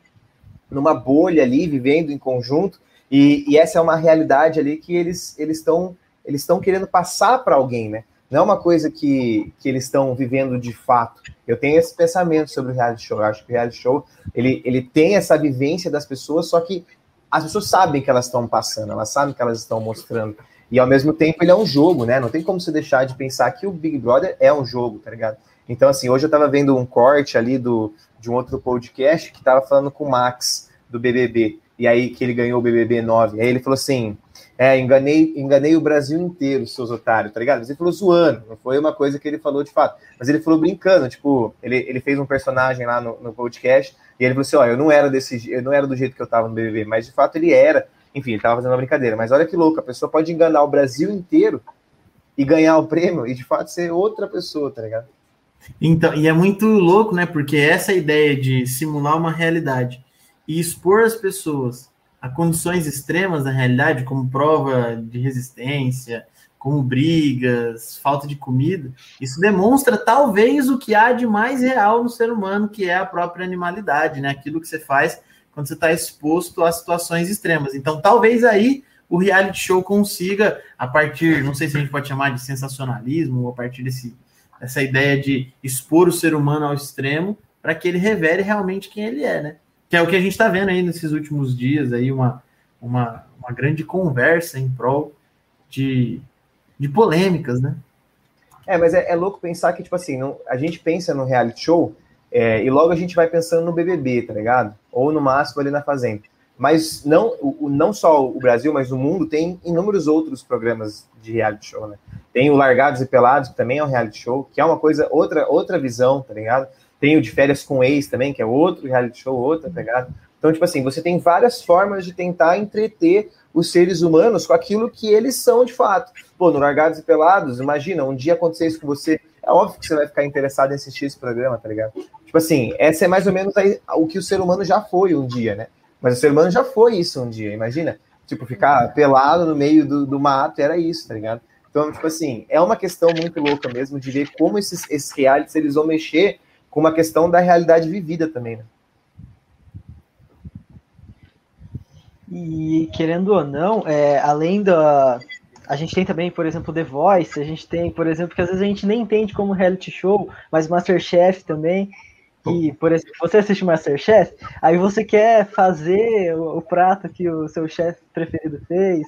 numa 0.70 0.94
bolha 0.94 1.44
ali, 1.44 1.68
vivendo 1.68 2.12
em 2.12 2.18
conjunto, 2.18 2.80
e, 3.10 3.46
e, 3.48 3.58
essa 3.58 3.80
é 3.80 3.82
uma 3.82 3.96
realidade 3.96 4.60
ali 4.60 4.78
que 4.78 4.96
eles 4.96 5.38
estão 5.40 5.96
eles 6.26 6.42
estão 6.42 6.60
querendo 6.60 6.86
passar 6.86 7.40
para 7.40 7.56
alguém, 7.56 7.90
né? 7.90 8.04
Não 8.30 8.42
é 8.42 8.44
uma 8.44 8.58
coisa 8.58 8.92
que, 8.92 9.54
que 9.60 9.70
eles 9.70 9.86
estão 9.86 10.14
vivendo 10.14 10.60
de 10.60 10.74
fato. 10.74 11.22
Eu 11.48 11.56
tenho 11.56 11.80
esse 11.80 11.96
pensamento 11.96 12.52
sobre 12.52 12.74
o 12.74 12.76
reality 12.76 13.04
show. 13.04 13.20
Eu 13.20 13.24
acho 13.24 13.46
que 13.46 13.52
o 13.54 13.56
reality 13.56 13.78
show 13.78 14.06
ele, 14.36 14.62
ele 14.66 14.82
tem 14.82 15.16
essa 15.16 15.38
vivência 15.38 15.90
das 15.90 16.06
pessoas, 16.06 16.50
só 16.50 16.60
que 16.60 16.86
as 17.32 17.44
pessoas 17.46 17.70
sabem 17.70 18.02
que 18.02 18.10
elas 18.10 18.26
estão 18.26 18.46
passando, 18.46 18.92
elas 18.92 19.10
sabem 19.10 19.34
que 19.34 19.42
elas 19.42 19.60
estão 19.60 19.80
mostrando. 19.80 20.36
E 20.70 20.78
ao 20.78 20.86
mesmo 20.86 21.14
tempo 21.14 21.42
ele 21.42 21.52
é 21.52 21.56
um 21.56 21.66
jogo, 21.66 22.06
né? 22.06 22.20
Não 22.20 22.30
tem 22.30 22.44
como 22.44 22.60
você 22.60 22.74
deixar 22.74 23.06
de 23.06 23.16
pensar 23.16 23.50
que 23.52 23.66
o 23.66 23.72
Big 23.72 23.98
Brother 23.98 24.36
é 24.42 24.54
um 24.54 24.66
jogo, 24.66 25.00
tá 25.00 25.10
ligado? 25.10 25.38
Então, 25.70 25.88
assim, 25.88 26.10
hoje 26.10 26.26
eu 26.26 26.30
tava 26.30 26.50
vendo 26.50 26.76
um 26.76 26.86
corte 26.86 27.38
ali 27.38 27.58
do, 27.58 27.94
de 28.20 28.30
um 28.30 28.34
outro 28.34 28.60
podcast 28.60 29.32
que 29.32 29.42
tava 29.42 29.66
falando 29.66 29.90
com 29.90 30.06
o 30.06 30.10
Max 30.10 30.70
do 30.90 31.00
BBB 31.00 31.60
e 31.78 31.88
aí 31.88 32.10
que 32.10 32.24
ele 32.24 32.34
ganhou 32.34 32.60
o 32.60 32.62
BBB 32.62 33.02
9. 33.02 33.40
Aí 33.40 33.48
ele 33.48 33.60
falou 33.60 33.76
assim: 33.76 34.18
é, 34.58 34.78
enganei, 34.80 35.34
enganei 35.36 35.76
o 35.76 35.82
Brasil 35.82 36.20
inteiro, 36.20 36.66
seus 36.66 36.90
otários, 36.90 37.32
tá 37.32 37.40
ligado? 37.40 37.60
Mas 37.60 37.70
ele 37.70 37.78
falou 37.78 37.94
zoando, 37.94 38.44
não 38.50 38.58
foi 38.58 38.80
uma 38.80 38.92
coisa 38.92 39.20
que 39.20 39.28
ele 39.28 39.38
falou 39.38 39.64
de 39.64 39.72
fato. 39.72 40.02
Mas 40.18 40.28
ele 40.28 40.40
falou 40.40 40.60
brincando, 40.60 41.08
tipo, 41.08 41.54
ele, 41.62 41.78
ele 41.88 42.00
fez 42.00 42.18
um 42.18 42.26
personagem 42.26 42.86
lá 42.86 43.00
no, 43.00 43.20
no 43.22 43.34
podcast 43.34 43.96
e 44.20 44.26
ele 44.26 44.34
falou 44.34 44.42
assim: 44.42 44.56
ó, 44.56 44.66
eu 44.66 44.78
não 44.78 44.92
era 44.92 45.10
desse 45.10 45.52
eu 45.52 45.62
não 45.62 45.72
era 45.72 45.86
do 45.86 45.96
jeito 45.96 46.16
que 46.16 46.22
eu 46.22 46.28
tava 46.28 46.48
no 46.48 46.56
BBB, 46.56 46.86
mas 46.86 47.06
de 47.06 47.12
fato 47.12 47.36
ele 47.36 47.54
era. 47.54 47.88
Enfim, 48.16 48.32
ele 48.32 48.42
tava 48.42 48.56
fazendo 48.56 48.72
uma 48.72 48.78
brincadeira. 48.78 49.16
Mas 49.16 49.32
olha 49.32 49.46
que 49.46 49.56
louco, 49.56 49.80
a 49.80 49.84
pessoa 49.84 50.10
pode 50.10 50.32
enganar 50.32 50.64
o 50.64 50.68
Brasil 50.68 51.12
inteiro 51.12 51.62
e 52.36 52.44
ganhar 52.44 52.78
o 52.78 52.88
prêmio 52.88 53.28
e 53.28 53.36
de 53.36 53.44
fato 53.44 53.70
ser 53.70 53.92
outra 53.92 54.28
pessoa, 54.28 54.72
tá 54.72 54.82
ligado? 54.82 55.08
Então, 55.80 56.14
e 56.16 56.28
é 56.28 56.34
muito 56.34 56.66
louco, 56.66 57.14
né? 57.14 57.26
Porque 57.26 57.58
essa 57.58 57.94
ideia 57.94 58.36
de 58.36 58.66
simular 58.66 59.18
uma 59.18 59.32
realidade 59.32 60.04
e 60.48 60.60
expor 60.60 61.04
as 61.04 61.16
pessoas 61.16 61.90
a 62.22 62.30
condições 62.30 62.88
extremas 62.88 63.44
na 63.44 63.52
realidade, 63.52 64.04
como 64.04 64.30
prova 64.30 64.96
de 64.96 65.20
resistência, 65.20 66.26
como 66.58 66.82
brigas, 66.82 67.98
falta 67.98 68.28
de 68.28 68.36
comida, 68.36 68.92
isso 69.22 69.40
demonstra 69.40 69.98
talvez 69.98 70.70
o 70.70 70.78
que 70.78 70.96
há 70.96 71.14
de 71.14 71.26
mais 71.28 71.62
real 71.62 72.04
no 72.04 72.10
ser 72.10 72.32
humano, 72.32 72.68
que 72.68 72.90
é 72.90 72.96
a 72.96 73.06
própria 73.06 73.46
animalidade, 73.46 74.20
né? 74.20 74.30
Aquilo 74.30 74.60
que 74.60 74.68
você 74.68 74.80
faz 74.80 75.22
quando 75.52 75.68
você 75.68 75.76
está 75.76 75.92
exposto 75.92 76.64
a 76.64 76.72
situações 76.72 77.30
extremas. 77.30 77.74
Então, 77.74 78.02
talvez 78.02 78.44
aí 78.44 78.84
o 79.10 79.18
reality 79.18 79.60
show 79.60 79.82
consiga, 79.82 80.62
a 80.78 80.88
partir, 80.88 81.44
não 81.44 81.54
sei 81.54 81.70
se 81.70 81.78
a 81.78 81.80
gente 81.80 81.92
pode 81.92 82.08
chamar 82.08 82.34
de 82.34 82.42
sensacionalismo, 82.42 83.44
ou 83.44 83.50
a 83.50 83.54
partir 83.54 83.84
desse, 83.84 84.16
dessa 84.60 84.82
ideia 84.82 85.20
de 85.20 85.54
expor 85.64 86.08
o 86.08 86.12
ser 86.12 86.36
humano 86.36 86.66
ao 86.66 86.74
extremo, 86.74 87.38
para 87.62 87.74
que 87.74 87.88
ele 87.88 87.98
revele 87.98 88.42
realmente 88.42 88.90
quem 88.90 89.06
ele 89.06 89.24
é, 89.24 89.42
né? 89.42 89.56
Que 89.90 89.96
é 89.96 90.02
o 90.02 90.08
que 90.08 90.16
a 90.16 90.22
gente 90.22 90.32
está 90.32 90.48
vendo 90.48 90.70
aí 90.70 90.82
nesses 90.82 91.12
últimos 91.12 91.58
dias, 91.58 91.94
aí 91.94 92.12
uma, 92.12 92.44
uma, 92.82 93.26
uma 93.40 93.52
grande 93.52 93.84
conversa 93.84 94.60
em 94.60 94.70
prol 94.70 95.14
de, 95.70 96.20
de 96.78 96.90
polêmicas, 96.90 97.62
né? 97.62 97.76
É, 98.66 98.78
mas 98.78 98.94
é, 98.94 99.10
é 99.10 99.16
louco 99.16 99.40
pensar 99.40 99.72
que, 99.74 99.82
tipo 99.82 99.96
assim, 99.96 100.18
não, 100.18 100.38
a 100.48 100.58
gente 100.58 100.80
pensa 100.80 101.14
no 101.14 101.24
reality 101.24 101.64
show 101.64 101.96
é, 102.30 102.62
e 102.64 102.70
logo 102.70 102.92
a 102.92 102.96
gente 102.96 103.16
vai 103.16 103.28
pensando 103.28 103.66
no 103.66 103.72
BBB, 103.72 104.24
tá 104.24 104.34
ligado? 104.34 104.76
Ou 104.92 105.12
no 105.12 105.22
máximo 105.22 105.62
ali 105.62 105.72
na 105.72 105.82
Fazenda. 105.82 106.24
Mas 106.58 107.06
não, 107.06 107.36
o, 107.40 107.70
não 107.70 107.94
só 107.94 108.28
o 108.28 108.40
Brasil, 108.40 108.74
mas 108.74 108.92
o 108.92 108.98
mundo 108.98 109.28
tem 109.28 109.60
inúmeros 109.64 110.08
outros 110.08 110.44
programas 110.44 111.08
de 111.22 111.34
reality 111.34 111.68
show, 111.68 111.88
né? 111.88 111.98
Tem 112.34 112.50
o 112.50 112.56
Largados 112.56 113.00
e 113.00 113.06
Pelados, 113.06 113.50
que 113.50 113.56
também 113.56 113.78
é 113.78 113.84
um 113.84 113.88
reality 113.88 114.20
show, 114.20 114.50
que 114.52 114.60
é 114.60 114.66
uma 114.66 114.78
coisa, 114.78 115.08
outra, 115.12 115.48
outra 115.48 115.80
visão, 115.80 116.22
tá 116.22 116.34
ligado? 116.34 116.68
Tem 117.00 117.18
o 117.18 117.22
de 117.22 117.32
férias 117.32 117.64
com 117.64 117.84
ex 117.84 118.08
também, 118.08 118.34
que 118.34 118.42
é 118.42 118.46
outro 118.46 118.88
reality 118.88 119.22
show, 119.22 119.36
outra 119.36 119.70
pegada. 119.70 120.10
Então, 120.38 120.52
tipo 120.52 120.64
assim, 120.64 120.84
você 120.84 121.02
tem 121.02 121.20
várias 121.20 121.62
formas 121.62 122.06
de 122.06 122.14
tentar 122.14 122.58
entreter 122.58 123.32
os 123.54 123.72
seres 123.72 124.02
humanos 124.02 124.46
com 124.46 124.54
aquilo 124.54 124.90
que 124.90 125.08
eles 125.12 125.36
são 125.36 125.66
de 125.66 125.74
fato. 125.74 126.12
Pô, 126.38 126.52
no 126.52 126.60
Largados 126.60 127.00
e 127.00 127.04
Pelados, 127.04 127.60
imagina, 127.60 128.04
um 128.04 128.16
dia 128.16 128.34
acontecer 128.34 128.68
isso 128.68 128.80
com 128.80 128.88
você, 128.88 129.20
é 129.44 129.52
óbvio 129.52 129.80
que 129.80 129.88
você 129.88 129.96
vai 129.96 130.08
ficar 130.08 130.26
interessado 130.26 130.72
em 130.72 130.76
assistir 130.76 131.06
esse 131.06 131.18
programa, 131.18 131.58
tá 131.58 131.68
ligado? 131.68 131.94
Tipo 132.26 132.38
assim, 132.38 132.74
essa 132.78 133.06
é 133.06 133.08
mais 133.08 133.26
ou 133.26 133.34
menos 133.34 133.56
aí, 133.58 133.80
o 133.96 134.06
que 134.06 134.20
o 134.20 134.22
ser 134.22 134.40
humano 134.40 134.64
já 134.64 134.82
foi 134.82 135.16
um 135.16 135.26
dia, 135.26 135.56
né? 135.56 135.68
Mas 136.02 136.18
o 136.18 136.20
ser 136.20 136.32
humano 136.32 136.52
já 136.52 136.64
foi 136.64 136.98
isso 136.98 137.22
um 137.22 137.30
dia, 137.30 137.52
imagina. 137.52 138.00
Tipo, 138.28 138.46
ficar 138.46 138.94
pelado 138.94 139.46
no 139.46 139.56
meio 139.56 139.88
do, 139.88 140.06
do 140.06 140.20
mato, 140.20 140.60
era 140.60 140.78
isso, 140.78 141.08
tá 141.08 141.14
ligado? 141.14 141.42
Então, 141.70 141.92
tipo 141.92 142.06
assim, 142.06 142.46
é 142.50 142.60
uma 142.60 142.76
questão 142.76 143.10
muito 143.18 143.40
louca 143.40 143.70
mesmo 143.70 144.00
de 144.00 144.12
ver 144.12 144.30
como 144.38 144.60
esses, 144.60 144.84
esses 144.90 145.12
realities 145.12 145.56
eles 145.56 145.76
vão 145.76 145.86
mexer 145.86 146.40
com 146.70 146.80
uma 146.80 146.94
questão 146.94 147.30
da 147.30 147.40
realidade 147.40 147.90
vivida 147.90 148.28
também, 148.28 148.58
né? 148.58 148.64
E 152.30 152.90
querendo 152.94 153.30
ou 153.34 153.44
não, 153.44 153.88
é, 153.88 154.20
além 154.20 154.62
da. 154.62 155.20
A 155.68 155.76
gente 155.76 155.94
tem 155.94 156.06
também, 156.06 156.32
por 156.32 156.46
exemplo, 156.46 156.74
The 156.74 156.84
Voice, 156.84 157.40
a 157.40 157.44
gente 157.44 157.68
tem, 157.68 157.92
por 157.92 158.08
exemplo, 158.08 158.36
que 158.36 158.42
às 158.42 158.48
vezes 158.48 158.62
a 158.62 158.66
gente 158.66 158.86
nem 158.86 159.02
entende 159.02 159.34
como 159.34 159.54
reality 159.54 159.92
show, 159.92 160.30
mas 160.52 160.68
Masterchef 160.68 161.44
também. 161.44 161.90
E, 162.46 162.72
por 162.74 162.94
exemplo, 162.94 163.14
você 163.20 163.38
assiste 163.38 163.66
Masterchef, 163.66 164.34
aí 164.62 164.78
você 164.78 165.04
quer 165.04 165.46
fazer 165.48 166.34
o, 166.36 166.58
o 166.58 166.62
prato 166.62 167.10
que 167.10 167.30
o 167.30 167.48
seu 167.50 167.68
chefe 167.68 168.00
preferido 168.14 168.62
fez, 168.66 169.06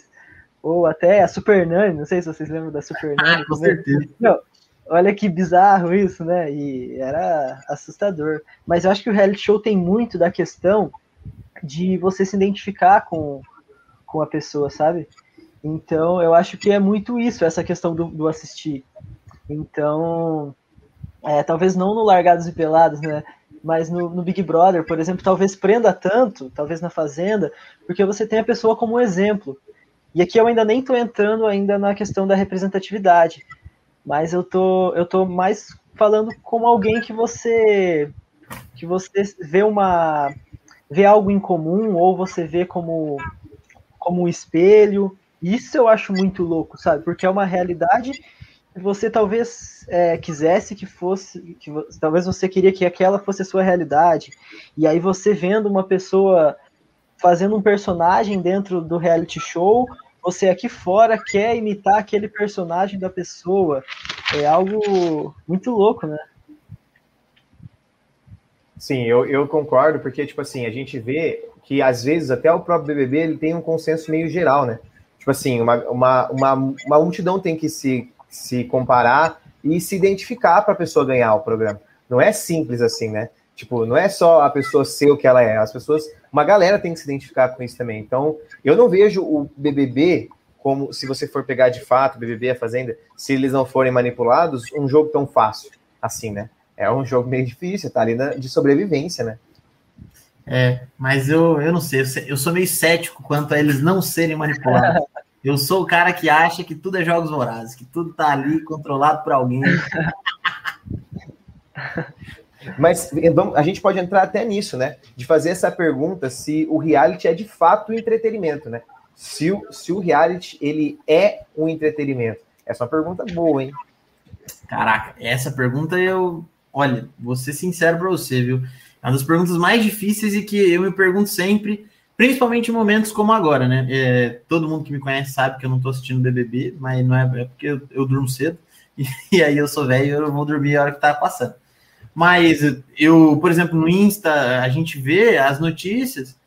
ou 0.62 0.86
até 0.86 1.24
a 1.24 1.28
Super 1.28 1.66
Nani, 1.66 1.98
não 1.98 2.06
sei 2.06 2.22
se 2.22 2.28
vocês 2.28 2.50
lembram 2.50 2.72
da 2.72 2.82
Super 2.82 3.16
Nani. 3.16 3.42
Ah, 3.42 3.46
com 3.48 3.56
certeza. 3.56 4.10
Não, 4.20 4.40
Olha 4.92 5.14
que 5.14 5.30
bizarro 5.30 5.94
isso, 5.94 6.26
né? 6.26 6.52
E 6.52 7.00
era 7.00 7.64
assustador. 7.70 8.42
Mas 8.66 8.86
eu 8.86 8.92
acho 8.92 9.04
que 9.04 9.10
o 9.10 9.14
reality 9.14 9.40
show 9.40 9.60
tem 9.60 9.78
muito 9.78 10.18
da 10.18 10.32
questão 10.32 10.92
de 11.64 11.96
você 11.98 12.26
se 12.26 12.36
identificar 12.36 13.02
com, 13.02 13.42
com 14.04 14.20
a 14.20 14.26
pessoa, 14.26 14.72
sabe? 14.72 15.08
Então 15.64 16.20
eu 16.22 16.34
acho 16.34 16.58
que 16.58 16.72
é 16.72 16.80
muito 16.80 17.20
isso, 17.20 17.46
essa 17.46 17.64
questão 17.64 17.94
do, 17.94 18.06
do 18.06 18.28
assistir. 18.28 18.84
Então, 19.48 20.56
é, 21.24 21.44
talvez 21.44 21.76
não 21.76 21.94
no 21.94 22.04
Largados 22.04 22.48
e 22.48 22.52
Pelados, 22.52 23.00
né? 23.00 23.24
Mas 23.64 23.92
no, 23.92 24.10
no, 24.10 24.24
Big 24.24 24.42
Brother, 24.42 24.86
por 24.86 25.00
exemplo, 25.00 25.24
talvez 25.24 25.56
prenda 25.56 25.94
tanto, 25.94 26.50
talvez 26.50 26.82
na 26.82 26.90
Fazenda, 26.90 27.52
porque 27.86 28.06
você 28.06 28.26
tem 28.26 28.40
a 28.40 28.44
pessoa 28.44 28.76
como 28.76 29.00
exemplo. 29.00 29.56
E 30.16 30.22
aqui 30.22 30.40
eu 30.40 30.48
ainda 30.48 30.66
nem 30.66 30.80
estou 30.80 30.96
entrando 30.96 31.46
ainda 31.46 31.78
na 31.78 31.94
questão 31.94 32.26
da 32.26 32.34
representatividade 32.34 33.46
mas 34.10 34.34
eu 34.34 34.44
tô, 34.44 34.92
eu 34.96 35.06
tô 35.06 35.24
mais 35.24 35.68
falando 35.94 36.34
como 36.42 36.66
alguém 36.66 37.00
que 37.00 37.14
você 37.14 38.12
que 38.76 38.84
você 38.84 39.22
vê 39.40 39.62
uma 39.62 40.34
vê 40.90 41.06
algo 41.06 41.30
em 41.30 41.40
comum 41.40 41.96
ou 41.96 42.18
você 42.18 42.44
vê 42.44 42.66
como 42.66 43.18
como 44.00 44.24
um 44.24 44.28
espelho. 44.28 45.16
Isso 45.40 45.78
eu 45.78 45.88
acho 45.88 46.12
muito 46.12 46.42
louco, 46.42 46.76
sabe? 46.76 47.04
Porque 47.04 47.24
é 47.24 47.30
uma 47.30 47.46
realidade 47.46 48.20
você 48.76 49.12
talvez 49.12 49.86
é, 49.88 50.18
quisesse 50.18 50.74
que 50.74 50.88
fosse, 50.88 51.56
que 51.60 51.72
talvez 52.00 52.26
você 52.26 52.50
queria 52.50 52.72
que 52.72 52.86
aquela 52.86 53.20
fosse 53.20 53.44
a 53.44 53.46
sua 53.46 53.62
realidade, 53.62 54.32
e 54.76 54.88
aí 54.88 55.00
você 55.00 55.34
vendo 55.34 55.68
uma 55.68 55.84
pessoa 55.84 56.56
fazendo 57.18 57.56
um 57.56 57.62
personagem 57.62 58.42
dentro 58.42 58.80
do 58.80 58.98
reality 58.98 59.40
show, 59.40 59.88
você 60.22 60.50
aqui 60.50 60.70
fora 60.70 61.18
quer 61.18 61.56
imitar 61.56 61.98
aquele 61.98 62.28
personagem 62.28 63.00
da 63.00 63.10
pessoa. 63.10 63.84
É 64.36 64.46
algo 64.46 65.36
muito 65.48 65.72
louco, 65.72 66.06
né? 66.06 66.18
Sim, 68.78 69.04
eu, 69.04 69.26
eu 69.26 69.48
concordo, 69.48 70.00
porque, 70.00 70.26
tipo 70.26 70.42
assim, 70.42 70.66
a 70.66 70.72
gente 70.72 70.98
vê 71.00 71.50
que 71.64 71.82
às 71.82 72.04
vezes 72.04 72.32
até 72.32 72.52
o 72.52 72.62
próprio 72.62 72.96
BBB 72.96 73.18
ele 73.18 73.38
tem 73.38 73.54
um 73.54 73.62
consenso 73.62 74.10
meio 74.10 74.30
geral, 74.30 74.66
né? 74.66 74.80
Tipo 75.18 75.32
assim, 75.32 75.60
uma, 75.60 75.76
uma, 75.90 76.30
uma, 76.30 76.54
uma 76.54 77.00
multidão 77.00 77.40
tem 77.40 77.58
que 77.58 77.68
se 77.68 78.10
se 78.30 78.64
comparar 78.64 79.42
e 79.64 79.82
se 79.82 79.96
identificar 79.96 80.62
para 80.62 80.74
a 80.74 80.78
pessoa 80.78 81.06
ganhar 81.06 81.34
o 81.34 81.42
programa. 81.42 81.82
Não 82.08 82.22
é 82.22 82.32
simples 82.32 82.82
assim, 82.82 83.10
né? 83.10 83.30
Tipo, 83.60 83.86
não 83.86 83.98
é 83.98 84.08
só 84.08 84.42
a 84.42 84.50
pessoa 84.50 84.86
ser 84.86 85.12
o 85.12 85.18
que 85.18 85.28
ela 85.28 85.42
é, 85.42 85.58
as 85.58 85.74
pessoas, 85.74 86.06
uma 86.32 86.46
galera 86.46 86.80
tem 86.80 86.94
que 86.94 87.00
se 87.02 87.04
identificar 87.04 87.50
com 87.50 87.62
isso 87.62 87.76
também. 87.76 88.00
Então, 88.00 88.38
eu 88.64 88.74
não 88.74 88.88
vejo 88.88 89.22
o 89.22 89.52
BBB 89.58 90.30
como, 90.60 90.94
se 90.94 91.06
você 91.06 91.28
for 91.28 91.44
pegar 91.44 91.68
de 91.68 91.82
fato 91.82 92.16
o 92.16 92.20
BBB, 92.20 92.52
a 92.52 92.56
Fazenda, 92.56 92.98
se 93.18 93.34
eles 93.34 93.52
não 93.52 93.66
forem 93.66 93.92
manipulados, 93.92 94.64
um 94.74 94.88
jogo 94.88 95.10
tão 95.10 95.28
fácil 95.28 95.72
assim, 96.02 96.32
né? 96.32 96.50
É 96.78 96.90
um 96.90 97.06
jogo 97.06 97.30
meio 97.30 97.46
difícil, 97.46 97.92
tá 97.92 98.00
ali 98.00 98.16
na, 98.16 98.30
de 98.30 98.48
sobrevivência, 98.48 99.26
né? 99.26 99.38
É, 100.48 100.84
mas 100.98 101.28
eu, 101.28 101.62
eu 101.62 101.74
não 101.74 101.82
sei, 101.82 102.06
eu 102.28 102.38
sou 102.38 102.54
meio 102.54 102.66
cético 102.66 103.22
quanto 103.22 103.54
a 103.54 103.60
eles 103.60 103.82
não 103.82 104.02
serem 104.02 104.38
manipulados. 104.38 105.04
Eu 105.42 105.58
sou 105.58 105.84
o 105.84 105.86
cara 105.86 106.12
que 106.12 106.30
acha 106.30 106.66
que 106.66 106.76
tudo 106.76 106.98
é 106.98 107.06
jogos 107.06 107.30
vorazes, 107.30 107.74
que 107.74 107.86
tudo 107.86 108.12
tá 108.12 108.34
ali 108.34 108.62
controlado 108.62 109.24
por 109.24 109.32
alguém. 109.32 109.62
Mas 112.78 113.12
a 113.56 113.62
gente 113.62 113.82
pode 113.82 114.00
entrar 114.00 114.24
até 114.24 114.44
nisso, 114.46 114.78
né? 114.78 114.98
De 115.16 115.26
fazer 115.26 115.50
essa 115.50 115.72
pergunta 115.72 116.30
se 116.30 116.68
o 116.70 116.78
reality 116.78 117.28
é 117.28 117.34
de 117.34 117.46
fato 117.46 117.94
entretenimento, 117.94 118.70
né? 118.70 118.82
Se 119.16 119.52
o, 119.52 119.66
se 119.72 119.92
o 119.92 120.00
reality 120.00 120.58
ele 120.62 121.00
é 121.08 121.42
um 121.58 121.68
entretenimento. 121.68 122.42
Essa 122.66 122.84
é 122.84 122.86
uma 122.86 122.92
pergunta 122.92 123.26
boa, 123.34 123.64
hein? 123.64 123.72
Caraca, 124.68 125.16
essa 125.20 125.52
pergunta 125.52 125.98
eu. 125.98 126.46
Olha, 126.72 127.10
vou 127.18 127.36
ser 127.36 127.54
sincero 127.54 127.98
para 127.98 128.10
você, 128.10 128.42
viu? 128.42 128.62
É 129.02 129.08
uma 129.08 129.14
das 129.14 129.24
perguntas 129.24 129.58
mais 129.58 129.84
difíceis 129.84 130.36
e 130.36 130.44
que 130.44 130.58
eu 130.72 130.82
me 130.82 130.92
pergunto 130.92 131.30
sempre 131.30 131.90
Principalmente 132.20 132.70
em 132.70 132.74
momentos 132.74 133.14
como 133.14 133.32
agora, 133.32 133.66
né? 133.66 133.88
É, 133.90 134.42
todo 134.46 134.68
mundo 134.68 134.84
que 134.84 134.92
me 134.92 135.00
conhece 135.00 135.32
sabe 135.32 135.58
que 135.58 135.66
eu 135.66 135.70
não 135.70 135.78
estou 135.78 135.90
assistindo 135.90 136.20
BBB, 136.20 136.76
mas 136.78 137.08
não 137.08 137.16
é, 137.16 137.24
é 137.24 137.46
porque 137.46 137.68
eu, 137.68 137.82
eu, 137.92 138.06
durmo 138.06 138.28
cedo 138.28 138.58
e, 138.98 139.06
e 139.32 139.42
aí 139.42 139.58
eu 139.58 139.70
sou 139.70 139.88
velho 139.88 140.06
e 140.06 140.10
eu 140.10 140.30
vou 140.30 140.44
dormir 140.44 140.76
a 140.76 140.82
hora 140.82 140.92
que 140.92 141.00
tá 141.00 141.14
passando. 141.14 141.54
Mas 142.20 142.60
eu, 142.98 143.38
por 143.38 143.50
exemplo, 143.50 143.80
no 143.80 143.88
Insta, 143.88 144.60
a 144.62 144.68
gente 144.68 145.00
vê 145.00 145.38
as 145.38 145.58
notícias 145.58 146.38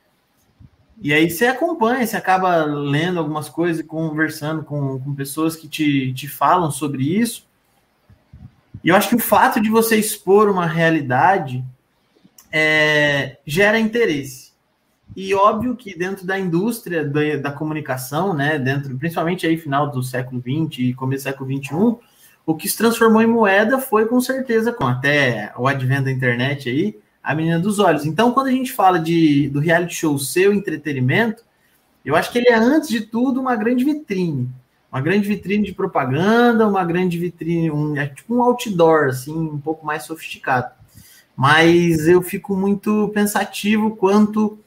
e 1.01 1.15
aí 1.15 1.31
você 1.31 1.47
acompanha, 1.47 2.07
você 2.07 2.15
acaba 2.15 2.63
lendo 2.67 3.19
algumas 3.19 3.49
coisas 3.49 3.81
e 3.81 3.87
conversando 3.87 4.63
com, 4.65 5.01
com 5.01 5.15
pessoas 5.15 5.57
que 5.57 5.67
te, 5.67 6.13
te 6.13 6.29
falam 6.29 6.71
sobre 6.71 7.19
isso. 7.19 7.49
E 8.85 8.91
eu 8.91 8.95
acho 8.95 9.09
que 9.09 9.15
o 9.15 9.19
fato 9.19 9.63
de 9.63 9.71
você 9.71 9.97
expor 9.97 10.51
uma 10.51 10.67
realidade 10.67 11.65
é, 12.53 13.39
gera 13.47 13.79
interesse. 13.79 14.53
E 15.17 15.33
óbvio 15.33 15.75
que 15.75 15.97
dentro 15.97 16.27
da 16.27 16.39
indústria 16.39 17.03
da, 17.03 17.37
da, 17.37 17.51
comunicação, 17.51 18.35
né, 18.35 18.59
dentro, 18.59 18.95
principalmente 18.99 19.47
aí 19.47 19.57
final 19.57 19.91
do 19.91 20.03
século 20.03 20.39
XX 20.39 20.81
e 20.81 20.93
começo 20.93 21.25
do 21.25 21.29
século 21.29 21.51
XXI, 21.51 22.12
o 22.45 22.55
que 22.55 22.69
se 22.69 22.77
transformou 22.77 23.23
em 23.23 23.27
moeda 23.27 23.79
foi 23.79 24.07
com 24.07 24.21
certeza, 24.21 24.73
com 24.73 24.87
até 24.87 25.53
o 25.57 25.67
advento 25.67 26.05
da 26.05 26.11
internet 26.11 26.69
aí, 26.69 26.99
a 27.23 27.35
menina 27.35 27.59
dos 27.59 27.79
olhos. 27.79 28.05
Então, 28.05 28.33
quando 28.33 28.49
a 28.49 28.53
gente 28.53 28.73
fala 28.73 28.99
de, 28.99 29.49
do 29.49 29.61
reality 29.61 29.95
show 29.95 30.19
seu 30.19 30.53
entretenimento, 30.53 31.45
eu 32.05 32.17
acho 32.17 32.33
que 32.33 32.39
ele 32.39 32.49
é, 32.49 32.55
antes 32.55 32.89
de 32.89 33.01
tudo, 33.03 33.41
uma 33.41 33.55
grande 33.55 33.85
vitrine. 33.85 34.51
Uma 34.91 35.01
grande 35.01 35.27
vitrine 35.27 35.65
de 35.65 35.73
propaganda, 35.73 36.69
uma 36.69 36.85
grande 36.85 37.17
vitrine, 37.17 37.71
um, 37.71 37.97
é 37.97 38.07
tipo 38.09 38.35
um 38.35 38.43
outdoor, 38.43 39.07
assim, 39.07 39.33
um 39.33 39.59
pouco 39.59 39.87
mais 39.87 40.03
sofisticado. 40.03 40.71
Mas 41.37 42.07
eu 42.09 42.21
fico 42.21 42.55
muito 42.55 43.09
pensativo 43.15 43.97
quanto 43.97 44.59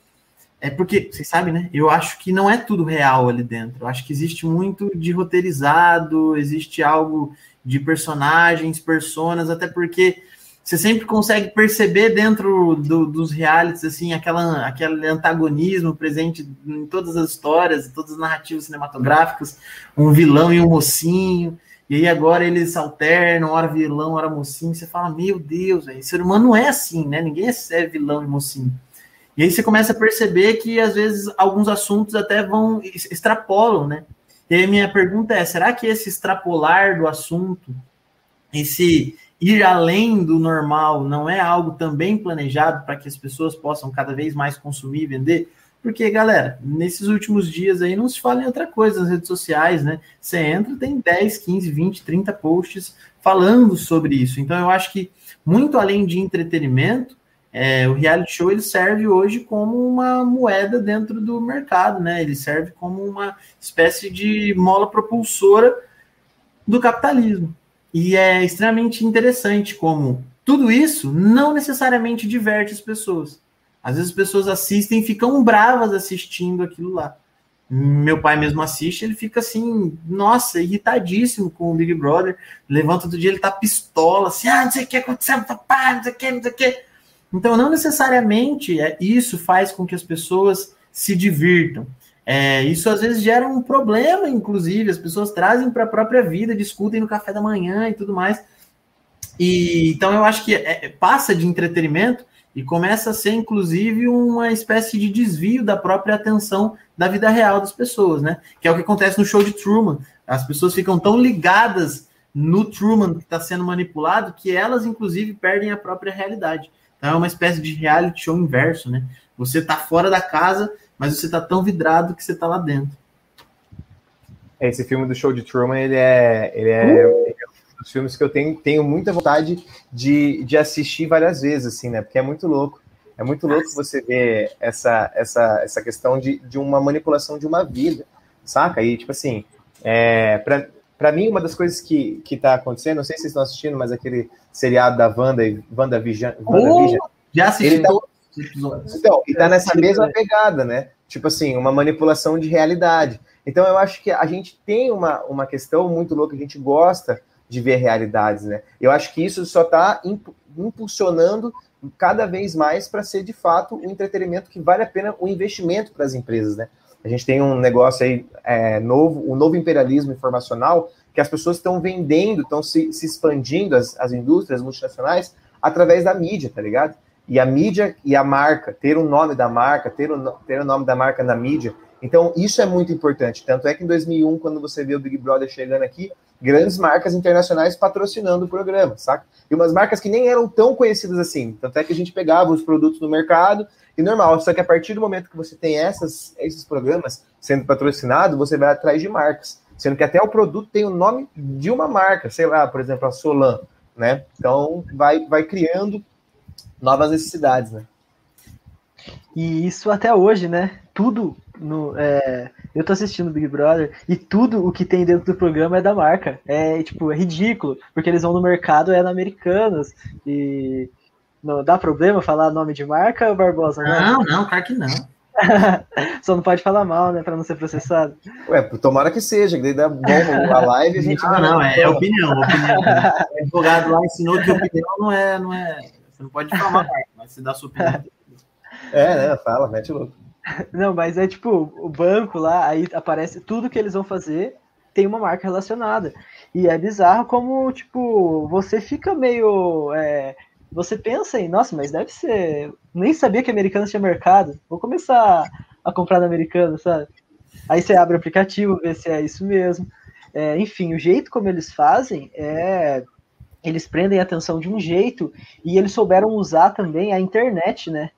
é 0.66 0.70
porque, 0.72 1.10
vocês 1.12 1.28
sabem, 1.28 1.54
né? 1.54 1.70
Eu 1.72 1.90
acho 1.92 2.18
que 2.18 2.32
não 2.32 2.50
é 2.50 2.58
tudo 2.58 2.84
real 2.84 3.30
ali 3.30 3.44
dentro. 3.44 3.78
Eu 3.82 3.88
acho 3.88 4.06
que 4.06 4.12
existe 4.12 4.46
muito 4.48 4.92
de 4.96 5.12
roteirizado, 5.12 6.36
existe 6.36 6.82
algo 6.82 7.36
de 7.64 7.80
personagens, 7.80 8.80
personas, 8.80 9.50
até 9.50 9.68
porque 9.68 10.24
você 10.64 10.80
sempre 10.80 11.06
consegue 11.06 11.50
perceber 11.50 12.10
dentro 12.16 12.76
do, 12.76 13.06
dos 13.06 13.32
realities, 13.32 13.84
assim, 13.84 14.14
aquela, 14.14 14.66
aquele 14.66 15.06
antagonismo 15.06 15.96
presente 15.96 16.50
em 16.66 16.88
todas 16.88 17.16
as 17.16 17.30
histórias, 17.30 17.92
todas 17.94 18.14
as 18.14 18.18
narrativas 18.18 18.64
cinematográficas, 18.64 19.60
um 19.96 20.12
vilão 20.12 20.52
e 20.52 20.60
um 20.60 20.68
mocinho, 20.68 21.60
e 21.88 21.98
aí 21.98 22.08
agora 22.08 22.44
eles 22.44 22.76
alternam, 22.76 23.52
hora 23.52 23.68
vilão, 23.68 24.14
hora 24.14 24.28
mocinho, 24.28 24.74
você 24.74 24.88
fala, 24.88 25.14
meu 25.14 25.38
Deus, 25.38 25.86
véio, 25.86 26.02
ser 26.02 26.20
humano 26.20 26.46
não 26.46 26.56
é 26.56 26.68
assim, 26.68 27.08
né? 27.08 27.22
Ninguém 27.22 27.48
é 27.48 27.86
vilão 27.86 28.24
e 28.24 28.28
mocinho. 28.28 28.74
E 29.38 29.44
aí 29.44 29.52
você 29.52 29.62
começa 29.62 29.92
a 29.92 29.96
perceber 29.96 30.56
que 30.56 30.80
às 30.80 30.96
vezes 30.96 31.32
alguns 31.38 31.68
assuntos 31.68 32.16
até 32.16 32.42
vão 32.42 32.82
extrapolam, 32.84 33.88
né? 33.88 34.04
E 34.50 34.56
aí 34.56 34.68
minha 34.68 34.92
pergunta 34.92 35.34
é: 35.34 35.44
será 35.44 35.74
que 35.74 35.88
esse 35.88 36.08
extrapolar 36.08 36.98
do 36.98 37.08
assunto, 37.08 37.76
esse 38.54 39.18
ir 39.42 39.64
além 39.64 40.24
do 40.24 40.40
normal, 40.40 41.04
não 41.04 41.30
é 41.30 41.40
algo 41.40 41.72
também 41.72 42.18
planejado 42.18 42.86
para 42.86 42.96
que 42.96 43.08
as 43.08 43.18
pessoas 43.18 43.56
possam 43.56 43.92
cada 43.92 44.14
vez 44.14 44.34
mais 44.34 44.58
consumir 44.58 45.04
e 45.04 45.08
vender? 45.08 45.52
Porque, 45.84 46.10
galera, 46.10 46.58
nesses 46.64 47.08
últimos 47.08 47.52
dias 47.52 47.80
aí 47.82 47.96
não 47.96 48.10
se 48.10 48.20
fala 48.20 48.42
em 48.42 48.48
outra 48.48 48.66
coisa 48.66 49.02
nas 49.02 49.10
redes 49.10 49.28
sociais, 49.28 49.84
né? 49.84 50.00
Você 50.20 50.40
entra, 50.40 50.76
tem 50.76 51.00
10, 51.00 51.38
15, 51.38 51.70
20, 51.70 52.04
30 52.04 52.34
posts 52.34 52.96
falando 53.22 53.78
sobre 53.78 54.16
isso. 54.16 54.40
Então, 54.40 54.58
eu 54.60 54.70
acho 54.70 54.92
que, 54.92 55.12
muito 55.46 55.78
além 55.78 56.06
de 56.06 56.18
entretenimento, 56.18 57.16
é, 57.58 57.88
o 57.88 57.94
reality 57.94 58.34
show 58.34 58.52
ele 58.52 58.62
serve 58.62 59.08
hoje 59.08 59.40
como 59.40 59.88
uma 59.88 60.26
moeda 60.26 60.78
dentro 60.78 61.22
do 61.22 61.40
mercado, 61.40 62.04
né? 62.04 62.22
Ele 62.22 62.36
serve 62.36 62.72
como 62.72 63.02
uma 63.02 63.38
espécie 63.58 64.10
de 64.10 64.54
mola 64.58 64.92
propulsora 64.92 65.74
do 66.68 66.82
capitalismo. 66.82 67.56
E 67.94 68.14
é 68.18 68.44
extremamente 68.44 69.06
interessante 69.06 69.74
como 69.74 70.22
tudo 70.44 70.70
isso 70.70 71.14
não 71.14 71.54
necessariamente 71.54 72.28
diverte 72.28 72.74
as 72.74 72.82
pessoas. 72.82 73.40
Às 73.82 73.96
vezes 73.96 74.10
as 74.10 74.16
pessoas 74.16 74.50
assistem 74.50 75.00
e 75.00 75.06
ficam 75.06 75.42
bravas 75.42 75.94
assistindo 75.94 76.62
aquilo 76.62 76.94
lá. 76.94 77.16
Meu 77.70 78.20
pai 78.20 78.36
mesmo 78.36 78.62
assiste, 78.62 79.06
ele 79.06 79.16
fica 79.16 79.40
assim, 79.40 79.98
nossa, 80.06 80.62
irritadíssimo 80.62 81.50
com 81.50 81.72
o 81.72 81.76
Big 81.76 81.94
Brother. 81.94 82.36
Levanta 82.68 83.08
do 83.08 83.18
dia, 83.18 83.30
ele 83.30 83.40
tá 83.40 83.50
pistola, 83.50 84.28
assim, 84.28 84.50
ah, 84.50 84.66
não 84.66 84.72
sei 84.72 84.84
o 84.84 84.88
que 84.88 84.98
aconteceu, 84.98 85.42
papai, 85.44 85.96
não 85.96 86.04
sei 86.04 86.12
o 86.12 86.16
que, 86.16 86.32
não 86.32 86.42
sei 86.42 86.52
o 86.52 86.54
que. 86.54 86.95
Então, 87.34 87.58
não 87.58 87.70
necessariamente 87.70 88.80
é, 88.80 88.98
isso 89.00 89.38
faz 89.38 89.72
com 89.72 89.86
que 89.86 89.96
as 89.96 90.04
pessoas 90.04 90.76
se 90.92 91.16
divirtam. 91.16 91.86
É, 92.26 92.64
isso 92.64 92.90
às 92.90 93.02
vezes 93.02 93.22
gera 93.22 93.48
um 93.48 93.62
problema, 93.62 94.28
inclusive, 94.28 94.90
as 94.90 94.98
pessoas 94.98 95.32
trazem 95.32 95.70
para 95.70 95.84
a 95.84 95.88
própria 95.88 96.24
vida, 96.24 96.56
discutem 96.56 97.00
no 97.00 97.08
café 97.08 97.32
da 97.32 97.42
manhã 97.42 97.88
e 97.88 97.94
tudo 97.94 98.14
mais. 98.14 98.44
E 99.40 99.92
então 99.92 100.14
eu 100.14 100.24
acho 100.24 100.44
que 100.44 100.56
é, 100.56 100.86
é, 100.86 100.90
passa 100.90 101.36
de 101.36 101.46
entretenimento 101.46 102.26
e 102.56 102.64
começa 102.64 103.10
a 103.10 103.14
ser, 103.14 103.32
inclusive, 103.32 104.08
uma 104.08 104.52
espécie 104.52 104.98
de 104.98 105.10
desvio 105.10 105.64
da 105.64 105.76
própria 105.76 106.16
atenção 106.16 106.78
da 106.98 107.08
vida 107.08 107.30
real 107.30 107.60
das 107.60 107.74
pessoas, 107.74 108.22
né? 108.22 108.38
Que 108.62 108.68
é 108.68 108.72
o 108.72 108.76
que 108.76 108.82
acontece 108.82 109.20
no 109.20 109.26
show 109.26 109.44
de 109.44 109.52
Truman. 109.52 110.00
As 110.26 110.48
pessoas 110.48 110.74
ficam 110.74 110.98
tão 110.98 111.20
ligadas 111.20 112.08
no 112.34 112.66
Truman 112.66 113.14
que 113.16 113.24
está 113.24 113.40
sendo 113.40 113.64
manipulado 113.64 114.34
que 114.34 114.56
elas, 114.56 114.86
inclusive, 114.86 115.34
perdem 115.34 115.72
a 115.72 115.78
própria 115.78 116.14
realidade. 116.14 116.72
Então 117.06 117.14
é 117.14 117.18
uma 117.18 117.28
espécie 117.28 117.62
de 117.62 117.72
reality 117.76 118.24
show 118.24 118.36
inverso, 118.36 118.90
né? 118.90 119.04
Você 119.38 119.62
tá 119.62 119.78
fora 119.78 120.10
da 120.10 120.20
casa, 120.20 120.74
mas 120.98 121.16
você 121.16 121.30
tá 121.30 121.40
tão 121.40 121.62
vidrado 121.62 122.16
que 122.16 122.24
você 122.24 122.34
tá 122.34 122.48
lá 122.48 122.58
dentro. 122.58 122.98
Esse 124.60 124.84
filme 124.84 125.08
do 125.08 125.14
show 125.14 125.32
de 125.32 125.44
Truman, 125.44 125.80
ele 125.80 125.96
é, 125.96 126.52
ele 126.56 126.70
é, 126.72 127.06
uh! 127.06 127.26
ele 127.28 127.36
é 127.40 127.48
um 127.48 127.84
dos 127.84 127.92
filmes 127.92 128.18
que 128.18 128.24
eu 128.24 128.30
tenho, 128.30 128.56
tenho 128.56 128.84
muita 128.84 129.14
vontade 129.14 129.64
de, 129.94 130.44
de 130.46 130.58
assistir 130.58 131.06
várias 131.06 131.42
vezes, 131.42 131.76
assim, 131.76 131.92
né? 131.92 132.02
Porque 132.02 132.18
é 132.18 132.24
muito 132.24 132.48
louco. 132.48 132.82
É 133.16 133.24
muito 133.24 133.46
louco 133.46 133.70
você 133.76 134.02
ver 134.02 134.54
essa, 134.60 135.12
essa, 135.14 135.62
essa 135.64 135.84
questão 135.84 136.20
de, 136.20 136.40
de 136.40 136.58
uma 136.58 136.82
manipulação 136.82 137.38
de 137.38 137.46
uma 137.46 137.64
vida, 137.64 138.04
saca? 138.44 138.82
E, 138.82 138.98
tipo 138.98 139.12
assim, 139.12 139.46
é, 139.84 140.40
pra, 140.40 140.68
para 140.98 141.12
mim, 141.12 141.28
uma 141.28 141.42
das 141.42 141.54
coisas 141.54 141.82
que, 141.82 142.22
que 142.24 142.38
tá 142.38 142.54
acontecendo, 142.54 142.98
não 142.98 143.04
sei 143.04 143.16
se 143.18 143.24
vocês 143.24 143.32
estão 143.32 143.44
assistindo, 143.44 143.78
mas 143.78 143.92
aquele 143.92 144.30
seriado 144.52 144.98
da 144.98 145.08
Wanda, 145.08 145.44
Wanda 145.76 146.00
Vision. 146.00 146.32
Wanda 146.46 146.72
oh, 146.72 147.10
já 147.34 147.50
assisti 147.50 147.82
tá, 147.82 147.90
Então, 148.96 149.24
e 149.28 149.34
tá 149.34 149.50
nessa 149.50 149.78
mesma 149.78 150.10
pegada, 150.12 150.64
né? 150.64 150.90
Tipo 151.08 151.28
assim, 151.28 151.58
uma 151.58 151.72
manipulação 151.72 152.40
de 152.40 152.48
realidade. 152.48 153.20
Então, 153.46 153.68
eu 153.68 153.78
acho 153.78 154.02
que 154.02 154.10
a 154.10 154.26
gente 154.26 154.60
tem 154.66 154.92
uma, 154.92 155.22
uma 155.26 155.46
questão 155.46 155.90
muito 155.90 156.16
louca, 156.16 156.36
a 156.36 156.40
gente 156.40 156.58
gosta 156.58 157.22
de 157.48 157.62
ver 157.62 157.76
realidades, 157.76 158.46
né? 158.46 158.64
Eu 158.80 158.90
acho 158.90 159.14
que 159.14 159.24
isso 159.24 159.46
só 159.46 159.62
está 159.62 160.02
impulsionando 160.58 161.54
cada 161.98 162.26
vez 162.26 162.56
mais 162.56 162.88
para 162.88 163.04
ser 163.04 163.24
de 163.24 163.34
fato 163.34 163.76
o 163.76 163.80
um 163.80 163.92
entretenimento 163.92 164.50
que 164.50 164.60
vale 164.60 164.82
a 164.82 164.88
pena 164.88 165.14
o 165.20 165.28
investimento 165.28 165.92
para 165.92 166.06
as 166.06 166.14
empresas, 166.14 166.56
né? 166.56 166.70
A 167.06 167.08
gente 167.08 167.24
tem 167.24 167.40
um 167.40 167.60
negócio 167.60 168.04
aí 168.04 168.26
é, 168.44 168.80
novo, 168.80 169.20
o 169.20 169.34
um 169.34 169.36
novo 169.36 169.56
imperialismo 169.56 170.12
informacional, 170.12 170.90
que 171.14 171.22
as 171.22 171.30
pessoas 171.30 171.58
estão 171.58 171.80
vendendo, 171.80 172.42
estão 172.42 172.64
se, 172.64 172.92
se, 172.92 173.06
expandindo, 173.06 173.76
as, 173.76 173.96
as 174.00 174.12
indústrias 174.12 174.60
multinacionais, 174.60 175.36
através 175.62 176.04
da 176.04 176.16
mídia, 176.16 176.52
tá 176.54 176.64
ligado? 176.64 176.96
E 177.28 177.40
a 177.40 177.46
mídia 177.46 177.96
e 178.04 178.16
a 178.16 178.24
marca, 178.24 178.74
ter 178.74 178.98
o 178.98 179.04
nome 179.04 179.36
da 179.36 179.48
marca, 179.48 179.88
ter 179.92 180.12
o, 180.12 180.32
ter 180.48 180.60
o 180.60 180.66
nome 180.66 180.84
da 180.84 180.96
marca 180.96 181.24
na 181.24 181.36
mídia. 181.36 181.76
Então, 182.06 182.32
isso 182.38 182.62
é 182.62 182.68
muito 182.68 182.92
importante. 182.92 183.44
Tanto 183.44 183.68
é 183.68 183.74
que 183.74 183.84
em 183.84 183.88
2001, 183.88 184.38
quando 184.38 184.62
você 184.62 184.86
vê 184.86 184.94
o 184.94 185.00
Big 185.00 185.18
Brother 185.18 185.50
chegando 185.50 185.82
aqui, 185.82 186.12
grandes 186.40 186.78
marcas 186.78 187.16
internacionais 187.16 187.76
patrocinando 187.76 188.46
o 188.46 188.48
programa, 188.48 188.96
saca? 188.96 189.26
E 189.50 189.56
umas 189.56 189.74
marcas 189.74 190.00
que 190.00 190.08
nem 190.08 190.28
eram 190.28 190.48
tão 190.48 190.76
conhecidas 190.76 191.18
assim. 191.18 191.54
Tanto 191.60 191.80
é 191.80 191.84
que 191.84 191.92
a 191.92 191.96
gente 191.96 192.12
pegava 192.12 192.52
os 192.52 192.62
produtos 192.62 193.02
no 193.02 193.10
mercado 193.10 193.66
e 193.98 194.04
normal. 194.04 194.40
Só 194.40 194.54
que 194.54 194.62
a 194.62 194.64
partir 194.64 194.94
do 194.94 195.02
momento 195.02 195.32
que 195.32 195.36
você 195.36 195.56
tem 195.56 195.80
essas, 195.80 196.36
esses 196.38 196.64
programas 196.64 197.26
sendo 197.42 197.66
patrocinados, 197.66 198.38
você 198.38 198.56
vai 198.56 198.70
atrás 198.70 199.02
de 199.02 199.10
marcas. 199.10 199.60
Sendo 199.76 199.96
que 199.96 200.04
até 200.04 200.22
o 200.22 200.28
produto 200.28 200.70
tem 200.72 200.86
o 200.86 200.92
nome 200.92 201.28
de 201.36 201.72
uma 201.72 201.88
marca, 201.88 202.30
sei 202.30 202.46
lá, 202.46 202.68
por 202.68 202.80
exemplo, 202.80 203.08
a 203.08 203.12
Solan, 203.12 203.62
né? 203.98 204.26
Então 204.38 204.84
vai, 204.94 205.26
vai 205.26 205.42
criando 205.42 206.06
novas 206.80 207.10
necessidades, 207.10 207.72
né? 207.72 207.84
E 209.36 209.66
isso 209.66 209.90
até 209.90 210.14
hoje, 210.14 210.48
né? 210.48 210.80
Tudo 210.94 211.36
no, 211.60 211.98
é, 211.98 212.52
eu 212.74 212.84
tô 212.84 212.94
assistindo 212.94 213.32
Big 213.32 213.48
Brother 213.48 213.92
e 214.08 214.16
tudo 214.16 214.66
o 214.66 214.72
que 214.72 214.86
tem 214.86 215.06
dentro 215.06 215.26
do 215.26 215.38
programa 215.38 215.78
é 215.78 215.82
da 215.82 215.94
marca. 215.94 216.40
É 216.46 216.82
tipo, 216.84 217.12
é 217.12 217.16
ridículo, 217.16 217.78
porque 217.94 218.10
eles 218.10 218.24
vão 218.24 218.34
no 218.34 218.42
mercado, 218.42 218.92
é 218.92 219.02
na 219.02 219.10
Americanas. 219.10 219.94
E 220.26 220.90
não 221.44 221.64
dá 221.64 221.78
problema 221.78 222.22
falar 222.22 222.52
nome 222.52 222.74
de 222.74 222.86
marca, 222.86 223.34
Barbosa? 223.34 223.84
Não, 223.84 224.24
não, 224.24 224.24
não 224.24 224.50
claro 224.50 224.64
que 224.64 224.74
não. 224.74 224.88
Só 226.24 226.36
não 226.36 226.42
pode 226.42 226.64
falar 226.64 226.86
mal, 226.86 227.12
né, 227.12 227.22
para 227.22 227.36
não 227.36 227.44
ser 227.44 227.56
processado. 227.56 228.16
Ué, 228.48 228.62
tomara 228.62 229.12
que 229.12 229.20
seja, 229.20 229.58
que 229.58 229.64
daí 229.64 229.74
dá 229.74 229.90
bom 229.90 230.54
a 230.54 230.60
live 230.60 230.98
a 230.98 231.02
gente. 231.02 231.22
Não, 231.24 231.42
não, 231.42 231.62
é, 231.62 231.80
é 231.80 231.88
opinião, 231.88 232.32
opinião. 232.32 232.82
O 233.36 233.42
advogado 233.42 233.92
lá 233.92 234.00
ensinou 234.04 234.42
que 234.42 234.52
opinião 234.52 234.96
não 234.98 235.12
é, 235.12 235.40
não 235.40 235.54
é. 235.54 235.82
Você 236.12 236.24
não 236.24 236.30
pode 236.30 236.58
falar, 236.58 236.88
mas 237.16 237.32
você 237.32 237.42
dá 237.42 237.54
sua 237.54 237.70
opinião. 237.70 238.04
É, 238.92 239.30
né? 239.30 239.38
Fala, 239.44 239.68
mete 239.68 239.92
louco. 239.92 240.25
Não, 240.72 240.94
mas 240.94 241.18
é 241.18 241.28
tipo, 241.28 241.72
o 241.78 241.90
banco 241.90 242.38
lá, 242.38 242.68
aí 242.68 242.88
aparece 242.94 243.42
tudo 243.42 243.70
que 243.70 243.80
eles 243.80 243.94
vão 243.94 244.04
fazer, 244.04 244.56
tem 244.94 245.08
uma 245.08 245.20
marca 245.20 245.48
relacionada. 245.48 246.14
E 246.54 246.68
é 246.68 246.78
bizarro 246.78 247.26
como, 247.26 247.72
tipo, 247.72 248.48
você 248.48 248.80
fica 248.80 249.14
meio. 249.14 249.94
É, 249.94 250.36
você 250.72 250.98
pensa 250.98 251.40
em, 251.40 251.50
nossa, 251.50 251.76
mas 251.76 251.92
deve 251.92 252.12
ser. 252.12 252.72
Nem 252.94 253.14
sabia 253.14 253.44
que 253.44 253.52
americano 253.52 253.88
tinha 253.88 254.00
mercado. 254.00 254.60
Vou 254.70 254.80
começar 254.80 255.50
a 255.84 255.92
comprar 255.92 256.20
no 256.20 256.26
americano, 256.26 256.78
sabe? 256.78 257.08
Aí 257.68 257.82
você 257.82 257.96
abre 257.96 258.16
o 258.16 258.20
aplicativo, 258.20 258.80
vê 258.82 258.94
se 258.94 259.10
é 259.10 259.22
isso 259.22 259.46
mesmo. 259.46 259.88
É, 260.34 260.58
enfim, 260.58 260.94
o 260.94 261.00
jeito 261.00 261.32
como 261.32 261.50
eles 261.50 261.74
fazem 261.74 262.32
é. 262.36 263.04
Eles 263.64 263.88
prendem 263.88 264.20
a 264.20 264.24
atenção 264.24 264.60
de 264.60 264.70
um 264.70 264.80
jeito 264.80 265.34
e 265.64 265.78
eles 265.80 265.92
souberam 265.92 266.30
usar 266.30 266.70
também 266.70 267.14
a 267.14 267.20
internet, 267.20 267.90
né? 267.90 268.12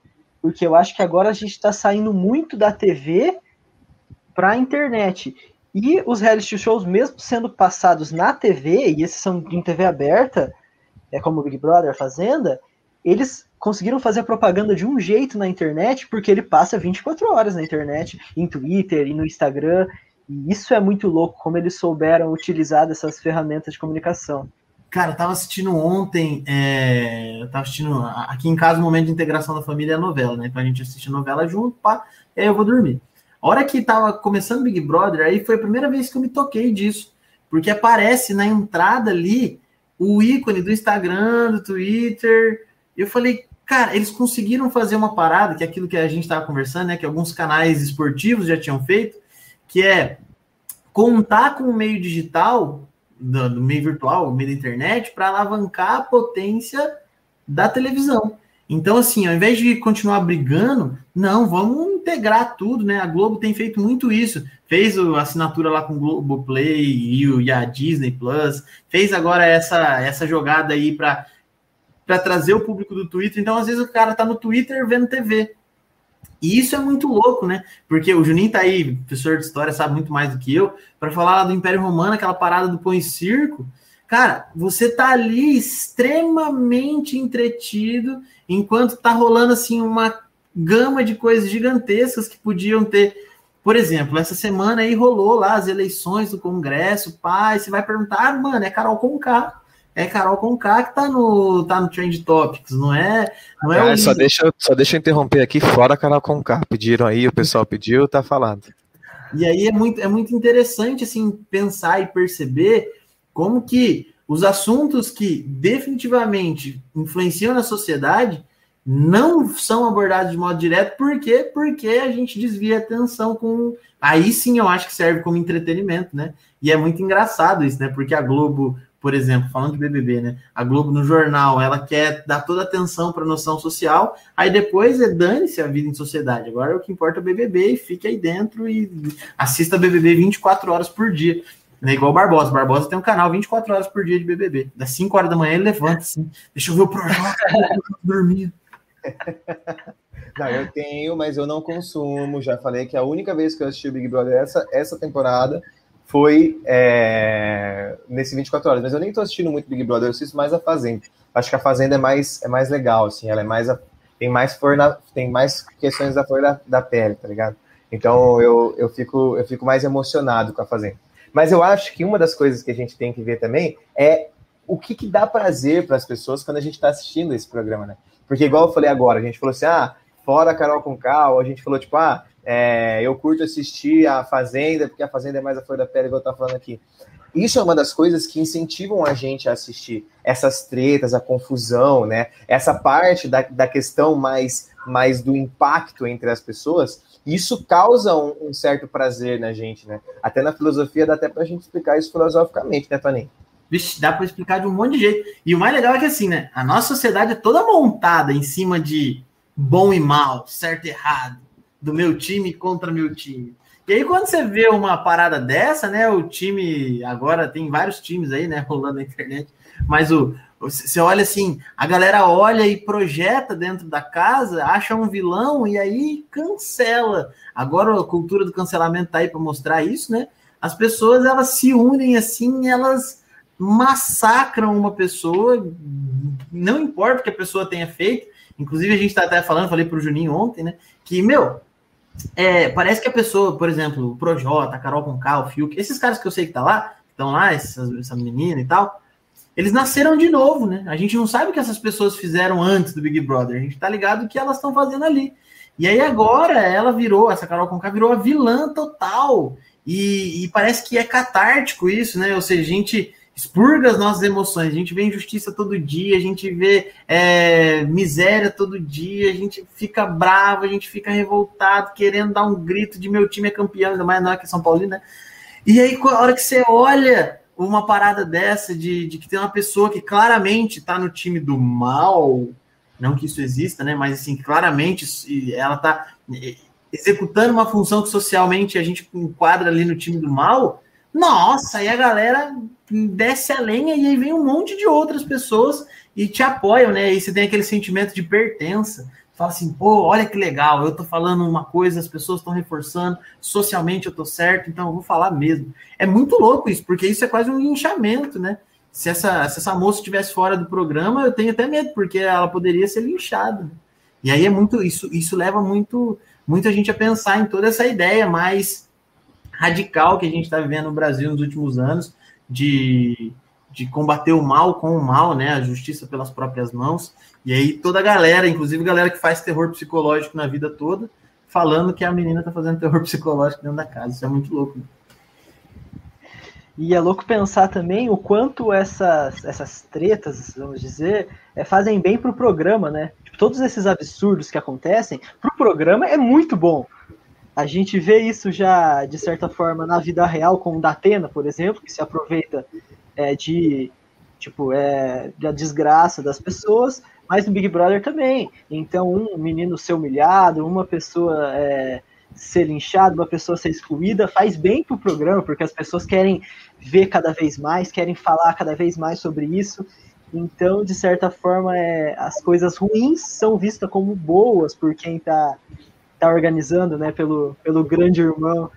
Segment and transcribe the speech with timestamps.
[0.47, 3.37] Porque eu acho que agora a gente está saindo muito da TV
[4.33, 5.35] para a internet.
[5.75, 10.53] E os reality shows, mesmo sendo passados na TV, e esses são em TV aberta,
[11.11, 12.61] é como o Big Brother, Fazenda,
[13.03, 17.61] eles conseguiram fazer propaganda de um jeito na internet, porque ele passa 24 horas na
[17.61, 19.85] internet, em Twitter e no Instagram.
[20.29, 24.47] E isso é muito louco, como eles souberam utilizar dessas ferramentas de comunicação.
[24.89, 29.11] Cara, eu tava assistindo ontem, é, eu tava assistindo aqui em casa o momento de
[29.11, 30.47] integração da família é a novela, né?
[30.47, 33.01] Então a gente assiste a novela junto, pá, e aí eu vou dormir.
[33.41, 36.29] A hora que tava começando Big Brother, aí foi a primeira vez que eu me
[36.29, 37.13] toquei disso,
[37.49, 39.59] porque aparece na entrada ali
[39.99, 42.65] o ícone do Instagram, do Twitter.
[42.95, 46.45] Eu falei, cara, eles conseguiram fazer uma parada, que é aquilo que a gente tava
[46.45, 46.97] conversando, né?
[46.97, 49.17] Que alguns canais esportivos já tinham feito,
[49.67, 50.19] que é
[50.93, 52.87] contar com o meio digital
[53.19, 56.95] do, do meio virtual, meio da internet, para alavancar a potência
[57.47, 58.37] da televisão.
[58.69, 62.99] Então, assim, ao invés de continuar brigando, não, vamos integrar tudo, né?
[62.99, 64.45] A Globo tem feito muito isso.
[64.67, 70.27] Fez a assinatura lá com o Globoplay e, a Disney Plus, fez agora essa, essa
[70.27, 71.25] jogada aí para
[72.05, 73.41] trazer o público do Twitter.
[73.41, 75.55] Então, às vezes, o cara tá no Twitter vendo TV.
[76.41, 77.63] E isso é muito louco, né?
[77.87, 81.11] Porque o Juninho tá aí, professor de história, sabe muito mais do que eu, para
[81.11, 83.67] falar do Império Romano, aquela parada do pão e circo.
[84.07, 90.13] Cara, você tá ali extremamente entretido, enquanto tá rolando assim uma
[90.55, 93.15] gama de coisas gigantescas que podiam ter.
[93.63, 98.27] Por exemplo, essa semana aí rolou lá as eleições do Congresso, pai, você vai perguntar,
[98.27, 99.61] ah, mano, é Carol Conká
[99.97, 103.31] é Carol Conká que tá no, tá no Trend Topics, não é?
[103.63, 106.61] Não é ah, só, deixa, só deixa eu interromper aqui, fora Carol Conká.
[106.69, 108.65] Pediram aí, o pessoal pediu, tá falando.
[109.33, 112.91] E aí é muito, é muito interessante assim, pensar e perceber
[113.33, 118.45] como que os assuntos que definitivamente influenciam na sociedade
[118.85, 121.49] não são abordados de modo direto, por quê?
[121.51, 123.75] Porque a gente desvia a atenção com.
[123.99, 126.35] Aí sim eu acho que serve como entretenimento, né?
[126.61, 127.87] E é muito engraçado isso, né?
[127.87, 128.77] Porque a Globo
[129.07, 130.37] por exemplo, falando de BBB, né?
[130.53, 134.49] A Globo no jornal, ela quer dar toda a atenção para a noção social, aí
[134.49, 136.49] depois é dane-se a vida em sociedade.
[136.49, 138.91] Agora o que importa é o BBB e fique aí dentro e
[139.37, 141.41] assista BBB 24 horas por dia.
[141.81, 142.51] É igual o Barbosa.
[142.51, 144.71] Barbosa tem um canal 24 horas por dia de BBB.
[144.75, 147.33] Das 5 horas da manhã ele levanta assim, deixa eu ver o programa,
[148.03, 148.51] dormindo.
[150.37, 152.41] Não, eu tenho, mas eu não consumo.
[152.41, 155.63] Já falei que a única vez que eu assisti o Big Brother essa, essa temporada
[156.07, 158.81] foi é, nesse 24 horas.
[158.81, 161.03] Mas eu nem tô assistindo muito Big Brother, eu assisto mais a Fazenda.
[161.35, 163.69] Acho que a Fazenda é mais, é mais legal, assim, ela é mais.
[163.69, 163.77] A,
[164.17, 167.55] tem mais flor na, tem mais questões da flor da, da pele, tá ligado?
[167.91, 170.95] Então eu, eu, fico, eu fico mais emocionado com a Fazenda.
[171.31, 174.29] Mas eu acho que uma das coisas que a gente tem que ver também é
[174.65, 177.85] o que, que dá prazer para as pessoas quando a gente está assistindo esse programa,
[177.85, 177.97] né?
[178.27, 181.43] Porque, igual eu falei agora, a gente falou assim, ah, fora Carol com Cal, a
[181.43, 185.57] gente falou, tipo, ah, É, eu curto assistir a Fazenda, porque a Fazenda é mais
[185.57, 186.79] a flor da pele, igual eu tava falando aqui.
[187.35, 192.05] Isso é uma das coisas que incentivam a gente a assistir essas tretas, a confusão,
[192.05, 192.27] né?
[192.47, 198.33] Essa parte da, da questão mais, mais do impacto entre as pessoas, isso causa um,
[198.41, 199.99] um certo prazer na gente, né?
[200.23, 203.29] Até na filosofia dá até pra gente explicar isso filosoficamente, né, Toninho?
[203.69, 205.29] Vixe, dá para explicar de um monte de jeito.
[205.45, 206.49] E o mais legal é que assim, né?
[206.55, 209.21] A nossa sociedade é toda montada em cima de
[209.53, 211.46] bom e mal, certo e errado,
[211.81, 213.55] do meu time contra meu time.
[213.87, 216.09] E aí, quando você vê uma parada dessa, né?
[216.09, 218.59] O time agora tem vários times aí, né?
[218.67, 219.47] Rolando na internet,
[219.87, 225.07] mas o você olha assim, a galera olha e projeta dentro da casa, acha um
[225.07, 227.31] vilão e aí cancela.
[227.53, 230.27] Agora a cultura do cancelamento tá aí para mostrar isso, né?
[230.59, 233.23] As pessoas elas se unem assim, elas
[233.57, 235.63] massacram uma pessoa,
[236.51, 238.27] não importa o que a pessoa tenha feito.
[238.57, 240.75] Inclusive, a gente está até falando, falei para o Juninho ontem, né?
[241.05, 241.61] Que, meu,
[242.35, 245.97] é, parece que a pessoa, por exemplo, o Projota, a Carol Conká, o Fiuk, esses
[245.99, 249.01] caras que eu sei que tá lá, estão lá, essa, menina e tal,
[249.55, 250.85] eles nasceram de novo, né?
[250.87, 253.77] A gente não sabe o que essas pessoas fizeram antes do Big Brother, a gente
[253.77, 255.33] tá ligado o que elas estão fazendo ali.
[255.79, 259.57] E aí agora ela virou, essa Carol Conká virou a vilã total.
[259.85, 262.35] E, e parece que é catártico isso, né?
[262.35, 264.69] Ou seja, a gente expurga as nossas emoções.
[264.69, 269.63] A gente vê injustiça todo dia, a gente vê é, miséria todo dia, a gente
[269.75, 273.91] fica bravo, a gente fica revoltado, querendo dar um grito de meu time é campeão,
[273.91, 275.03] ainda mais não é que é São Paulo, né?
[275.67, 279.51] E aí, a hora que você olha uma parada dessa, de, de que tem uma
[279.51, 282.47] pessoa que claramente está no time do mal,
[282.99, 283.93] não que isso exista, né?
[283.93, 285.05] Mas assim, claramente
[285.53, 286.55] ela está é,
[286.91, 290.81] executando uma função que socialmente a gente enquadra ali no time do mal
[291.13, 292.55] nossa, aí a galera
[292.89, 297.13] desce a lenha e aí vem um monte de outras pessoas e te apoiam, né?
[297.13, 299.09] E você tem aquele sentimento de pertença.
[299.33, 303.19] Fala assim, pô, olha que legal, eu tô falando uma coisa, as pessoas estão reforçando,
[303.39, 305.71] socialmente eu tô certo, então eu vou falar mesmo.
[305.99, 308.57] É muito louco isso, porque isso é quase um linchamento, né?
[308.91, 312.47] Se essa, se essa moça estivesse fora do programa, eu tenho até medo, porque ela
[312.47, 313.69] poderia ser linchada.
[314.23, 316.17] E aí é muito, isso, isso leva muito,
[316.47, 318.86] muita gente a pensar em toda essa ideia mais
[319.57, 322.15] radical que a gente está vivendo no Brasil nos últimos anos,
[322.49, 323.33] de,
[323.71, 325.53] de combater o mal com o mal, né?
[325.53, 327.13] A justiça pelas próprias mãos.
[327.45, 331.09] E aí toda a galera, inclusive a galera que faz terror psicológico na vida toda,
[331.47, 334.13] falando que a menina tá fazendo terror psicológico dentro da casa.
[334.13, 334.77] Isso é muito louco.
[334.77, 334.85] Né?
[336.77, 342.19] E é louco pensar também o quanto essas, essas tretas, vamos dizer, é, fazem bem
[342.19, 343.11] pro programa, né?
[343.23, 346.85] Tipo, todos esses absurdos que acontecem, pro programa é muito bom.
[347.57, 351.47] A gente vê isso já, de certa forma, na vida real, com o Datena, por
[351.47, 352.63] exemplo, que se aproveita
[353.15, 353.91] é, de,
[354.37, 358.51] tipo, é, da desgraça das pessoas, mas no Big Brother também.
[358.69, 362.03] Então, um menino ser humilhado, uma pessoa é,
[362.35, 366.43] ser linchada, uma pessoa ser excluída, faz bem pro programa, porque as pessoas querem
[366.79, 369.83] ver cada vez mais, querem falar cada vez mais sobre isso.
[370.31, 375.57] Então, de certa forma, é, as coisas ruins são vistas como boas por quem está
[376.17, 378.69] está organizando, né, pelo, pelo grande irmão.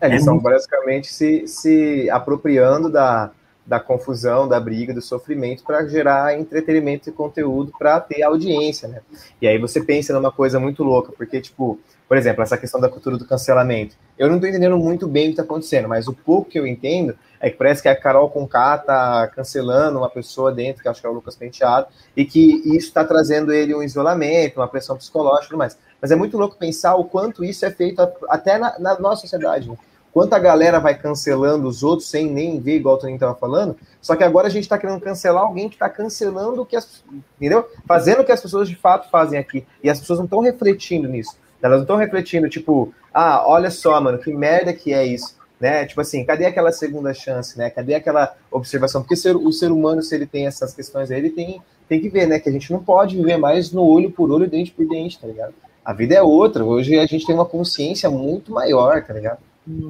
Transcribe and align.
É, 0.00 0.06
eles 0.06 0.20
estão 0.20 0.38
basicamente 0.38 1.12
se, 1.12 1.46
se 1.46 2.10
apropriando 2.10 2.90
da, 2.90 3.30
da 3.64 3.78
confusão, 3.78 4.48
da 4.48 4.58
briga, 4.58 4.92
do 4.92 5.00
sofrimento 5.00 5.62
para 5.62 5.86
gerar 5.86 6.38
entretenimento 6.38 7.08
e 7.08 7.12
conteúdo 7.12 7.72
para 7.78 8.00
ter 8.00 8.22
audiência, 8.22 8.88
né? 8.88 9.00
E 9.40 9.46
aí 9.46 9.58
você 9.58 9.80
pensa 9.80 10.12
numa 10.12 10.32
coisa 10.32 10.58
muito 10.58 10.82
louca, 10.82 11.12
porque, 11.12 11.40
tipo, 11.40 11.78
por 12.08 12.16
exemplo, 12.16 12.42
essa 12.42 12.58
questão 12.58 12.80
da 12.80 12.88
cultura 12.88 13.16
do 13.16 13.24
cancelamento. 13.24 13.94
Eu 14.18 14.28
não 14.28 14.36
estou 14.36 14.48
entendendo 14.48 14.76
muito 14.76 15.06
bem 15.06 15.24
o 15.24 15.26
que 15.26 15.32
está 15.34 15.44
acontecendo, 15.44 15.88
mas 15.88 16.08
o 16.08 16.12
pouco 16.12 16.50
que 16.50 16.58
eu 16.58 16.66
entendo 16.66 17.14
é 17.38 17.48
que 17.48 17.56
parece 17.56 17.80
que 17.80 17.88
a 17.88 17.94
Carol 17.94 18.28
Conká 18.28 18.76
tá 18.78 19.28
cancelando 19.28 19.98
uma 19.98 20.10
pessoa 20.10 20.50
dentro, 20.50 20.82
que 20.82 20.88
acho 20.88 21.00
que 21.00 21.06
é 21.06 21.10
o 21.10 21.12
Lucas 21.12 21.36
Penteado, 21.36 21.86
e 22.16 22.24
que 22.24 22.62
isso 22.76 22.88
está 22.88 23.04
trazendo 23.04 23.52
ele 23.52 23.74
um 23.74 23.82
isolamento, 23.82 24.56
uma 24.56 24.66
pressão 24.66 24.96
psicológica 24.96 25.44
e 25.44 25.48
tudo 25.50 25.58
mais. 25.58 25.78
Mas 26.00 26.10
é 26.10 26.16
muito 26.16 26.38
louco 26.38 26.56
pensar 26.56 26.94
o 26.94 27.04
quanto 27.04 27.44
isso 27.44 27.64
é 27.64 27.70
feito 27.70 28.00
até 28.28 28.58
na, 28.58 28.78
na 28.78 28.98
nossa 28.98 29.22
sociedade. 29.22 29.68
Né? 29.68 29.76
Quanto 30.12 30.32
a 30.32 30.38
galera 30.38 30.80
vai 30.80 30.98
cancelando 30.98 31.68
os 31.68 31.82
outros 31.82 32.08
sem 32.08 32.28
nem 32.28 32.58
ver, 32.58 32.76
igual 32.76 32.96
o 32.96 32.98
Toninho 32.98 33.16
estava 33.16 33.34
falando, 33.34 33.76
só 34.00 34.16
que 34.16 34.24
agora 34.24 34.48
a 34.48 34.50
gente 34.50 34.64
está 34.64 34.76
querendo 34.76 35.00
cancelar 35.00 35.44
alguém 35.44 35.68
que 35.68 35.76
está 35.76 35.88
cancelando 35.88 36.62
o 36.62 36.66
que 36.66 36.74
as. 36.74 37.04
Entendeu? 37.36 37.68
Fazendo 37.86 38.22
o 38.22 38.24
que 38.24 38.32
as 38.32 38.40
pessoas 38.40 38.68
de 38.68 38.74
fato 38.74 39.08
fazem 39.08 39.38
aqui. 39.38 39.64
E 39.82 39.88
as 39.88 40.00
pessoas 40.00 40.18
não 40.18 40.24
estão 40.24 40.40
refletindo 40.40 41.08
nisso. 41.08 41.36
Elas 41.62 41.76
não 41.76 41.82
estão 41.82 41.96
refletindo, 41.96 42.48
tipo, 42.48 42.92
ah, 43.12 43.44
olha 43.46 43.70
só, 43.70 44.00
mano, 44.00 44.18
que 44.18 44.32
merda 44.32 44.72
que 44.72 44.92
é 44.92 45.04
isso. 45.04 45.38
Né? 45.60 45.84
Tipo 45.84 46.00
assim, 46.00 46.24
cadê 46.24 46.46
aquela 46.46 46.72
segunda 46.72 47.12
chance, 47.12 47.56
né? 47.56 47.68
Cadê 47.68 47.94
aquela 47.94 48.34
observação? 48.50 49.02
Porque 49.02 49.14
ser, 49.14 49.36
o 49.36 49.52
ser 49.52 49.70
humano, 49.70 50.02
se 50.02 50.14
ele 50.14 50.26
tem 50.26 50.46
essas 50.46 50.72
questões 50.72 51.10
aí, 51.10 51.18
ele 51.18 51.30
tem, 51.30 51.62
tem 51.86 52.00
que 52.00 52.08
ver, 52.08 52.26
né? 52.26 52.40
Que 52.40 52.48
a 52.48 52.52
gente 52.52 52.72
não 52.72 52.82
pode 52.82 53.14
viver 53.14 53.36
mais 53.36 53.70
no 53.70 53.84
olho 53.84 54.10
por 54.10 54.30
olho, 54.30 54.48
dente 54.48 54.72
por 54.72 54.88
dente, 54.88 55.20
tá 55.20 55.26
ligado? 55.26 55.52
A 55.90 55.92
vida 55.92 56.14
é 56.14 56.22
outra. 56.22 56.64
Hoje 56.64 56.96
a 56.96 57.04
gente 57.04 57.26
tem 57.26 57.34
uma 57.34 57.44
consciência 57.44 58.08
muito 58.08 58.52
maior, 58.52 59.02
tá 59.02 59.12
ligado? 59.12 59.40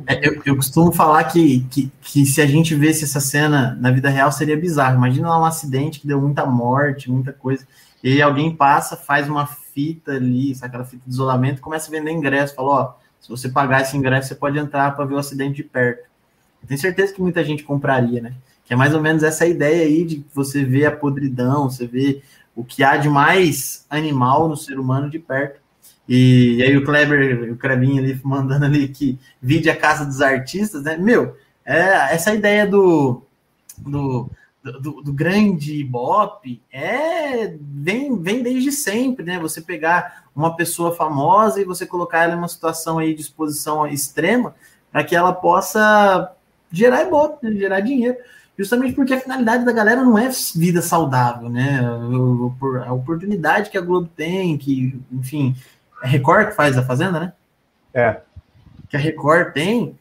É, 0.07 0.27
eu, 0.27 0.41
eu, 0.47 0.57
costumo 0.57 0.91
falar 0.91 1.25
que, 1.25 1.61
que, 1.71 1.93
que, 2.01 2.25
se 2.25 2.41
a 2.41 2.47
gente 2.47 2.75
visse 2.75 3.05
essa 3.05 3.21
cena 3.21 3.77
na 3.79 3.91
vida 3.91 4.09
real 4.09 4.33
seria 4.33 4.57
bizarro. 4.57 4.97
Imagina 4.97 5.29
lá 5.29 5.39
um 5.39 5.45
acidente 5.45 6.01
que 6.01 6.07
deu 6.07 6.19
muita 6.19 6.47
morte, 6.47 7.11
muita 7.11 7.35
coisa. 7.35 7.67
E 8.03 8.23
alguém 8.23 8.57
passa, 8.57 8.97
faz 8.97 9.29
uma 9.29 9.45
fita 9.47 10.13
ali, 10.13 10.55
sabe, 10.55 10.69
aquela 10.69 10.87
fita 10.87 11.03
de 11.05 11.13
isolamento, 11.13 11.61
começa 11.61 11.89
a 11.89 11.91
vender 11.91 12.13
ingresso. 12.13 12.55
Falou, 12.55 12.73
ó, 12.73 12.95
se 13.21 13.29
você 13.29 13.51
pagar 13.51 13.83
esse 13.83 13.95
ingresso, 13.95 14.29
você 14.29 14.35
pode 14.35 14.59
entrar 14.59 14.97
para 14.97 15.05
ver 15.05 15.17
o 15.17 15.19
acidente 15.19 15.57
de 15.57 15.65
perto. 15.65 16.05
Eu 16.63 16.69
tenho 16.69 16.81
certeza 16.81 17.13
que 17.13 17.21
muita 17.21 17.45
gente 17.45 17.63
compraria, 17.63 18.23
né? 18.23 18.33
Que 18.65 18.73
é 18.73 18.77
mais 18.77 18.95
ou 18.95 19.03
menos 19.03 19.23
essa 19.23 19.47
ideia 19.47 19.85
aí 19.85 20.03
de 20.07 20.25
você 20.33 20.65
ver 20.65 20.87
a 20.87 20.97
podridão, 20.97 21.69
você 21.69 21.87
vê 21.87 22.23
o 22.57 22.65
que 22.65 22.83
há 22.83 22.97
de 22.97 23.11
mais 23.11 23.85
animal 23.91 24.49
no 24.49 24.57
ser 24.57 24.79
humano 24.79 25.11
de 25.11 25.19
perto. 25.19 25.60
E, 26.11 26.57
e 26.57 26.63
aí 26.65 26.77
o 26.77 26.85
Kleber, 26.85 27.53
o 27.53 27.57
Krebinho 27.57 28.03
ali 28.03 28.21
mandando 28.25 28.65
ali 28.65 28.89
que 28.89 29.17
vide 29.41 29.71
a 29.71 29.77
casa 29.77 30.05
dos 30.05 30.21
artistas, 30.21 30.83
né? 30.83 30.97
Meu, 30.97 31.37
é 31.65 32.13
essa 32.13 32.35
ideia 32.35 32.67
do, 32.67 33.23
do 33.79 34.29
do, 34.63 35.01
do, 35.03 35.13
grande 35.13 35.77
Ibope 35.77 36.61
é 36.71 37.57
vem, 37.59 38.21
vem 38.21 38.43
desde 38.43 38.71
sempre, 38.73 39.25
né? 39.25 39.39
Você 39.39 39.63
pegar 39.63 40.25
uma 40.35 40.55
pessoa 40.55 40.95
famosa 40.95 41.61
e 41.61 41.65
você 41.65 41.87
colocar 41.87 42.25
ela 42.25 42.35
em 42.35 42.39
uma 42.39 42.49
situação 42.49 42.99
aí 42.99 43.15
de 43.15 43.23
exposição 43.23 43.87
extrema 43.87 44.55
para 44.93 45.05
que 45.05 45.17
ela 45.17 45.33
possa 45.33 46.31
gerar 46.71 47.05
Ibope, 47.05 47.47
né? 47.47 47.57
gerar 47.57 47.81
dinheiro. 47.81 48.17
Justamente 48.59 48.95
porque 48.95 49.15
a 49.15 49.21
finalidade 49.21 49.65
da 49.65 49.73
galera 49.73 50.03
não 50.03 50.19
é 50.19 50.29
vida 50.55 50.83
saudável, 50.83 51.49
né? 51.49 51.81
A 52.85 52.93
oportunidade 52.93 53.71
que 53.71 53.79
a 53.79 53.81
Globo 53.81 54.11
tem, 54.15 54.59
que, 54.59 55.01
enfim, 55.11 55.57
a 56.03 56.07
Record 56.07 56.49
que 56.49 56.55
faz 56.55 56.77
a 56.77 56.83
Fazenda, 56.83 57.21
né? 57.21 57.33
É. 57.93 58.21
Que 58.89 58.97
a 58.97 59.01
Record 59.01 59.53
tem, 59.53 59.99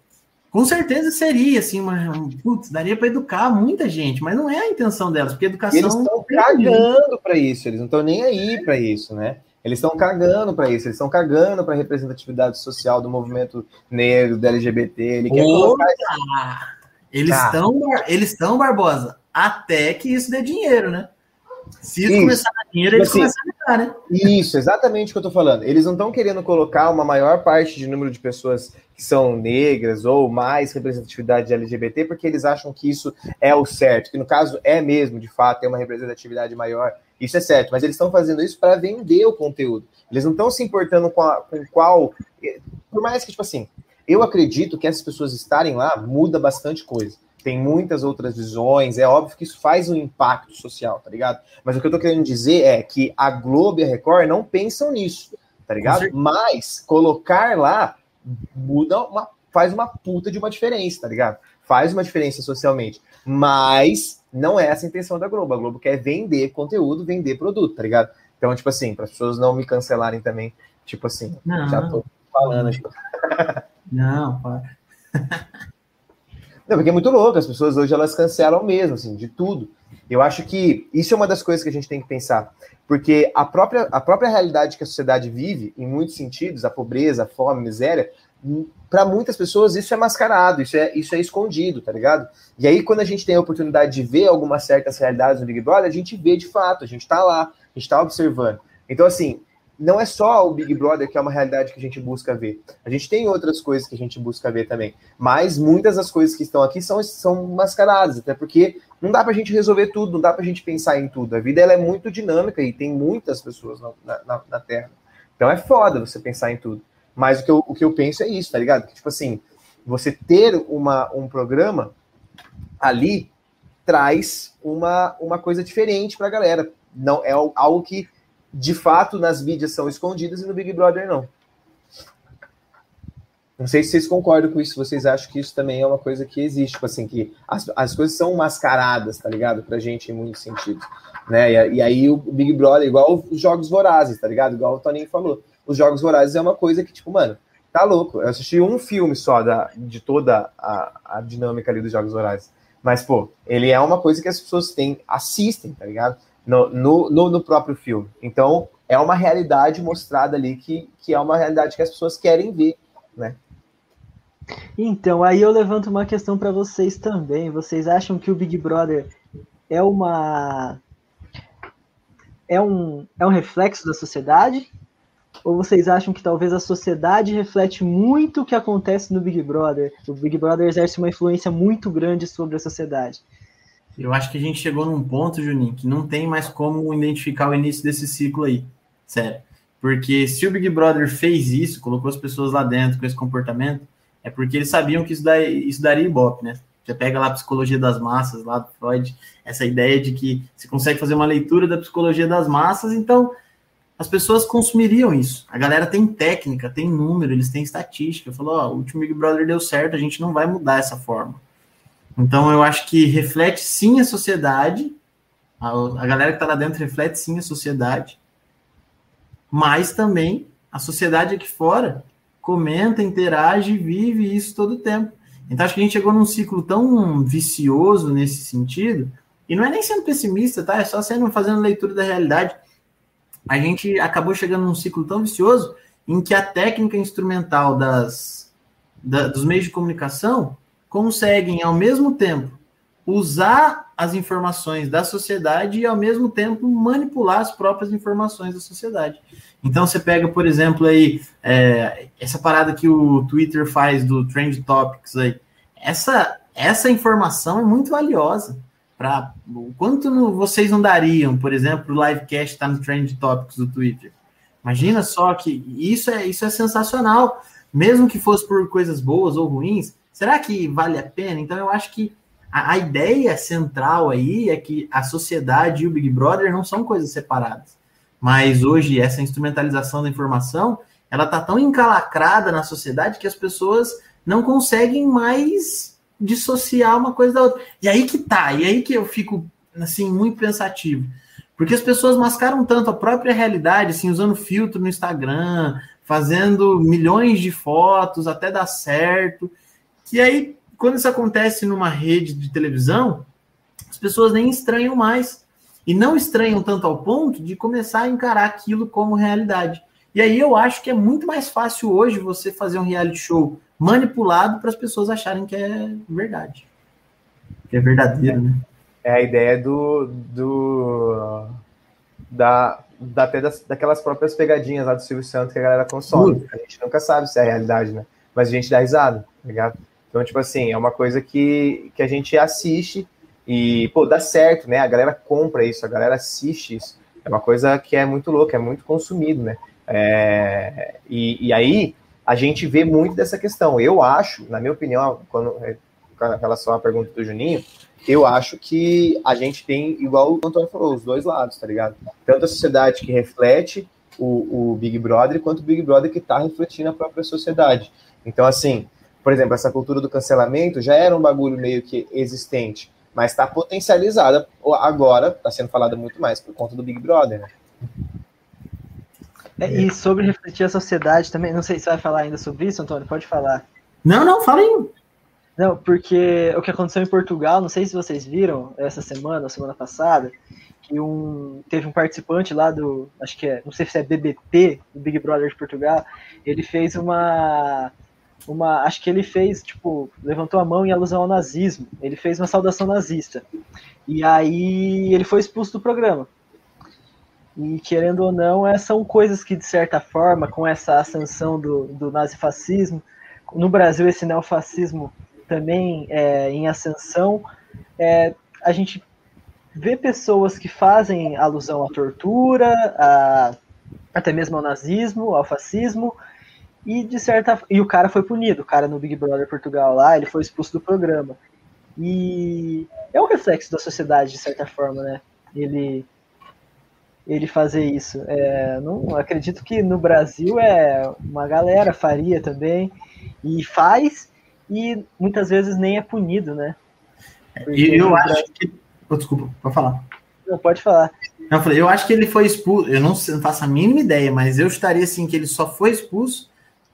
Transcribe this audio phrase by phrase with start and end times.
[0.49, 1.95] com certeza seria, assim, uma.
[2.41, 5.77] Putz, daria para educar muita gente, mas não é a intenção delas, porque educação.
[5.77, 9.37] E eles estão cagando para isso, eles não estão nem aí para isso, né?
[9.63, 14.37] Eles estão cagando para isso, eles estão cagando para a representatividade social do movimento negro,
[14.37, 15.03] do LGBT.
[15.03, 15.85] Ele quer colocar.
[17.11, 18.05] Eles estão, tá.
[18.07, 21.09] eles estão, Barbosa, até que isso dê dinheiro, né?
[21.81, 22.21] Se isso, isso.
[22.21, 23.93] começar a dar dinheiro, eles assim, começam a né?
[24.09, 25.63] Isso, exatamente o que eu tô falando.
[25.63, 30.05] Eles não estão querendo colocar uma maior parte de número de pessoas que são negras
[30.05, 34.25] ou mais representatividade de LGBT, porque eles acham que isso é o certo, que no
[34.25, 36.93] caso é mesmo, de fato, tem uma representatividade maior.
[37.19, 39.87] Isso é certo, mas eles estão fazendo isso para vender o conteúdo.
[40.11, 42.13] Eles não estão se importando com, a, com qual.
[42.91, 43.67] Por mais que, tipo assim,
[44.07, 49.07] eu acredito que essas pessoas estarem lá muda bastante coisa tem muitas outras visões, é
[49.07, 51.39] óbvio que isso faz um impacto social, tá ligado?
[51.63, 54.43] Mas o que eu tô querendo dizer é que a Globo e a Record não
[54.43, 56.07] pensam nisso, tá ligado?
[56.13, 57.95] Mas colocar lá
[58.55, 61.37] muda uma, faz uma puta de uma diferença, tá ligado?
[61.61, 63.01] Faz uma diferença socialmente.
[63.25, 65.53] Mas não é essa a intenção da Globo.
[65.53, 68.09] A Globo quer vender conteúdo, vender produto, tá ligado?
[68.37, 70.53] Então, tipo assim, para as pessoas não me cancelarem também,
[70.85, 71.67] tipo assim, não.
[71.67, 72.71] já tô falando.
[72.71, 72.89] Tipo...
[73.91, 74.77] Não, para.
[76.69, 79.71] Não, porque é muito louco, as pessoas hoje elas cancelam mesmo, assim, de tudo.
[80.07, 82.53] Eu acho que isso é uma das coisas que a gente tem que pensar,
[82.87, 87.23] porque a própria, a própria realidade que a sociedade vive, em muitos sentidos, a pobreza,
[87.23, 88.11] a fome, a miséria,
[88.87, 92.27] para muitas pessoas isso é mascarado, isso é, isso é escondido, tá ligado?
[92.57, 95.61] E aí, quando a gente tem a oportunidade de ver algumas certas realidades no Big
[95.61, 98.59] Brother, a gente vê de fato, a gente tá lá, a gente tá observando.
[98.87, 99.41] Então, assim,
[99.79, 102.61] não é só o Big Brother que é uma realidade que a gente busca ver.
[102.83, 104.93] A gente tem outras coisas que a gente busca ver também.
[105.17, 109.31] Mas muitas das coisas que estão aqui são, são mascaradas, até porque não dá pra
[109.31, 111.33] gente resolver tudo, não dá pra gente pensar em tudo.
[111.35, 114.91] A vida ela é muito dinâmica e tem muitas pessoas na, na, na Terra.
[115.35, 116.81] Então é foda você pensar em tudo.
[117.15, 118.85] Mas o que eu, o que eu penso é isso, tá ligado?
[118.85, 119.39] Que, tipo assim,
[119.85, 121.93] você ter uma, um programa
[122.77, 123.31] ali
[123.85, 126.69] traz uma, uma coisa diferente pra galera.
[126.93, 128.09] Não é algo que
[128.53, 131.27] de fato nas mídias são escondidas e no Big Brother não.
[133.59, 136.25] Não sei se vocês concordam com isso, vocês acham que isso também é uma coisa
[136.25, 139.63] que existe, tipo assim, que as, as coisas são mascaradas, tá ligado?
[139.63, 140.81] Pra gente em muitos sentidos.
[141.29, 141.51] Né?
[141.51, 144.55] E, e, aí o Big Brother, igual os jogos vorazes, tá ligado?
[144.55, 145.43] Igual o Toninho falou.
[145.67, 147.37] Os jogos vorazes é uma coisa que, tipo, mano,
[147.71, 148.21] tá louco.
[148.21, 152.49] Eu assisti um filme só da, de toda a, a dinâmica ali dos jogos vorazes.
[152.81, 156.17] Mas, pô, ele é uma coisa que as pessoas têm, assistem, tá ligado?
[156.49, 158.09] No, no, no, próprio filme.
[158.23, 162.51] Então, é uma realidade mostrada ali que, que é uma realidade que as pessoas querem
[162.51, 162.75] ver,
[163.15, 163.35] né?
[164.75, 167.51] Então, aí eu levanto uma questão para vocês também.
[167.51, 169.07] Vocês acham que o Big Brother
[169.69, 170.81] é uma
[172.47, 174.71] é um, é um reflexo da sociedade?
[175.43, 179.93] Ou vocês acham que talvez a sociedade reflete muito o que acontece no Big Brother?
[180.07, 183.21] O Big Brother exerce uma influência muito grande sobre a sociedade.
[183.99, 187.49] Eu acho que a gente chegou num ponto, Juninho, que não tem mais como identificar
[187.49, 188.63] o início desse ciclo aí.
[189.05, 189.41] Sério.
[189.81, 193.85] Porque se o Big Brother fez isso, colocou as pessoas lá dentro com esse comportamento,
[194.23, 196.53] é porque eles sabiam que isso, daí, isso daria ibope, né?
[196.85, 200.67] Você pega lá a psicologia das massas, lá do Freud, essa ideia de que você
[200.67, 203.31] consegue fazer uma leitura da psicologia das massas, então
[203.97, 205.45] as pessoas consumiriam isso.
[205.51, 208.31] A galera tem técnica, tem número, eles têm estatística.
[208.31, 211.35] Falou, ó, o último Big Brother deu certo, a gente não vai mudar essa forma.
[212.17, 214.95] Então, eu acho que reflete sim a sociedade,
[215.59, 218.19] a, a galera que está lá dentro reflete sim a sociedade,
[219.49, 222.03] mas também a sociedade aqui fora
[222.41, 225.11] comenta, interage, vive isso todo o tempo.
[225.49, 229.11] Então, acho que a gente chegou num ciclo tão vicioso nesse sentido,
[229.47, 230.77] e não é nem sendo pessimista, tá?
[230.77, 232.55] É só sendo fazendo leitura da realidade.
[233.47, 235.75] A gente acabou chegando num ciclo tão vicioso
[236.07, 238.53] em que a técnica instrumental das,
[239.01, 240.55] da, dos meios de comunicação
[240.89, 242.57] conseguem, ao mesmo tempo,
[243.05, 249.19] usar as informações da sociedade e, ao mesmo tempo, manipular as próprias informações da sociedade.
[249.63, 254.61] Então, você pega, por exemplo, aí, é, essa parada que o Twitter faz do Trend
[254.63, 255.39] Topics aí.
[255.75, 258.57] Essa, essa informação é muito valiosa.
[258.97, 263.57] Para o quanto no, vocês não dariam, por exemplo, o livecast está no Trend Topics
[263.57, 264.11] do Twitter.
[264.63, 267.41] Imagina só que isso é, isso é sensacional.
[267.73, 271.39] Mesmo que fosse por coisas boas ou ruins, Será que vale a pena?
[271.39, 272.13] Então, eu acho que
[272.51, 276.83] a, a, ideia central aí é que a sociedade e o Big Brother não são
[276.83, 277.77] coisas separadas.
[278.19, 280.79] Mas hoje essa instrumentalização da informação,
[281.09, 283.93] ela tá tão encalacrada na sociedade que as pessoas
[284.25, 287.61] não conseguem mais dissociar uma coisa da outra.
[287.81, 291.07] E aí que tá, e aí que eu fico assim muito pensativo.
[291.55, 297.39] Porque as pessoas mascaram tanto a própria realidade, assim, usando filtro no Instagram, fazendo milhões
[297.39, 299.49] de fotos até dar certo,
[300.09, 303.25] que aí quando isso acontece numa rede de televisão,
[303.89, 305.45] as pessoas nem estranham mais.
[305.85, 309.81] E não estranham tanto ao ponto de começar a encarar aquilo como realidade.
[310.13, 313.59] E aí eu acho que é muito mais fácil hoje você fazer um reality show
[313.77, 316.67] manipulado para as pessoas acharem que é verdade.
[317.69, 318.53] Que é verdadeiro, né?
[319.03, 320.07] É a ideia do.
[320.07, 321.47] do
[322.29, 326.45] da, da, até das, daquelas próprias pegadinhas lá do Silvio Santos que a galera consome.
[326.53, 328.05] A gente nunca sabe se é a realidade, né?
[328.35, 329.77] Mas a gente dá risada, tá ligado?
[330.09, 333.07] Então, tipo assim, é uma coisa que, que a gente assiste
[333.47, 334.79] e, pô, dá certo, né?
[334.79, 336.99] A galera compra isso, a galera assiste isso.
[337.23, 339.57] É uma coisa que é muito louca, é muito consumido, né?
[339.87, 341.95] É, e, e aí
[342.25, 343.79] a gente vê muito dessa questão.
[343.79, 345.51] Eu acho, na minha opinião, quando,
[346.17, 347.63] com relação à pergunta do Juninho,
[348.07, 351.95] eu acho que a gente tem, igual o Antônio falou, os dois lados, tá ligado?
[352.25, 356.39] Tanto a sociedade que reflete o, o Big Brother, quanto o Big Brother que tá
[356.39, 357.91] refletindo a própria sociedade.
[358.25, 358.87] Então, assim,
[359.29, 363.45] por exemplo, essa cultura do cancelamento já era um bagulho meio que existente, mas está
[363.45, 364.47] potencializada
[364.81, 367.47] agora, está sendo falada muito mais por conta do Big Brother, né?
[369.59, 372.65] É, e sobre refletir a sociedade também, não sei se você vai falar ainda sobre
[372.65, 373.67] isso, Antônio, pode falar.
[374.03, 374.89] Não, não, fala aí.
[375.55, 379.49] Não, porque o que aconteceu em Portugal, não sei se vocês viram essa semana, ou
[379.49, 380.31] semana passada,
[380.81, 384.79] que um, teve um participante lá do, acho que é, não sei se é BBT,
[384.91, 386.03] do Big Brother de Portugal,
[386.43, 387.91] ele fez uma
[388.47, 388.83] uma.
[388.83, 391.87] Acho que ele fez, tipo, levantou a mão em alusão ao nazismo.
[392.01, 393.43] Ele fez uma saudação nazista.
[394.07, 396.27] E aí ele foi expulso do programa.
[397.57, 401.85] E querendo ou não, é, são coisas que, de certa forma, com essa ascensão do,
[401.87, 403.01] do nazifascismo,
[403.53, 405.11] no Brasil esse neofascismo
[405.47, 407.43] também é, em ascensão,
[407.97, 409.03] é, a gente
[409.73, 413.55] vê pessoas que fazem alusão à tortura, a,
[414.13, 416.15] até mesmo ao nazismo, ao fascismo,
[416.89, 420.17] e de certa e o cara foi punido, o cara no Big Brother Portugal lá,
[420.17, 421.37] ele foi expulso do programa.
[421.95, 425.21] E é um reflexo da sociedade de certa forma, né?
[425.55, 426.03] Ele
[427.27, 428.23] ele fazer isso.
[428.27, 432.91] É, não acredito que no Brasil é uma galera faria também
[433.43, 434.27] e faz
[434.67, 436.75] e muitas vezes nem é punido, né?
[437.67, 438.53] E eu acho Brasil...
[438.55, 438.71] que
[439.07, 440.03] oh, desculpa, pode falar.
[440.47, 441.11] Não pode falar.
[441.51, 442.89] Eu, falei, eu acho que ele foi expulso.
[442.89, 445.91] Eu não, não faço a mínima ideia, mas eu estaria assim que ele só foi
[445.91, 446.48] expulso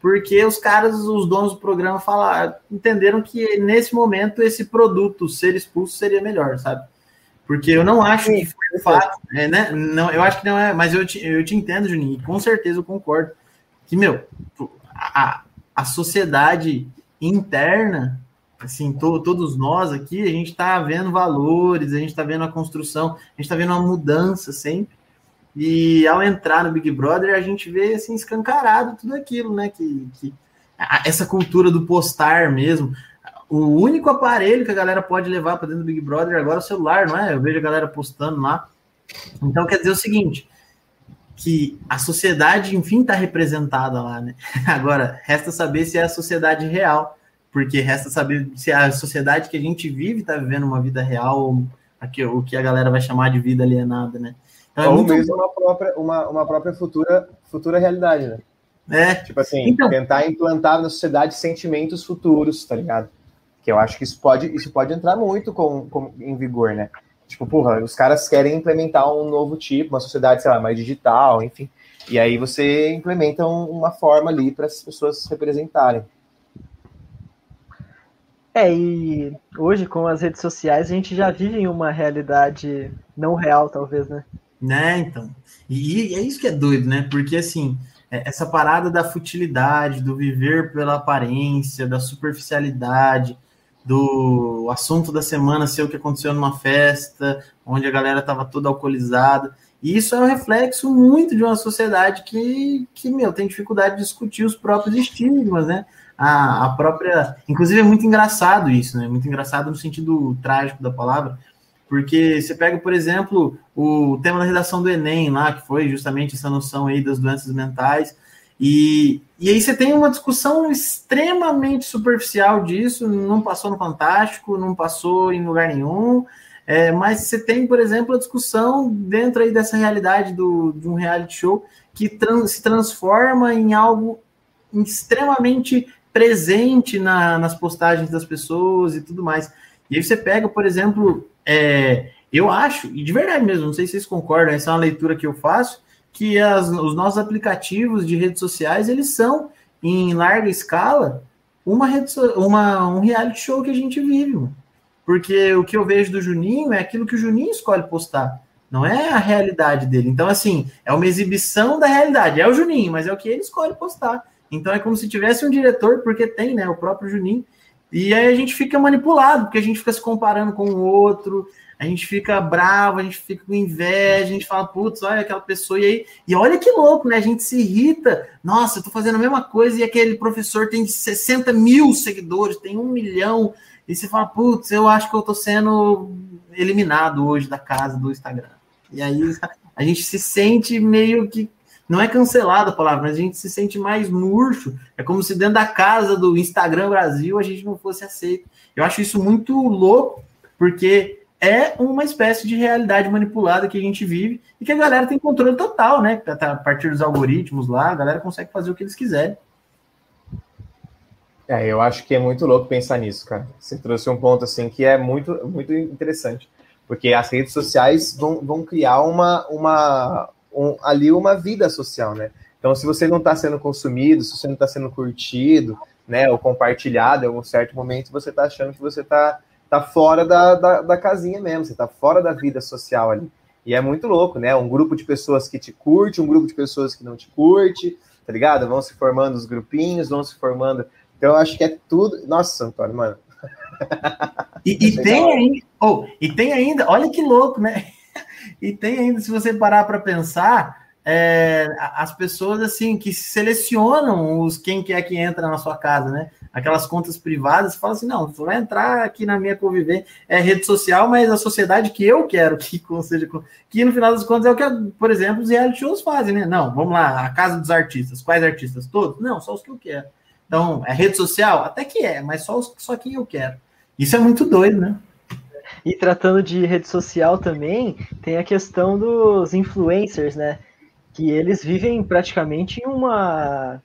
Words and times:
porque 0.06 0.46
os 0.46 0.60
caras, 0.60 0.94
os 1.00 1.28
donos 1.28 1.54
do 1.54 1.60
programa, 1.60 2.00
falaram, 2.00 2.54
entenderam 2.70 3.24
que 3.24 3.58
nesse 3.58 3.96
momento 3.96 4.44
esse 4.44 4.66
produto 4.66 5.28
ser 5.28 5.56
expulso 5.56 5.98
seria 5.98 6.22
melhor, 6.22 6.60
sabe? 6.60 6.88
Porque 7.48 7.72
eu 7.72 7.84
não 7.84 8.04
acho 8.04 8.26
que 8.30 8.46
foi 8.46 8.80
fato, 8.82 9.18
é, 9.34 9.48
né? 9.48 9.72
Não, 9.72 10.12
eu 10.12 10.22
acho 10.22 10.40
que 10.40 10.46
não 10.46 10.60
é, 10.60 10.76
mas 10.76 10.94
eu 10.94 11.08
te, 11.08 11.26
eu 11.26 11.44
te 11.44 11.56
entendo, 11.56 11.90
Juninho, 11.90 12.20
e 12.20 12.24
com 12.24 12.40
certeza 12.40 12.78
eu 12.78 12.84
concordo. 12.84 13.32
Que, 13.88 13.98
meu, 13.98 14.24
a, 14.94 15.42
a 15.76 15.86
sociedade 15.86 16.88
interna, 17.20 18.22
assim, 18.60 18.94
to, 18.94 19.24
todos 19.24 19.58
nós 19.58 19.92
aqui, 19.92 20.22
a 20.22 20.28
gente 20.28 20.52
está 20.52 20.80
vendo 20.84 21.12
valores, 21.12 21.94
a 21.94 21.98
gente 21.98 22.10
está 22.10 22.22
vendo 22.22 22.44
a 22.44 22.52
construção, 22.52 23.14
a 23.14 23.18
gente 23.38 23.46
está 23.46 23.56
vendo 23.56 23.74
uma 23.74 23.82
mudança 23.82 24.52
sempre. 24.52 24.96
E 25.56 26.06
ao 26.08 26.22
entrar 26.22 26.64
no 26.64 26.72
Big 26.72 26.92
Brother, 26.92 27.34
a 27.34 27.42
gente 27.42 27.72
vê 27.72 27.94
assim 27.94 28.14
escancarado 28.14 28.98
tudo 29.00 29.16
aquilo, 29.16 29.56
né? 29.56 29.70
Que, 29.70 30.08
que 30.20 30.34
essa 31.06 31.26
cultura 31.26 31.72
do 31.72 31.86
postar 31.86 32.52
mesmo. 32.52 32.94
O 33.48 33.82
único 33.82 34.10
aparelho 34.10 34.66
que 34.66 34.72
a 34.72 34.76
galera 34.76 35.02
pode 35.02 35.30
levar 35.30 35.58
para 35.58 35.68
dentro 35.68 35.84
do 35.84 35.86
Big 35.86 36.02
Brother 36.02 36.38
agora 36.38 36.56
é 36.56 36.60
o 36.60 36.62
celular, 36.62 37.08
não 37.08 37.18
é? 37.18 37.34
Eu 37.34 37.42
vejo 37.42 37.60
a 37.60 37.62
galera 37.62 37.88
postando 37.88 38.42
lá. 38.42 38.68
Então 39.42 39.66
quer 39.66 39.78
dizer 39.78 39.92
o 39.92 39.96
seguinte, 39.96 40.50
que 41.36 41.80
a 41.88 41.98
sociedade, 41.98 42.76
enfim, 42.76 43.02
está 43.02 43.14
representada 43.14 44.02
lá, 44.02 44.20
né? 44.20 44.36
Agora, 44.66 45.22
resta 45.24 45.52
saber 45.52 45.86
se 45.86 45.98
é 45.98 46.04
a 46.04 46.10
sociedade 46.10 46.66
real, 46.66 47.18
porque 47.52 47.80
resta 47.82 48.10
saber 48.10 48.50
se 48.56 48.72
a 48.72 48.92
sociedade 48.92 49.50
que 49.50 49.58
a 49.58 49.62
gente 49.62 49.90
vive 49.90 50.22
está 50.22 50.38
vivendo 50.38 50.66
uma 50.66 50.82
vida 50.82 51.04
real, 51.04 51.40
ou 51.40 51.68
o 52.34 52.44
que 52.44 52.56
a 52.56 52.62
galera 52.62 52.90
vai 52.90 53.02
chamar 53.02 53.30
de 53.30 53.40
vida 53.40 53.64
alienada, 53.64 54.20
né? 54.20 54.36
É 54.76 54.88
Ou 54.88 55.04
mesmo 55.04 55.36
uma 55.36 55.50
própria, 55.50 55.94
uma, 55.96 56.28
uma 56.28 56.46
própria 56.46 56.74
futura, 56.74 57.30
futura 57.44 57.80
realidade, 57.80 58.28
né? 58.28 58.40
É. 58.90 59.16
Tipo 59.16 59.40
assim, 59.40 59.70
então... 59.70 59.90
tentar 59.90 60.28
implantar 60.28 60.82
na 60.82 60.90
sociedade 60.90 61.34
sentimentos 61.36 62.04
futuros, 62.04 62.66
tá 62.66 62.76
ligado? 62.76 63.10
Que 63.64 63.72
eu 63.72 63.80
acho 63.80 63.98
que 63.98 64.04
isso 64.04 64.20
pode, 64.20 64.54
isso 64.54 64.72
pode 64.72 64.94
entrar 64.94 65.16
muito 65.16 65.54
com, 65.54 65.90
com, 65.90 66.14
em 66.20 66.36
vigor, 66.36 66.74
né? 66.74 66.90
Tipo, 67.28 67.48
porra, 67.48 67.84
os 67.84 67.96
caras 67.96 68.30
querem 68.30 68.56
implementar 68.56 69.12
um 69.12 69.30
novo 69.30 69.58
tipo, 69.58 69.96
uma 69.96 70.00
sociedade, 70.00 70.42
sei 70.42 70.52
lá, 70.52 70.60
mais 70.60 70.78
digital, 70.78 71.42
enfim. 71.42 71.70
E 72.10 72.20
aí 72.20 72.38
você 72.38 72.94
implementa 72.94 73.48
uma 73.48 73.92
forma 73.92 74.30
ali 74.30 74.52
para 74.52 74.68
as 74.68 74.84
pessoas 74.84 75.24
se 75.24 75.30
representarem. 75.30 76.06
É, 78.54 78.72
e 78.72 79.36
hoje 79.58 79.86
com 79.86 80.08
as 80.08 80.22
redes 80.22 80.40
sociais 80.40 80.90
a 80.90 80.94
gente 80.94 81.16
já 81.16 81.32
vive 81.32 81.60
em 81.60 81.68
uma 81.68 81.92
realidade 81.92 82.92
não 83.18 83.34
real, 83.34 83.70
talvez, 83.70 84.08
né? 84.08 84.24
Né, 84.62 85.00
então. 85.00 85.30
E, 85.70 86.14
e, 86.14 86.16
é 86.16 86.22
isso 86.22 86.40
que 86.40 86.48
é 86.48 86.52
doido, 86.52 86.88
né? 86.88 87.08
Porque 87.12 87.36
assim, 87.36 87.78
é, 88.10 88.28
essa 88.28 88.46
parada 88.46 88.90
da 88.90 89.04
futilidade, 89.04 90.02
do 90.02 90.16
viver 90.16 90.72
pela 90.72 90.96
aparência, 90.96 91.88
da 91.88 92.00
superficialidade, 92.00 93.38
do 93.86 94.68
assunto 94.72 95.12
da 95.12 95.22
semana 95.22 95.68
ser 95.68 95.84
o 95.84 95.88
que 95.90 95.96
aconteceu 95.96 96.34
numa 96.34 96.58
festa, 96.58 97.44
onde 97.64 97.86
a 97.86 97.92
galera 97.92 98.22
tava 98.22 98.44
toda 98.44 98.68
alcoolizada. 98.68 99.56
E 99.82 99.96
isso 99.96 100.16
é 100.16 100.20
um 100.20 100.26
reflexo 100.26 100.92
muito 100.92 101.36
de 101.36 101.44
uma 101.44 101.56
sociedade 101.56 102.24
que, 102.24 102.88
que 102.94 103.12
meu, 103.12 103.32
tem 103.32 103.48
dificuldade 103.48 103.96
de 103.96 104.02
discutir 104.02 104.44
os 104.44 104.56
próprios 104.56 104.96
estigmas, 104.96 105.68
né? 105.68 105.86
A, 106.18 106.66
a 106.66 106.70
própria. 106.70 107.36
Inclusive, 107.48 107.82
é 107.82 107.84
muito 107.84 108.06
engraçado 108.06 108.72
isso, 108.72 108.98
né? 108.98 109.08
Muito 109.08 109.28
engraçado 109.28 109.70
no 109.70 109.76
sentido 109.76 110.36
trágico 110.42 110.82
da 110.82 110.90
palavra, 110.90 111.38
porque 111.88 112.42
você 112.42 112.56
pega, 112.56 112.78
por 112.78 112.94
exemplo, 112.94 113.58
o 113.76 114.20
tema 114.22 114.40
da 114.40 114.46
redação 114.46 114.82
do 114.82 114.90
Enem 114.90 115.30
lá, 115.30 115.54
que 115.54 115.68
foi 115.68 115.88
justamente 115.90 116.36
essa 116.36 116.50
noção 116.50 116.88
aí 116.88 117.04
das 117.04 117.20
doenças 117.20 117.54
mentais. 117.54 118.16
E, 118.60 119.22
e 119.40 119.50
aí 119.50 119.62
você 119.62 119.76
tem 119.76 119.94
uma 119.94 120.10
discussão 120.10 120.72
extremamente 120.72 121.86
superficial 121.86 122.64
disso, 122.64 123.08
não 123.08 123.42
passou 123.42 123.70
no 123.70 123.78
Fantástico, 123.78 124.58
não 124.58 124.74
passou 124.74 125.32
em 125.34 125.46
lugar 125.46 125.68
nenhum, 125.68 126.26
é, 126.66 126.92
mas 126.92 127.22
você 127.22 127.38
tem, 127.38 127.68
por 127.68 127.80
exemplo, 127.80 128.16
a 128.16 128.18
discussão 128.18 128.90
dentro 128.90 129.44
aí 129.44 129.52
dessa 129.52 129.78
realidade 129.78 130.34
do, 130.34 130.72
de 130.72 130.88
um 130.88 130.96
reality 130.96 131.36
show 131.36 131.66
que 131.94 132.10
trans, 132.10 132.52
se 132.52 132.62
transforma 132.62 133.54
em 133.54 133.74
algo 133.74 134.20
extremamente 134.74 135.88
presente 136.12 136.98
na, 136.98 137.38
nas 137.38 137.54
postagens 137.56 138.10
das 138.10 138.26
pessoas 138.26 138.96
e 138.96 139.02
tudo 139.02 139.22
mais. 139.22 139.52
E 139.90 139.98
aí 139.98 140.04
você 140.04 140.18
pega, 140.18 140.48
por 140.48 140.66
exemplo, 140.66 141.30
é, 141.46 142.12
eu 142.32 142.50
acho, 142.50 142.88
e 142.88 143.04
de 143.04 143.14
verdade 143.14 143.46
mesmo, 143.46 143.68
não 143.68 143.74
sei 143.74 143.86
se 143.86 143.92
vocês 143.92 144.06
concordam, 144.06 144.54
essa 144.54 144.72
é 144.72 144.74
uma 144.74 144.80
leitura 144.80 145.16
que 145.16 145.28
eu 145.28 145.34
faço, 145.34 145.84
que 146.12 146.40
as, 146.40 146.70
os 146.70 146.96
nossos 146.96 147.18
aplicativos 147.18 148.06
de 148.06 148.16
redes 148.16 148.40
sociais, 148.40 148.90
eles 148.90 149.10
são, 149.10 149.50
em 149.84 150.14
larga 150.14 150.50
escala, 150.50 151.24
uma, 151.66 151.88
rede, 151.88 152.12
uma 152.36 152.88
um 152.88 153.00
reality 153.00 153.40
show 153.40 153.62
que 153.62 153.70
a 153.70 153.74
gente 153.74 154.00
vive. 154.00 154.34
Mano. 154.34 154.56
Porque 155.06 155.54
o 155.54 155.64
que 155.64 155.78
eu 155.78 155.86
vejo 155.86 156.12
do 156.12 156.22
Juninho 156.22 156.74
é 156.74 156.80
aquilo 156.80 157.06
que 157.06 157.16
o 157.16 157.18
Juninho 157.18 157.52
escolhe 157.52 157.84
postar. 157.84 158.42
Não 158.72 158.84
é 158.86 159.10
a 159.10 159.20
realidade 159.20 159.86
dele. 159.86 160.10
Então, 160.10 160.28
assim, 160.28 160.70
é 160.84 160.92
uma 160.92 161.06
exibição 161.06 161.80
da 161.80 161.86
realidade. 161.86 162.42
É 162.42 162.48
o 162.48 162.54
Juninho, 162.54 162.92
mas 162.92 163.06
é 163.06 163.14
o 163.14 163.18
que 163.18 163.30
ele 163.30 163.42
escolhe 163.42 163.76
postar. 163.76 164.24
Então 164.52 164.74
é 164.74 164.80
como 164.80 164.96
se 164.96 165.08
tivesse 165.08 165.46
um 165.46 165.50
diretor, 165.50 166.00
porque 166.00 166.26
tem, 166.26 166.56
né? 166.56 166.68
O 166.68 166.76
próprio 166.76 167.10
Juninho. 167.10 167.46
E 167.92 168.14
aí 168.14 168.28
a 168.28 168.36
gente 168.36 168.54
fica 168.54 168.80
manipulado, 168.80 169.46
porque 169.46 169.58
a 169.58 169.62
gente 169.62 169.80
fica 169.80 169.94
se 169.94 170.02
comparando 170.02 170.54
com 170.54 170.70
o 170.70 170.80
outro, 170.80 171.48
a 171.78 171.86
gente 171.86 172.06
fica 172.08 172.40
bravo, 172.42 173.00
a 173.00 173.04
gente 173.04 173.18
fica 173.18 173.44
com 173.46 173.54
inveja, 173.54 174.26
a 174.26 174.34
gente 174.34 174.46
fala, 174.46 174.66
putz, 174.66 175.04
olha 175.04 175.22
aquela 175.22 175.42
pessoa, 175.42 175.80
e 175.80 175.86
aí, 175.86 176.06
e 176.28 176.36
olha 176.36 176.58
que 176.58 176.72
louco, 176.72 177.08
né? 177.08 177.18
A 177.18 177.22
gente 177.22 177.44
se 177.44 177.60
irrita, 177.60 178.28
nossa, 178.44 178.80
eu 178.80 178.84
tô 178.84 178.90
fazendo 178.90 179.16
a 179.16 179.20
mesma 179.20 179.44
coisa 179.44 179.80
e 179.80 179.84
aquele 179.84 180.16
professor 180.16 180.70
tem 180.70 180.86
60 180.86 181.52
mil 181.54 181.94
seguidores, 181.94 182.58
tem 182.58 182.78
um 182.78 182.86
milhão, 182.86 183.54
e 183.88 183.96
você 183.96 184.08
fala, 184.08 184.26
putz, 184.26 184.72
eu 184.72 184.88
acho 184.88 185.10
que 185.10 185.16
eu 185.16 185.22
tô 185.22 185.34
sendo 185.34 186.12
eliminado 186.54 187.28
hoje 187.28 187.48
da 187.48 187.60
casa 187.60 187.98
do 187.98 188.12
Instagram. 188.12 188.50
E 188.92 189.02
aí 189.02 189.22
a 189.76 189.84
gente 189.84 190.04
se 190.04 190.18
sente 190.18 190.80
meio 190.80 191.28
que. 191.30 191.50
Não 191.88 192.02
é 192.02 192.08
cancelado 192.08 192.72
a 192.72 192.76
palavra, 192.76 193.04
mas 193.04 193.16
a 193.16 193.20
gente 193.20 193.38
se 193.38 193.50
sente 193.50 193.78
mais 193.78 194.10
murcho. 194.10 194.78
É 194.98 195.04
como 195.04 195.22
se 195.22 195.36
dentro 195.36 195.54
da 195.54 195.68
casa 195.68 196.18
do 196.18 196.36
Instagram 196.36 196.90
Brasil 196.90 197.38
a 197.38 197.44
gente 197.44 197.64
não 197.64 197.78
fosse 197.78 198.04
aceito. 198.04 198.50
Eu 198.76 198.84
acho 198.84 199.02
isso 199.02 199.24
muito 199.24 199.56
louco, 199.68 200.24
porque 200.58 201.24
é 201.40 201.74
uma 201.78 202.04
espécie 202.04 202.48
de 202.48 202.56
realidade 202.56 203.08
manipulada 203.08 203.68
que 203.68 203.78
a 203.78 203.82
gente 203.82 204.04
vive 204.04 204.42
e 204.60 204.66
que 204.66 204.72
a 204.72 204.78
galera 204.78 205.06
tem 205.06 205.20
controle 205.20 205.56
total, 205.56 206.02
né? 206.02 206.22
A 206.26 206.56
partir 206.56 206.90
dos 206.90 207.02
algoritmos 207.02 207.68
lá, 207.68 207.92
a 207.92 207.96
galera 207.96 208.20
consegue 208.20 208.52
fazer 208.52 208.72
o 208.72 208.76
que 208.76 208.82
eles 208.82 208.96
quiserem. 208.96 209.38
É, 211.48 211.68
eu 211.68 211.80
acho 211.80 212.04
que 212.06 212.16
é 212.16 212.20
muito 212.20 212.48
louco 212.48 212.68
pensar 212.68 212.98
nisso, 212.98 213.26
cara. 213.28 213.48
Você 213.60 213.78
trouxe 213.78 214.10
um 214.10 214.18
ponto 214.18 214.44
assim 214.44 214.68
que 214.68 214.84
é 214.84 214.98
muito, 214.98 215.48
muito 215.48 215.72
interessante, 215.72 216.50
porque 216.88 217.14
as 217.14 217.30
redes 217.30 217.54
sociais 217.54 218.18
vão, 218.18 218.42
vão 218.42 218.66
criar 218.66 219.02
uma, 219.02 219.46
uma 219.50 220.30
um, 220.56 220.78
ali 220.82 221.12
uma 221.12 221.36
vida 221.36 221.70
social, 221.70 222.16
né? 222.16 222.32
Então, 222.58 222.74
se 222.74 222.86
você 222.86 223.08
não 223.08 223.18
está 223.18 223.36
sendo 223.36 223.60
consumido, 223.60 224.24
se 224.24 224.36
você 224.36 224.48
não 224.48 224.56
está 224.56 224.68
sendo 224.68 224.90
curtido, 224.90 225.78
né, 226.08 226.30
ou 226.30 226.38
compartilhado 226.38 227.24
em 227.24 227.28
algum 227.28 227.44
certo 227.44 227.76
momento, 227.76 228.12
você 228.12 228.30
está 228.30 228.44
achando 228.44 228.74
que 228.74 228.82
você 228.82 229.02
está 229.02 229.40
tá 229.70 229.82
fora 229.82 230.26
da, 230.26 230.56
da, 230.56 230.82
da, 230.82 230.98
casinha 230.98 231.42
mesmo, 231.42 231.66
você 231.66 231.74
está 231.74 231.88
fora 231.88 232.22
da 232.22 232.32
vida 232.34 232.62
social 232.62 233.12
ali. 233.12 233.30
E 233.66 233.74
é 233.74 233.82
muito 233.82 234.08
louco, 234.08 234.40
né? 234.40 234.56
Um 234.56 234.70
grupo 234.70 234.96
de 234.96 235.04
pessoas 235.04 235.48
que 235.48 235.58
te 235.58 235.72
curte, 235.72 236.22
um 236.22 236.28
grupo 236.28 236.46
de 236.46 236.54
pessoas 236.54 236.96
que 236.96 237.04
não 237.04 237.16
te 237.16 237.28
curte, 237.30 237.98
tá 238.26 238.32
ligado? 238.32 238.68
Vão 238.68 238.82
se 238.82 238.94
formando 238.94 239.36
os 239.36 239.46
grupinhos, 239.46 240.10
vão 240.10 240.24
se 240.24 240.36
formando. 240.36 240.86
Então, 241.18 241.32
eu 241.32 241.36
acho 241.36 241.58
que 241.58 241.64
é 241.64 241.78
tudo. 241.90 242.28
Nossa, 242.28 242.66
Antônio, 242.66 242.96
mano. 242.96 243.18
E, 244.64 244.78
e 244.80 244.96
tem 245.02 245.32
ainda, 245.32 245.66
oh, 245.82 246.06
e 246.22 246.32
tem 246.32 246.54
ainda, 246.54 246.88
olha 246.88 247.10
que 247.10 247.24
louco, 247.24 247.60
né? 247.60 247.88
E 248.62 248.72
tem 248.72 249.00
ainda, 249.00 249.20
se 249.20 249.32
você 249.32 249.54
parar 249.54 249.84
para 249.86 250.00
pensar, 250.00 250.86
é, 251.08 251.68
as 251.78 252.16
pessoas 252.16 252.60
assim 252.62 252.98
que 252.98 253.14
selecionam 253.14 254.40
os 254.40 254.58
quem 254.58 254.82
quer 254.82 255.00
que 255.04 255.16
entra 255.16 255.48
na 255.48 255.60
sua 255.60 255.78
casa, 255.78 256.10
né? 256.10 256.32
Aquelas 256.52 256.88
contas 256.88 257.16
privadas, 257.16 257.76
fala 257.76 257.94
assim, 257.94 258.08
não, 258.08 258.26
vai 258.28 258.58
entrar 258.58 259.04
aqui 259.04 259.24
na 259.24 259.40
minha 259.40 259.56
convivência, 259.56 260.08
é 260.28 260.40
rede 260.40 260.66
social, 260.66 261.08
mas 261.08 261.30
a 261.30 261.38
sociedade 261.38 261.92
que 261.92 262.04
eu 262.04 262.26
quero 262.26 262.58
que 262.58 262.82
seja, 263.04 263.30
que 263.70 263.86
no 263.86 263.94
final 263.94 264.12
das 264.12 264.24
contas 264.24 264.48
é 264.48 264.52
o 264.52 264.56
que, 264.56 264.92
por 264.98 265.12
exemplo, 265.12 265.44
os 265.44 265.50
reality 265.50 265.80
shows 265.80 266.02
fazem, 266.02 266.34
né? 266.34 266.46
Não, 266.48 266.74
vamos 266.74 266.94
lá, 266.94 267.24
a 267.24 267.30
casa 267.30 267.60
dos 267.60 267.70
artistas, 267.70 268.24
quais 268.24 268.44
artistas? 268.44 268.88
Todos? 268.88 269.22
Não, 269.22 269.40
só 269.40 269.54
os 269.54 269.62
que 269.62 269.70
eu 269.70 269.78
quero. 269.78 270.08
Então, 270.48 270.84
é 270.88 270.94
rede 270.94 271.18
social? 271.18 271.64
Até 271.64 271.86
que 271.86 272.04
é, 272.04 272.22
mas 272.22 272.44
só, 272.44 272.60
só 272.78 272.98
quem 272.98 273.14
eu 273.14 273.26
quero. 273.28 273.58
Isso 273.98 274.16
é 274.16 274.20
muito 274.20 274.44
doido, 274.44 274.82
né? 274.82 274.96
E 275.86 275.96
tratando 275.96 276.42
de 276.42 276.66
rede 276.66 276.88
social 276.88 277.38
também, 277.38 277.96
tem 278.22 278.38
a 278.38 278.44
questão 278.44 278.98
dos 278.98 279.54
influencers, 279.54 280.36
né? 280.36 280.60
que 281.16 281.32
eles 281.32 281.64
vivem 281.64 282.04
praticamente 282.04 282.82
em 282.82 282.86
uma 282.86 283.82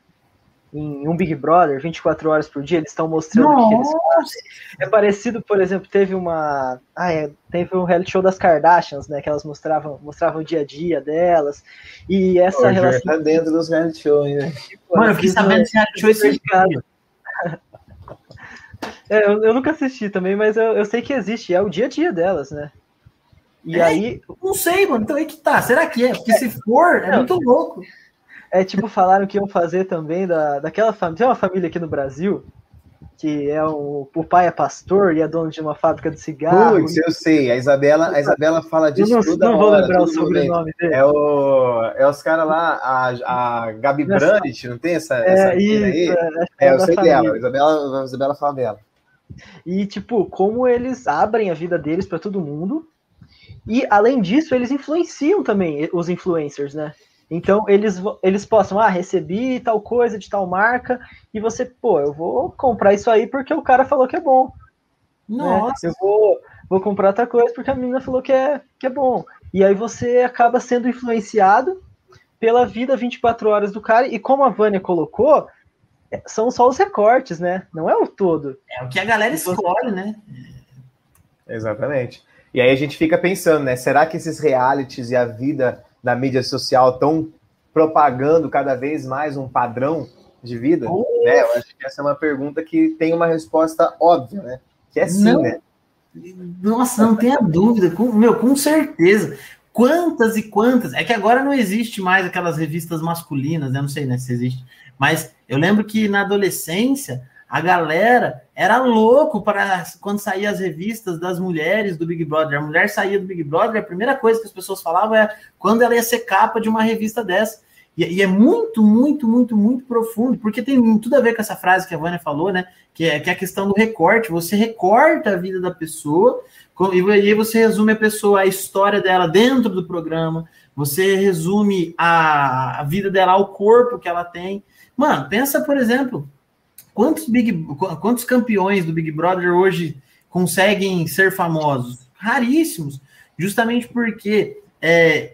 em 0.73 1.09
um 1.09 1.17
Big 1.17 1.35
Brother 1.35 1.81
24 1.81 2.31
horas 2.31 2.49
por 2.49 2.63
dia, 2.63 2.79
eles 2.79 2.91
estão 2.91 3.09
mostrando 3.09 3.49
o 3.49 3.69
que 3.69 3.75
eles 3.75 3.89
fazem. 3.91 4.43
É 4.81 4.89
parecido, 4.89 5.43
por 5.43 5.61
exemplo, 5.61 5.89
teve 5.89 6.15
uma. 6.15 6.81
Ah, 6.95 7.13
é, 7.13 7.31
teve 7.51 7.77
um 7.77 7.83
reality 7.83 8.13
show 8.13 8.23
das 8.23 8.39
Kardashians, 8.39 9.09
né? 9.09 9.21
Que 9.21 9.29
elas 9.29 9.43
mostravam, 9.43 9.99
mostravam 10.01 10.43
o 10.43 10.45
dia 10.45 10.61
a 10.61 10.65
dia 10.65 11.01
delas. 11.01 11.65
E 12.09 12.39
essa 12.39 12.63
Pô, 12.63 12.69
relação. 12.69 13.01
Tá 13.01 13.17
dentro 13.17 13.51
dos 13.51 13.69
reality 13.69 14.01
shows, 14.01 14.29
né? 14.29 14.53
Mano, 14.93 15.11
eu 15.11 15.15
fiquei 15.17 15.31
sabendo 15.31 15.59
desse 15.59 15.75
reality 15.75 16.01
show 16.01 16.11
esse 16.11 16.31
dia. 16.31 16.85
É, 19.09 19.27
eu, 19.27 19.43
eu, 19.45 19.55
nunca 19.55 19.73
assisti 19.73 20.09
também, 20.09 20.37
mas 20.37 20.57
eu, 20.57 20.73
eu 20.77 20.85
sei 20.85 21.03
que 21.03 21.13
existe, 21.13 21.55
é 21.55 21.61
o 21.61 21.69
dia 21.69 21.87
a 21.87 21.89
dia 21.89 22.13
delas, 22.13 22.51
né? 22.51 22.71
E 23.65 23.79
é, 23.79 23.83
aí. 23.83 24.21
Não 24.43 24.55
sei, 24.55 24.87
mano. 24.87 25.05
Então 25.05 25.17
aí 25.17 25.27
que 25.27 25.37
tá. 25.37 25.61
Será 25.61 25.87
que 25.87 26.05
é? 26.05 26.15
Porque 26.15 26.33
se 26.33 26.51
for, 26.63 27.03
é 27.03 27.17
muito 27.17 27.35
louco. 27.35 27.83
É 28.51 28.65
tipo, 28.65 28.89
falaram 28.89 29.27
que 29.27 29.37
iam 29.37 29.47
fazer 29.47 29.85
também 29.85 30.27
da, 30.27 30.61
daquela 30.61 30.93
família. 30.93 31.19
Tem 31.19 31.27
uma 31.27 31.35
família 31.35 31.69
aqui 31.69 31.79
no 31.79 31.89
Brasil 31.89 32.45
que 33.17 33.51
é 33.51 33.65
o, 33.65 34.09
o 34.15 34.25
pai 34.25 34.47
é 34.47 34.51
pastor 34.51 35.17
e 35.17 35.21
é 35.21 35.29
dono 35.29 35.51
de 35.51 35.61
uma 35.61 35.75
fábrica 35.75 36.11
de 36.11 36.21
cigarro. 36.21 36.81
Putz, 36.81 36.97
eu 36.97 37.11
sei. 37.11 37.51
A 37.51 37.57
Isabela, 37.57 38.11
a 38.11 38.21
Isabela 38.21 38.63
fala 38.63 38.91
disso. 38.91 39.13
Eu 39.13 39.23
não, 39.39 39.53
não 39.53 39.59
vou 39.59 39.69
hora, 39.71 39.83
lembrar 39.83 40.03
o 40.03 40.07
sobrenome 40.07 40.73
dele. 40.79 40.95
É, 40.95 41.05
o, 41.05 41.83
é 41.97 42.09
os 42.09 42.23
caras 42.23 42.47
lá, 42.47 42.81
a, 42.83 43.67
a 43.67 43.73
Gabi 43.73 44.05
Brandt, 44.05 44.69
não 44.69 44.79
tem 44.79 44.95
essa, 44.95 45.17
é, 45.17 45.33
essa 45.33 45.55
isso, 45.57 45.85
aí? 45.85 46.09
É, 46.59 46.67
é 46.67 46.75
eu 46.75 46.81
sei 46.81 46.95
família. 46.95 47.23
dela. 47.23 47.35
A 47.35 47.39
Isabela, 47.39 48.01
a 48.01 48.05
Isabela 48.05 48.35
fala 48.35 48.55
dela. 48.55 48.79
E, 49.65 49.87
tipo, 49.87 50.27
como 50.27 50.67
eles 50.67 51.07
abrem 51.07 51.51
a 51.51 51.55
vida 51.55 51.79
deles 51.79 52.07
para 52.07 52.19
todo 52.19 52.41
mundo 52.41 52.87
e, 53.67 53.87
além 53.91 54.21
disso, 54.21 54.55
eles 54.55 54.71
influenciam 54.71 55.43
também 55.43 55.89
os 55.93 56.09
influencers, 56.09 56.75
né? 56.75 56.93
Então, 57.31 57.65
eles, 57.69 58.03
eles 58.23 58.45
possam, 58.45 58.79
ah, 58.81 58.89
recebi 58.89 59.61
tal 59.61 59.81
coisa 59.81 60.19
de 60.19 60.29
tal 60.29 60.47
marca, 60.47 60.99
e 61.33 61.39
você, 61.39 61.65
pô, 61.65 62.01
eu 62.01 62.13
vou 62.13 62.51
comprar 62.51 62.93
isso 62.93 63.09
aí 63.09 63.27
porque 63.27 63.55
o 63.55 63.63
cara 63.63 63.85
falou 63.85 64.09
que 64.09 64.17
é 64.17 64.21
bom. 64.21 64.47
Né? 65.29 65.37
Nossa! 65.37 65.87
Né? 65.87 65.93
Eu 65.93 65.95
vou, 66.01 66.41
vou 66.69 66.81
comprar 66.81 67.09
outra 67.09 67.27
coisa 67.29 67.55
porque 67.55 67.71
a 67.71 67.75
menina 67.75 68.01
falou 68.01 68.21
que 68.21 68.33
é, 68.33 68.61
que 68.79 68.87
é 68.87 68.91
bom. 68.91 69.25
E 69.55 69.63
aí 69.63 69.75
você 69.75 70.19
acaba 70.19 70.59
sendo 70.59 70.89
influenciado 70.89 71.81
pela 72.41 72.67
vida 72.67 72.97
24 72.97 73.49
horas 73.49 73.71
do 73.71 73.81
cara, 73.81 74.09
e 74.09 74.19
como 74.19 74.43
a 74.43 74.49
Vânia 74.49 74.81
colocou, 74.81 75.47
é, 76.11 76.21
são 76.27 76.51
só 76.51 76.67
os 76.67 76.79
recortes, 76.79 77.39
né? 77.39 77.67
Não 77.73 77.89
é 77.89 77.95
o 77.95 78.09
todo. 78.09 78.59
É 78.69 78.83
o 78.83 78.89
que 78.89 78.99
a 78.99 79.05
galera 79.05 79.35
escolhe, 79.35 79.93
né? 79.93 80.17
Exatamente. 81.47 82.25
E 82.53 82.61
aí 82.61 82.71
a 82.71 82.77
gente 82.77 82.97
fica 82.97 83.17
pensando, 83.17 83.65
né? 83.65 83.77
Será 83.77 84.05
que 84.07 84.17
esses 84.17 84.41
realities 84.41 85.11
e 85.11 85.17
a 85.17 85.25
vida 85.25 85.85
da 86.03 86.15
mídia 86.17 86.43
social 86.43 86.95
estão 86.95 87.29
propagando 87.73 88.49
cada 88.49 88.75
vez 88.75 89.07
mais 89.07 89.37
um 89.37 89.49
padrão 89.49 90.09
de 90.43 90.59
vida? 90.59 90.91
Uh! 90.91 91.05
Né? 91.25 91.43
Eu 91.43 91.53
acho 91.57 91.77
que 91.77 91.87
essa 91.87 92.01
é 92.01 92.05
uma 92.05 92.15
pergunta 92.15 92.63
que 92.63 92.91
tem 92.99 93.13
uma 93.15 93.27
resposta 93.27 93.95
óbvia, 94.01 94.43
né? 94.43 94.61
Que 94.93 95.01
é 95.01 95.09
sim, 95.09 95.23
não. 95.23 95.43
né? 95.43 95.61
Nossa, 96.61 97.07
não 97.07 97.15
tenha 97.15 97.39
dúvida, 97.39 97.91
com, 97.91 98.13
meu, 98.13 98.37
com 98.37 98.57
certeza. 98.57 99.39
Quantas 99.73 100.37
e 100.37 100.43
quantas. 100.43 100.93
É 100.93 101.05
que 101.05 101.13
agora 101.13 101.45
não 101.45 101.53
existe 101.53 102.01
mais 102.01 102.27
aquelas 102.27 102.57
revistas 102.57 103.01
masculinas, 103.01 103.73
né? 103.73 103.81
Não 103.81 103.89
sei 103.89 104.05
né, 104.05 104.19
se 104.19 104.33
existe. 104.33 104.65
Mas 104.99 105.33
eu 105.49 105.57
lembro 105.57 105.85
que 105.85 106.09
na 106.09 106.23
adolescência 106.23 107.23
a 107.51 107.61
galera 107.61 108.45
era 108.55 108.79
louco 108.79 109.43
para 109.43 109.85
quando 110.01 110.21
saía 110.21 110.51
as 110.51 110.61
revistas 110.61 111.19
das 111.19 111.41
mulheres 111.41 111.97
do 111.97 112.07
Big 112.07 112.25
Brother. 112.25 112.61
A 112.61 112.63
mulher 112.63 112.89
saía 112.89 113.19
do 113.19 113.27
Big 113.27 113.43
Brother, 113.43 113.83
a 113.83 113.85
primeira 113.85 114.15
coisa 114.15 114.41
que 114.41 114.47
as 114.47 114.53
pessoas 114.53 114.81
falavam 114.81 115.17
é 115.17 115.35
quando 115.59 115.83
ela 115.83 115.97
ia 115.97 116.03
ser 116.03 116.21
capa 116.21 116.61
de 116.61 116.69
uma 116.69 116.83
revista 116.83 117.25
dessa. 117.25 117.61
E, 117.97 118.05
e, 118.05 118.23
é 118.23 118.27
muito, 118.27 118.85
muito, 118.85 119.27
muito, 119.27 119.57
muito 119.57 119.85
profundo, 119.85 120.39
porque 120.39 120.63
tem 120.63 120.99
tudo 120.99 121.17
a 121.17 121.21
ver 121.21 121.35
com 121.35 121.43
essa 121.43 121.57
frase 121.57 121.89
que 121.89 121.95
a 121.95 121.99
Vânia 121.99 122.21
falou, 122.21 122.53
né? 122.53 122.67
Que 122.95 123.07
é, 123.07 123.19
que 123.19 123.29
é 123.29 123.33
a 123.33 123.37
questão 123.37 123.67
do 123.67 123.75
recorte. 123.75 124.31
Você 124.31 124.55
recorta 124.55 125.31
a 125.31 125.37
vida 125.37 125.61
da 125.61 125.73
pessoa 125.73 126.41
e 126.93 127.11
aí 127.11 127.35
você 127.35 127.59
resume 127.59 127.93
a 127.93 127.97
pessoa, 127.97 128.41
a 128.41 128.47
história 128.47 129.03
dela 129.03 129.27
dentro 129.27 129.69
do 129.69 129.85
programa, 129.85 130.49
você 130.75 131.17
resume 131.17 131.95
a, 131.99 132.81
a 132.81 132.85
vida 132.85 133.11
dela 133.11 133.33
ao 133.33 133.49
corpo 133.49 133.99
que 133.99 134.09
ela 134.09 134.25
tem. 134.25 134.63
Mano, 134.97 135.29
pensa, 135.29 135.61
por 135.61 135.77
exemplo, 135.77 136.29
quantos, 136.95 137.29
Big, 137.29 137.53
quantos 138.01 138.25
campeões 138.25 138.85
do 138.85 138.93
Big 138.93 139.11
Brother 139.11 139.53
hoje 139.53 139.97
conseguem 140.29 141.07
ser 141.07 141.35
famosos? 141.35 142.09
Raríssimos. 142.15 143.01
Justamente 143.39 143.89
porque 143.89 144.59
é, 144.81 145.33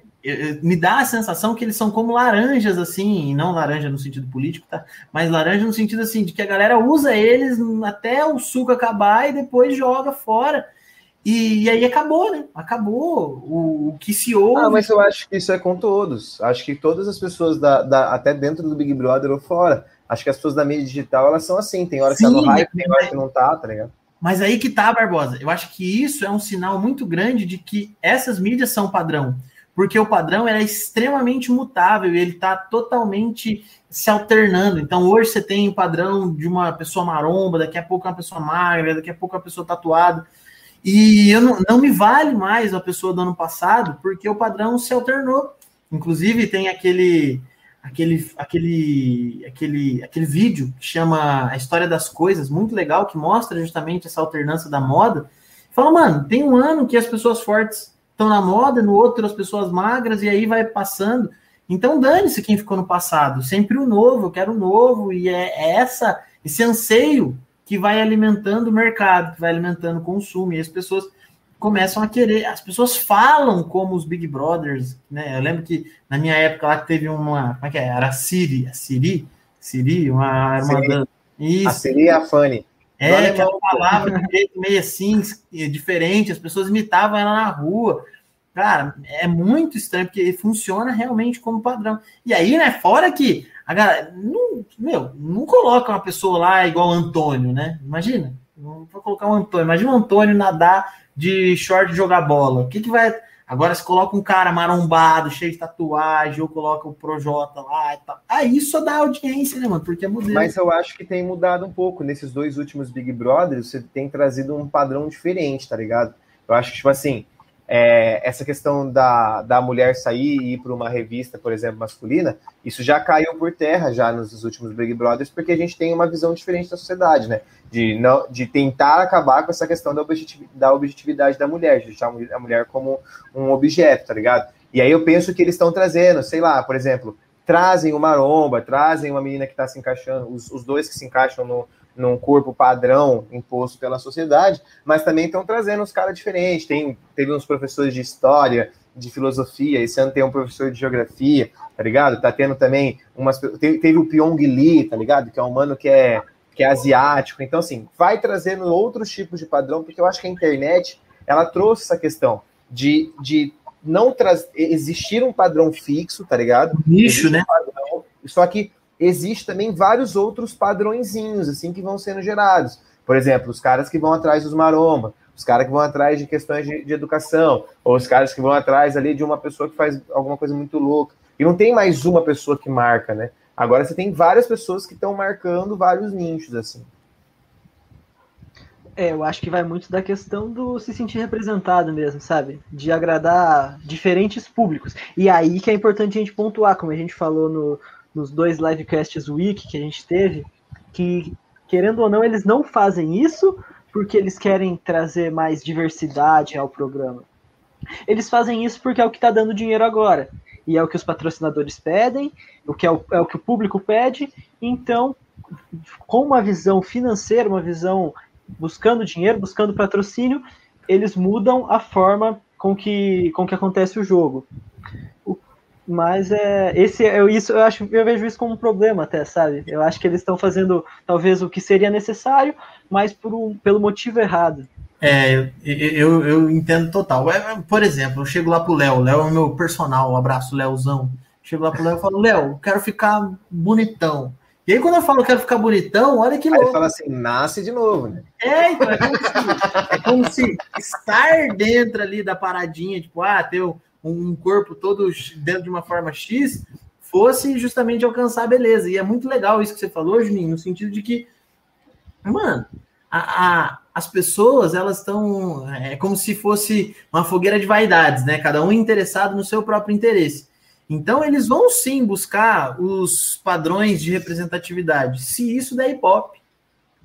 me 0.63 0.77
dá 0.77 1.01
a 1.01 1.05
sensação 1.05 1.55
que 1.55 1.65
eles 1.65 1.77
são 1.77 1.91
como 1.91 2.13
laranjas, 2.13 2.79
assim, 2.79 3.35
não 3.35 3.53
laranja 3.53 3.89
no 3.89 3.99
sentido 3.99 4.27
político, 4.29 4.67
tá? 4.69 4.85
Mas 5.13 5.31
laranja 5.31 5.65
no 5.65 5.73
sentido 5.73 6.03
assim, 6.03 6.25
de 6.25 6.33
que 6.33 6.43
a 6.43 6.47
galera 6.47 6.79
usa 6.79 7.15
eles 7.15 7.59
até 7.85 8.25
o 8.25 8.39
suco 8.39 8.73
acabar 8.73 9.29
e 9.29 9.33
depois 9.33 9.77
joga 9.77 10.13
fora. 10.13 10.67
E, 11.25 11.65
e 11.65 11.71
aí 11.71 11.85
acabou, 11.85 12.31
né? 12.31 12.45
Acabou 12.55 13.43
o, 13.45 13.89
o, 13.89 13.99
que 13.99 14.15
se 14.15 14.35
ouve. 14.35 14.61
Ah, 14.61 14.71
mas 14.71 14.89
eu 14.89 15.01
acho 15.01 15.29
que 15.29 15.37
isso 15.37 15.53
é 15.53 15.59
com 15.59 15.77
todos. 15.77 16.41
Acho 16.41 16.65
que 16.65 16.75
todas 16.75 17.09
as 17.09 17.19
pessoas, 17.19 17.59
da, 17.59 17.83
da, 17.83 18.15
até 18.15 18.33
dentro 18.33 18.69
do 18.69 18.77
Big 18.77 18.95
Brother 18.95 19.31
ou 19.33 19.41
fora, 19.41 19.87
acho 20.09 20.25
que 20.25 20.31
as 20.31 20.37
pessoas 20.37 20.55
da 20.55 20.65
mídia 20.65 20.85
digital, 20.85 21.29
elas 21.29 21.45
são 21.45 21.59
assim. 21.59 21.87
Tem 21.87 22.03
hora 22.03 22.15
que 22.15 22.19
Sim, 22.19 22.25
tá 22.25 22.31
no 22.31 22.45
hype, 22.45 22.71
tem 22.73 22.91
hora 22.91 23.07
que 23.07 23.17
não 23.17 23.29
tá, 23.29 23.57
tá 23.57 23.69
ligado? 23.69 23.93
Mas 24.21 24.41
aí 24.41 24.59
que 24.59 24.71
tá, 24.71 24.93
Barbosa. 24.93 25.39
Eu 25.41 25.51
acho 25.51 25.75
que 25.75 26.03
isso 26.03 26.25
é 26.25 26.31
um 26.31 26.39
sinal 26.39 26.81
muito 26.81 27.05
grande 27.05 27.45
de 27.45 27.59
que 27.59 27.95
essas 28.03 28.39
mídias 28.39 28.71
são 28.71 28.91
padrão 28.91 29.37
porque 29.77 29.99
o 29.99 30.07
padrão 30.07 30.49
é 30.49 30.63
extremamente 30.63 31.53
mutável 31.53 32.13
e 32.13 32.19
ele 32.19 32.31
está 32.31 32.57
totalmente 32.57 33.63
se 33.91 34.09
alternando. 34.09 34.81
Então, 34.81 35.07
hoje 35.07 35.31
você 35.31 35.43
tem 35.43 35.69
o 35.69 35.75
padrão 35.75 36.35
de 36.35 36.49
uma 36.49 36.73
pessoa 36.73 37.05
maromba, 37.05 37.59
daqui 37.59 37.77
a 37.77 37.83
pouco 37.83 38.09
é 38.09 38.11
uma 38.11 38.17
pessoa 38.17 38.41
magra, 38.41 38.95
daqui 38.95 39.11
a 39.11 39.15
pouco 39.15 39.37
é 39.37 39.39
uma 39.39 39.45
pessoa 39.45 39.67
tatuada. 39.67 40.27
E 40.83 41.31
eu 41.31 41.43
não, 41.43 41.59
não 41.69 41.79
me 41.79 41.91
vale 41.91 42.33
mais 42.35 42.73
a 42.73 42.81
pessoa 42.81 43.13
do 43.13 43.21
ano 43.21 43.37
passado, 43.37 43.99
porque 44.01 44.27
o 44.27 44.35
padrão 44.35 44.79
se 44.79 44.95
alternou. 44.95 45.55
Inclusive, 45.93 46.47
tem 46.47 46.69
aquele 46.69 47.43
aquele 47.87 48.31
aquele 48.37 49.45
aquele 49.47 50.05
aquele 50.05 50.27
vídeo 50.27 50.75
que 50.79 50.87
chama 50.87 51.49
A 51.49 51.57
História 51.57 51.87
das 51.87 52.09
Coisas, 52.09 52.51
muito 52.51 52.75
legal, 52.75 53.07
que 53.07 53.17
mostra 53.17 53.61
justamente 53.61 54.07
essa 54.07 54.21
alternância 54.21 54.69
da 54.69 54.81
moda. 54.81 55.31
Fala, 55.71 55.93
mano, 55.93 56.25
tem 56.25 56.43
um 56.43 56.57
ano 56.57 56.87
que 56.87 56.97
as 56.97 57.07
pessoas 57.07 57.41
fortes 57.41 57.95
estão 58.11 58.29
na 58.29 58.41
moda, 58.41 58.83
no 58.83 58.93
outro 58.93 59.25
as 59.25 59.33
pessoas 59.33 59.71
magras, 59.71 60.23
e 60.23 60.29
aí 60.29 60.47
vai 60.47 60.65
passando. 60.65 61.31
Então 61.69 62.01
dane-se 62.01 62.43
quem 62.43 62.59
ficou 62.59 62.77
no 62.77 62.87
passado, 62.87 63.43
sempre 63.43 63.79
o 63.79 63.87
novo, 63.87 64.27
eu 64.27 64.31
quero 64.31 64.53
o 64.53 64.59
novo, 64.59 65.13
e 65.13 65.29
é, 65.29 65.49
é 65.49 65.77
essa, 65.77 66.21
esse 66.45 66.63
anseio 66.63 67.39
que 67.65 67.79
vai 67.79 68.01
alimentando 68.01 68.69
o 68.69 68.73
mercado, 68.73 69.35
que 69.35 69.41
vai 69.41 69.51
alimentando 69.51 69.99
o 69.99 70.05
consumo, 70.05 70.53
e 70.53 70.61
as 70.61 70.69
pessoas 70.69 71.05
começam 71.59 72.03
a 72.03 72.09
querer, 72.09 72.45
as 72.45 72.61
pessoas 72.61 72.97
falam 72.97 73.63
como 73.63 73.95
os 73.95 74.05
Big 74.05 74.27
Brothers, 74.27 74.99
né? 75.11 75.37
Eu 75.37 75.43
lembro 75.43 75.63
que 75.63 75.91
na 76.09 76.19
minha 76.19 76.35
época 76.35 76.67
lá 76.67 76.79
teve 76.79 77.09
uma, 77.09 77.55
como 77.55 77.67
é 77.67 77.71
que 77.71 77.79
é? 77.79 77.87
Era 77.87 78.09
a 78.09 78.13
Siri, 78.13 78.67
a 78.67 78.73
Siri, 78.73 79.27
Siri, 79.59 80.11
uma, 80.11 80.61
uma 80.63 81.09
Isso. 81.39 81.69
A 81.69 81.73
Siri 81.73 82.05
e 82.05 82.11
a 82.11 82.21
Fanny. 82.23 82.67
É, 82.99 83.31
que 83.31 83.41
ela 83.41 83.59
falava 83.61 84.11
de 84.11 84.17
um 84.17 84.31
jeito 84.31 84.59
meio 84.59 84.81
assim, 84.81 85.21
diferente, 85.53 86.33
as 86.33 86.39
pessoas 86.39 86.69
imitavam 86.69 87.19
ela 87.19 87.35
na 87.35 87.51
rua. 87.51 88.05
Cara, 88.55 88.95
é 89.05 89.27
muito 89.27 89.77
estranho, 89.77 90.07
porque 90.07 90.33
funciona 90.33 90.93
realmente 90.93 91.39
como 91.39 91.61
padrão. 91.61 92.01
E 92.25 92.33
aí, 92.33 92.57
né, 92.57 92.71
fora 92.81 93.13
que 93.13 93.47
a 93.67 93.75
galera, 93.75 94.15
não, 94.17 94.65
meu, 94.79 95.11
não 95.15 95.45
coloca 95.45 95.93
uma 95.93 96.01
pessoa 96.01 96.39
lá 96.39 96.67
igual 96.67 96.89
o 96.89 96.93
Antônio, 96.93 97.53
né? 97.53 97.79
Imagina, 97.85 98.33
não 98.57 98.87
vou 98.91 99.03
colocar 99.03 99.27
um 99.27 99.35
Antônio, 99.35 99.65
imagina 99.65 99.93
o 99.93 99.97
Antônio 99.97 100.35
nadar 100.35 101.06
de 101.17 101.57
short 101.57 101.95
jogar 101.95 102.23
bola. 102.23 102.63
O 102.63 102.69
que 102.69 102.81
que 102.81 102.91
vai 102.91 103.15
Agora, 103.49 103.73
se 103.77 103.85
coloca 103.85 104.17
um 104.17 104.23
cara 104.23 104.51
marombado, 104.51 105.31
cheio 105.31 105.53
de 105.53 105.59
tatuagem, 105.59 106.41
ou 106.43 106.49
coloca 106.49 106.89
o 106.89 106.93
Projota 106.93 107.61
lá 107.61 107.95
e 107.95 107.99
tal. 108.05 108.21
Aí 108.29 108.61
só 108.61 108.81
dá 108.81 108.97
audiência, 108.97 109.61
né, 109.61 109.69
mano? 109.69 109.85
Porque 109.85 110.05
é 110.05 110.09
modelo. 110.09 110.35
Mas 110.35 110.57
eu 110.57 110.69
acho 110.69 110.97
que 110.97 111.05
tem 111.05 111.23
mudado 111.23 111.65
um 111.65 111.73
pouco. 111.73 112.03
Nesses 112.03 112.33
dois 112.33 112.59
últimos 112.59 112.91
Big 112.91 113.13
Brothers, 113.13 113.69
você 113.69 113.81
tem 113.81 114.09
trazido 114.09 114.57
um 114.57 114.67
padrão 114.67 115.09
diferente, 115.09 115.69
tá 115.69 115.77
ligado? 115.77 116.13
Eu 116.49 116.57
acho 116.57 116.73
que, 116.73 116.79
tipo 116.79 116.89
assim, 116.89 117.25
é, 117.69 118.27
essa 118.27 118.45
questão 118.45 118.89
da, 118.89 119.43
da 119.43 119.61
mulher 119.61 119.95
sair 119.95 120.39
e 120.41 120.55
ir 120.55 120.59
para 120.59 120.73
uma 120.73 120.89
revista, 120.89 121.37
por 121.37 121.53
exemplo, 121.53 121.81
masculina, 121.81 122.39
isso 122.65 122.83
já 122.83 123.01
caiu 123.01 123.35
por 123.35 123.53
terra 123.53 123.93
já 123.93 124.13
nos 124.13 124.45
últimos 124.45 124.73
Big 124.73 124.95
Brothers, 124.95 125.31
porque 125.31 125.53
a 125.53 125.57
gente 125.57 125.77
tem 125.77 125.93
uma 125.93 126.09
visão 126.09 126.33
diferente 126.33 126.71
da 126.71 126.77
sociedade, 126.77 127.29
né? 127.29 127.41
De, 127.71 127.99
não, 127.99 128.27
de 128.31 128.47
tentar 128.47 129.01
acabar 129.01 129.43
com 129.45 129.51
essa 129.51 129.67
questão 129.67 129.93
da, 129.93 130.03
objetividade 130.03 130.51
da, 130.55 130.73
objetividade 130.73 131.39
da 131.39 131.49
mulher, 131.49 131.81
de 131.81 131.87
deixar 131.87 132.07
a 132.07 132.39
mulher 132.39 132.67
como 132.67 133.01
um 133.35 133.51
objeto, 133.51 134.07
tá 134.07 134.15
ligado? 134.15 134.53
E 134.73 134.81
aí 134.81 134.91
eu 134.91 135.05
penso 135.05 135.35
que 135.35 135.43
eles 135.43 135.57
estão 135.57 135.73
trazendo, 135.73 136.23
sei 136.23 136.41
lá, 136.41 136.63
por 136.63 136.77
exemplo, 136.77 137.19
trazem 137.45 137.93
uma 137.93 138.09
maromba, 138.09 138.61
trazem 138.61 139.11
uma 139.11 139.21
menina 139.21 139.47
que 139.47 139.53
está 139.53 139.67
se 139.67 139.79
encaixando, 139.79 140.33
os, 140.33 140.51
os 140.51 140.65
dois 140.65 140.89
que 140.89 140.95
se 140.95 141.05
encaixam 141.05 141.45
no, 141.45 141.69
num 141.97 142.19
corpo 142.19 142.55
padrão 142.55 143.27
imposto 143.33 143.79
pela 143.79 143.99
sociedade, 143.99 144.61
mas 144.85 145.03
também 145.03 145.27
estão 145.27 145.45
trazendo 145.45 145.83
uns 145.83 145.93
caras 145.93 146.17
diferentes. 146.17 146.67
Tem, 146.67 146.97
teve 147.15 147.35
uns 147.35 147.47
professores 147.47 147.95
de 147.95 148.01
história, 148.01 148.71
de 148.95 149.11
filosofia, 149.11 149.81
esse 149.81 150.01
ano 150.01 150.11
tem 150.11 150.23
um 150.23 150.31
professor 150.31 150.71
de 150.71 150.81
geografia, 150.81 151.51
tá 151.77 151.83
ligado? 151.83 152.21
Tá 152.21 152.33
tendo 152.33 152.55
também 152.55 152.99
umas. 153.15 153.39
Teve, 153.39 153.79
teve 153.79 153.99
o 153.99 154.07
Pyong 154.07 154.37
Lee, 154.37 154.85
tá 154.85 154.97
ligado? 154.97 155.31
Que 155.31 155.39
é 155.39 155.43
um 155.43 155.51
mano 155.51 155.77
que 155.77 155.89
é, 155.89 156.23
que 156.55 156.65
é 156.65 156.67
asiático. 156.67 157.43
Então, 157.43 157.59
assim, 157.59 157.87
vai 157.99 158.21
trazendo 158.21 158.65
outros 158.65 159.11
tipos 159.11 159.39
de 159.39 159.47
padrão, 159.47 159.85
porque 159.85 160.01
eu 160.01 160.07
acho 160.07 160.21
que 160.21 160.27
a 160.27 160.31
internet 160.31 161.01
ela 161.27 161.45
trouxe 161.45 161.83
essa 161.83 161.99
questão 161.99 162.41
de, 162.71 163.13
de 163.21 163.53
não 163.83 164.13
trazer 164.13 164.49
existir 164.55 165.23
um 165.23 165.33
padrão 165.33 165.73
fixo, 165.73 166.25
tá 166.25 166.37
ligado? 166.37 166.79
Nicho, 166.87 167.29
né? 167.29 167.43
Um 167.43 167.45
padrão, 167.45 168.05
só 168.25 168.47
que 168.47 168.73
existe 168.99 169.47
também 169.47 169.75
vários 169.75 170.17
outros 170.17 170.55
padrõezinhos 170.55 171.49
assim 171.49 171.73
que 171.73 171.83
vão 171.83 171.99
sendo 171.99 172.23
gerados. 172.23 172.81
Por 173.05 173.17
exemplo, 173.17 173.51
os 173.51 173.61
caras 173.61 173.89
que 173.89 173.99
vão 173.99 174.13
atrás 174.13 174.43
dos 174.43 174.53
maromba, 174.53 175.15
os 175.37 175.45
caras 175.45 175.67
que 175.67 175.73
vão 175.73 175.81
atrás 175.81 176.19
de 176.19 176.27
questões 176.27 176.67
de, 176.67 176.85
de, 176.85 176.93
educação, 176.93 177.65
ou 177.85 177.95
os 177.95 178.07
caras 178.07 178.35
que 178.35 178.41
vão 178.41 178.51
atrás 178.51 178.97
ali 178.97 179.15
de 179.15 179.23
uma 179.23 179.39
pessoa 179.39 179.69
que 179.69 179.77
faz 179.77 180.01
alguma 180.11 180.37
coisa 180.37 180.55
muito 180.55 180.79
louca. 180.79 181.15
E 181.39 181.45
não 181.45 181.55
tem 181.55 181.75
mais 181.75 182.05
uma 182.05 182.23
pessoa 182.23 182.59
que 182.59 182.69
marca, 182.69 183.15
né? 183.15 183.31
Agora 183.57 183.85
você 183.85 183.95
tem 183.95 184.13
várias 184.13 184.47
pessoas 184.47 184.87
que 184.87 184.95
estão 184.95 185.15
marcando 185.15 185.77
vários 185.77 186.13
nichos, 186.13 186.55
assim. 186.55 186.83
É, 188.97 189.13
eu 189.13 189.23
acho 189.23 189.43
que 189.43 189.51
vai 189.51 189.63
muito 189.63 189.93
da 189.93 190.01
questão 190.01 190.51
do 190.51 190.79
se 190.79 190.95
sentir 190.95 191.19
representado 191.19 191.93
mesmo, 191.93 192.19
sabe? 192.19 192.59
De 192.73 192.91
agradar 192.91 193.79
diferentes 193.85 194.49
públicos. 194.49 194.95
E 195.15 195.29
aí 195.29 195.61
que 195.61 195.71
é 195.71 195.75
importante 195.75 196.17
a 196.17 196.21
gente 196.21 196.33
pontuar, 196.33 196.77
como 196.77 196.93
a 196.93 196.97
gente 196.97 197.15
falou 197.15 197.51
no, 197.51 197.81
nos 198.17 198.31
dois 198.31 198.59
livecasts 198.59 199.29
week 199.29 199.69
que 199.69 199.77
a 199.77 199.81
gente 199.81 200.07
teve, 200.07 200.47
que, 200.91 201.35
querendo 201.69 202.01
ou 202.01 202.09
não, 202.09 202.25
eles 202.25 202.45
não 202.45 202.65
fazem 202.65 203.23
isso 203.23 203.63
porque 203.93 204.17
eles 204.17 204.39
querem 204.39 204.75
trazer 204.77 205.31
mais 205.31 205.63
diversidade 205.63 206.57
ao 206.57 206.67
programa. 206.67 207.23
Eles 208.09 208.31
fazem 208.31 208.65
isso 208.65 208.81
porque 208.81 209.03
é 209.03 209.05
o 209.05 209.11
que 209.11 209.19
está 209.19 209.31
dando 209.31 209.55
dinheiro 209.55 209.85
agora. 209.85 210.31
E 210.67 210.79
é 210.79 210.83
o 210.83 210.89
que 210.89 210.97
os 210.97 211.05
patrocinadores 211.05 211.79
pedem, 211.79 212.33
o 212.67 212.75
que 212.75 212.87
é 212.87 212.91
o, 212.91 213.05
é 213.13 213.21
o 213.21 213.27
que 213.27 213.37
o 213.37 213.39
público 213.39 213.79
pede. 213.79 214.33
Então, 214.61 215.15
com 216.07 216.25
uma 216.25 216.41
visão 216.41 216.81
financeira, 216.81 217.49
uma 217.49 217.61
visão 217.61 218.15
buscando 218.49 219.05
dinheiro, 219.05 219.39
buscando 219.39 219.75
patrocínio, 219.75 220.43
eles 220.89 221.15
mudam 221.15 221.71
a 221.71 221.79
forma 221.79 222.41
com 222.59 222.75
que, 222.75 223.31
com 223.33 223.47
que 223.47 223.55
acontece 223.55 223.99
o 224.01 224.05
jogo. 224.05 224.47
Mas 225.87 226.33
é 226.33 226.73
esse 226.75 227.05
eu 227.05 227.29
isso 227.29 227.53
eu 227.53 227.63
acho 227.63 227.89
eu 227.93 228.05
vejo 228.05 228.27
isso 228.27 228.39
como 228.39 228.55
um 228.55 228.57
problema 228.57 229.05
até, 229.05 229.25
sabe? 229.25 229.63
Eu 229.67 229.83
acho 229.83 230.01
que 230.01 230.07
eles 230.07 230.21
estão 230.21 230.37
fazendo 230.37 230.85
talvez 231.07 231.43
o 231.43 231.49
que 231.49 231.61
seria 231.61 231.91
necessário, 231.91 232.55
mas 232.91 233.13
por 233.13 233.33
um, 233.33 233.57
pelo 233.57 233.79
motivo 233.79 234.19
errado. 234.19 234.67
É, 235.01 235.35
eu, 235.35 235.51
eu, 235.65 236.27
eu 236.27 236.51
entendo 236.51 236.91
total. 236.91 237.31
É, 237.31 237.63
por 237.69 237.83
exemplo, 237.83 238.23
eu 238.23 238.27
chego 238.27 238.51
lá 238.51 238.61
pro 238.61 238.75
Léo, 238.75 239.01
Léo 239.01 239.21
é 239.21 239.25
o 239.25 239.31
meu 239.31 239.51
personal, 239.51 240.13
um 240.13 240.17
abraço, 240.17 240.57
Léozão. 240.57 241.11
Chego 241.43 241.63
lá 241.63 241.71
pro 241.71 241.85
Léo 241.85 241.99
e 241.99 242.01
falo, 242.01 242.19
Léo, 242.19 242.59
quero 242.61 242.81
ficar 242.81 243.31
bonitão. 243.49 244.35
E 244.67 244.73
aí, 244.73 244.81
quando 244.81 244.97
eu 244.97 245.03
falo 245.03 245.23
quero 245.23 245.39
ficar 245.39 245.59
bonitão, 245.59 246.19
olha 246.19 246.39
que 246.39 246.51
louco. 246.51 246.65
Aí 246.65 246.67
ele 246.67 246.73
fala 246.73 246.87
assim, 246.87 247.09
nasce 247.09 247.63
de 247.63 247.71
novo, 247.71 248.09
né? 248.09 248.25
É, 248.43 248.73
então, 248.73 248.91
é 248.91 248.99
como, 248.99 249.17
se, 249.17 249.95
é 249.95 249.99
como 250.03 250.33
se 250.33 250.57
estar 250.77 251.49
dentro 251.57 252.03
ali 252.03 252.21
da 252.25 252.35
paradinha, 252.35 253.01
tipo, 253.01 253.23
ah, 253.23 253.45
ter 253.45 253.63
um 254.11 254.35
corpo 254.37 254.75
todo 254.75 255.11
dentro 255.37 255.65
de 255.65 255.71
uma 255.71 255.83
forma 255.83 256.13
X, 256.13 256.65
fosse 257.01 257.59
justamente 257.59 258.05
alcançar 258.05 258.45
a 258.45 258.49
beleza. 258.49 258.91
E 258.91 258.97
é 258.97 259.03
muito 259.03 259.29
legal 259.29 259.63
isso 259.63 259.75
que 259.75 259.81
você 259.81 259.89
falou, 259.89 260.23
Juninho, 260.23 260.51
no 260.51 260.59
sentido 260.59 260.91
de 260.91 261.03
que, 261.03 261.27
mano, 262.23 262.67
a, 263.11 263.19
a, 263.19 263.79
as 263.95 264.07
pessoas, 264.07 264.75
elas 264.75 264.99
estão. 264.99 265.69
É 265.71 265.97
como 265.97 266.17
se 266.17 266.35
fosse 266.35 266.95
uma 267.13 267.25
fogueira 267.25 267.59
de 267.59 267.67
vaidades, 267.67 268.25
né? 268.25 268.39
Cada 268.39 268.63
um 268.63 268.73
interessado 268.73 269.37
no 269.37 269.45
seu 269.45 269.63
próprio 269.63 269.95
interesse. 269.95 270.49
Então, 270.89 271.25
eles 271.25 271.49
vão 271.49 271.69
sim 271.71 272.05
buscar 272.05 272.81
os 272.81 273.41
padrões 273.43 274.01
de 274.01 274.13
representatividade, 274.13 275.23
se 275.23 275.57
isso 275.57 275.75
der 275.75 275.91
hip 275.91 276.01
hop, 276.03 276.35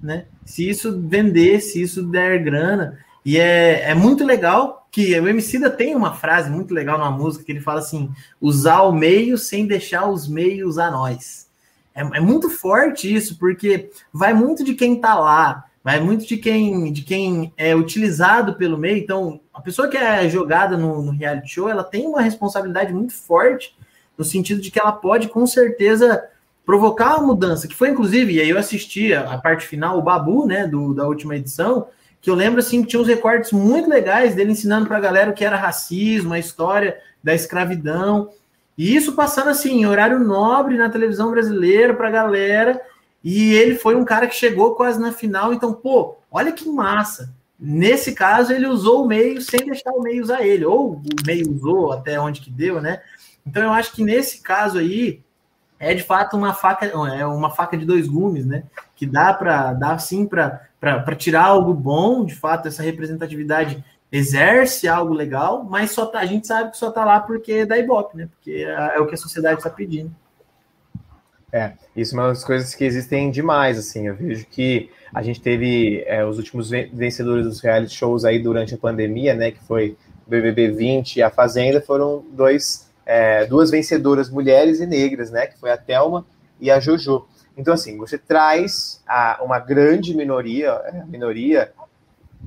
né? 0.02 0.26
Se 0.46 0.68
isso 0.70 1.00
vender, 1.00 1.62
se 1.62 1.82
isso 1.82 2.04
der 2.04 2.44
grana. 2.44 3.00
E 3.24 3.38
é, 3.38 3.92
é 3.92 3.96
muito 3.96 4.26
legal 4.26 4.88
que 4.92 5.18
o 5.20 5.28
Emicida 5.28 5.70
tem 5.70 5.96
uma 5.96 6.14
frase 6.14 6.50
muito 6.50 6.74
legal 6.74 6.98
na 6.98 7.10
música 7.10 7.46
que 7.46 7.52
ele 7.52 7.62
fala 7.62 7.80
assim: 7.80 8.10
usar 8.40 8.82
o 8.82 8.92
meio 8.92 9.38
sem 9.38 9.66
deixar 9.66 10.10
os 10.10 10.28
meios 10.28 10.78
a 10.78 10.92
nós. 10.92 11.50
É, 11.96 12.02
é 12.02 12.20
muito 12.20 12.50
forte 12.50 13.14
isso, 13.14 13.38
porque 13.38 13.90
vai 14.14 14.34
muito 14.34 14.64
de 14.64 14.74
quem 14.74 15.00
tá 15.00 15.18
lá, 15.18 15.66
vai 15.84 16.00
muito 16.00 16.26
de 16.26 16.38
quem, 16.38 16.92
de 16.92 17.04
quem 17.04 17.54
é 17.58 17.76
utilizado 17.76 18.56
pelo 18.56 18.78
meio. 18.78 18.98
Então, 18.98 19.40
a 19.54 19.62
pessoa 19.62 19.88
que 19.88 19.98
é 19.98 20.28
jogada 20.30 20.78
no, 20.78 21.02
no 21.02 21.12
reality 21.12 21.50
show, 21.50 21.70
ela 21.70 21.84
tem 21.84 22.08
uma 22.08 22.22
responsabilidade 22.22 22.94
muito 22.94 23.14
forte, 23.14 23.76
no 24.18 24.26
sentido 24.26 24.62
de 24.62 24.70
que 24.72 24.80
ela 24.80 24.92
pode, 24.92 25.30
com 25.30 25.46
certeza, 25.48 26.24
provocar 26.66 27.18
uma 27.18 27.28
mudança, 27.28 27.68
que 27.68 27.76
foi 27.76 27.90
inclusive, 27.90 28.34
e 28.34 28.42
aí 28.42 28.50
eu 28.50 28.58
assisti 28.58 29.14
a, 29.14 29.34
a 29.34 29.38
parte 29.38 29.66
final, 29.66 29.98
o 29.98 30.02
Babu, 30.02 30.46
né, 30.46 30.68
do, 30.68 30.94
da 30.94 31.06
última 31.08 31.36
edição, 31.36 31.88
que 32.22 32.30
eu 32.30 32.36
lembro 32.36 32.60
assim 32.60 32.82
que 32.82 32.90
tinha 32.90 33.02
uns 33.02 33.08
recortes 33.08 33.52
muito 33.52 33.90
legais 33.90 34.36
dele 34.36 34.52
ensinando 34.52 34.88
para 34.88 34.98
a 34.98 35.02
galera 35.02 35.32
o 35.32 35.34
que 35.34 35.44
era 35.44 35.58
racismo, 35.58 36.34
a 36.34 36.40
história 36.40 36.98
da 37.24 37.34
escravidão, 37.34 38.30
e 38.78 38.96
isso 38.96 39.14
passando 39.14 39.50
assim, 39.50 39.82
em 39.82 39.86
horário 39.86 40.20
nobre 40.20 40.78
na 40.78 40.90
televisão 40.90 41.32
brasileira 41.32 41.94
para 41.94 42.08
a 42.08 42.12
galera, 42.12 42.82
e 43.24 43.54
ele 43.54 43.76
foi 43.76 43.96
um 43.96 44.06
cara 44.06 44.28
que 44.28 44.36
chegou 44.36 44.76
quase 44.76 45.00
na 45.00 45.12
final, 45.12 45.54
então, 45.54 45.74
pô, 45.74 46.18
olha 46.32 46.52
que 46.52 46.70
massa. 46.70 47.34
Nesse 47.60 48.14
caso, 48.14 48.52
ele 48.52 48.66
usou 48.66 49.04
o 49.04 49.08
meio 49.08 49.40
sem 49.42 49.60
deixar 49.64 49.92
o 49.92 50.02
meio 50.02 50.24
usar 50.24 50.42
ele, 50.42 50.66
ou 50.66 50.94
o 50.94 51.04
meio 51.26 51.52
usou 51.52 51.92
até 51.92 52.20
onde 52.20 52.42
que 52.42 52.50
deu, 52.50 52.82
né? 52.82 53.02
Então 53.46 53.62
eu 53.62 53.72
acho 53.72 53.92
que 53.94 54.04
nesse 54.04 54.42
caso 54.42 54.80
aí 54.80 55.22
é 55.80 55.94
de 55.94 56.04
fato 56.04 56.38
uma 56.38 56.54
faca, 56.54 56.86
é 56.86 57.26
uma 57.26 57.50
faca 57.50 57.78
de 57.78 57.86
dois 57.86 58.08
gumes, 58.08 58.46
né? 58.46 58.64
Que 58.96 59.06
dá 59.06 59.34
para 59.34 59.74
dar 59.74 60.00
sim 60.00 60.26
para 60.26 60.68
tirar 61.18 61.46
algo 61.46 61.74
bom, 61.74 62.26
de 62.26 62.36
fato, 62.36 62.68
essa 62.68 62.82
representatividade 62.82 63.84
exerce 64.12 64.88
algo 64.88 65.14
legal, 65.14 65.64
mas 65.64 65.92
só 65.92 66.06
tá, 66.06 66.20
a 66.20 66.26
gente 66.26 66.46
sabe 66.46 66.72
que 66.72 66.78
só 66.78 66.92
tá 66.92 67.06
lá 67.06 67.20
porque 67.20 67.52
é 67.54 67.66
da 67.66 67.78
Ibope, 67.78 68.18
né? 68.18 68.28
Porque 68.32 68.66
é, 68.68 68.98
é 68.98 69.00
o 69.00 69.08
que 69.08 69.14
a 69.14 69.18
sociedade 69.18 69.58
está 69.58 69.70
pedindo. 69.70 70.14
É, 71.52 71.74
isso 71.96 72.16
é 72.16 72.20
uma 72.20 72.30
das 72.30 72.44
coisas 72.44 72.74
que 72.74 72.84
existem 72.84 73.30
demais, 73.30 73.78
assim, 73.78 74.08
eu 74.08 74.16
vejo 74.16 74.46
que 74.46 74.90
a 75.14 75.22
gente 75.22 75.42
teve 75.42 76.02
é, 76.08 76.26
os 76.26 76.38
últimos 76.38 76.70
vencedores 76.70 77.46
dos 77.46 77.60
reality 77.60 77.94
shows 77.94 78.24
aí 78.24 78.40
durante 78.40 78.74
a 78.74 78.78
pandemia, 78.78 79.34
né, 79.34 79.52
que 79.52 79.62
foi 79.66 79.98
BBB 80.26 80.72
20 80.72 81.18
e 81.18 81.22
a 81.22 81.30
Fazenda, 81.30 81.82
foram 81.82 82.24
dois, 82.32 82.90
é, 83.06 83.46
duas 83.46 83.70
vencedoras 83.70 84.30
mulheres 84.30 84.80
e 84.80 84.86
negras, 84.86 85.30
né, 85.30 85.46
que 85.46 85.60
foi 85.60 85.72
a 85.72 85.78
Thelma 85.78 86.26
e 86.60 86.72
a 86.72 86.80
Jojo. 86.80 87.28
Então, 87.62 87.76
assim, 87.76 87.96
você 87.96 88.18
traz 88.18 89.04
a, 89.08 89.40
uma 89.44 89.60
grande 89.60 90.16
minoria, 90.16 90.72
é, 90.86 91.04
minoria, 91.06 91.72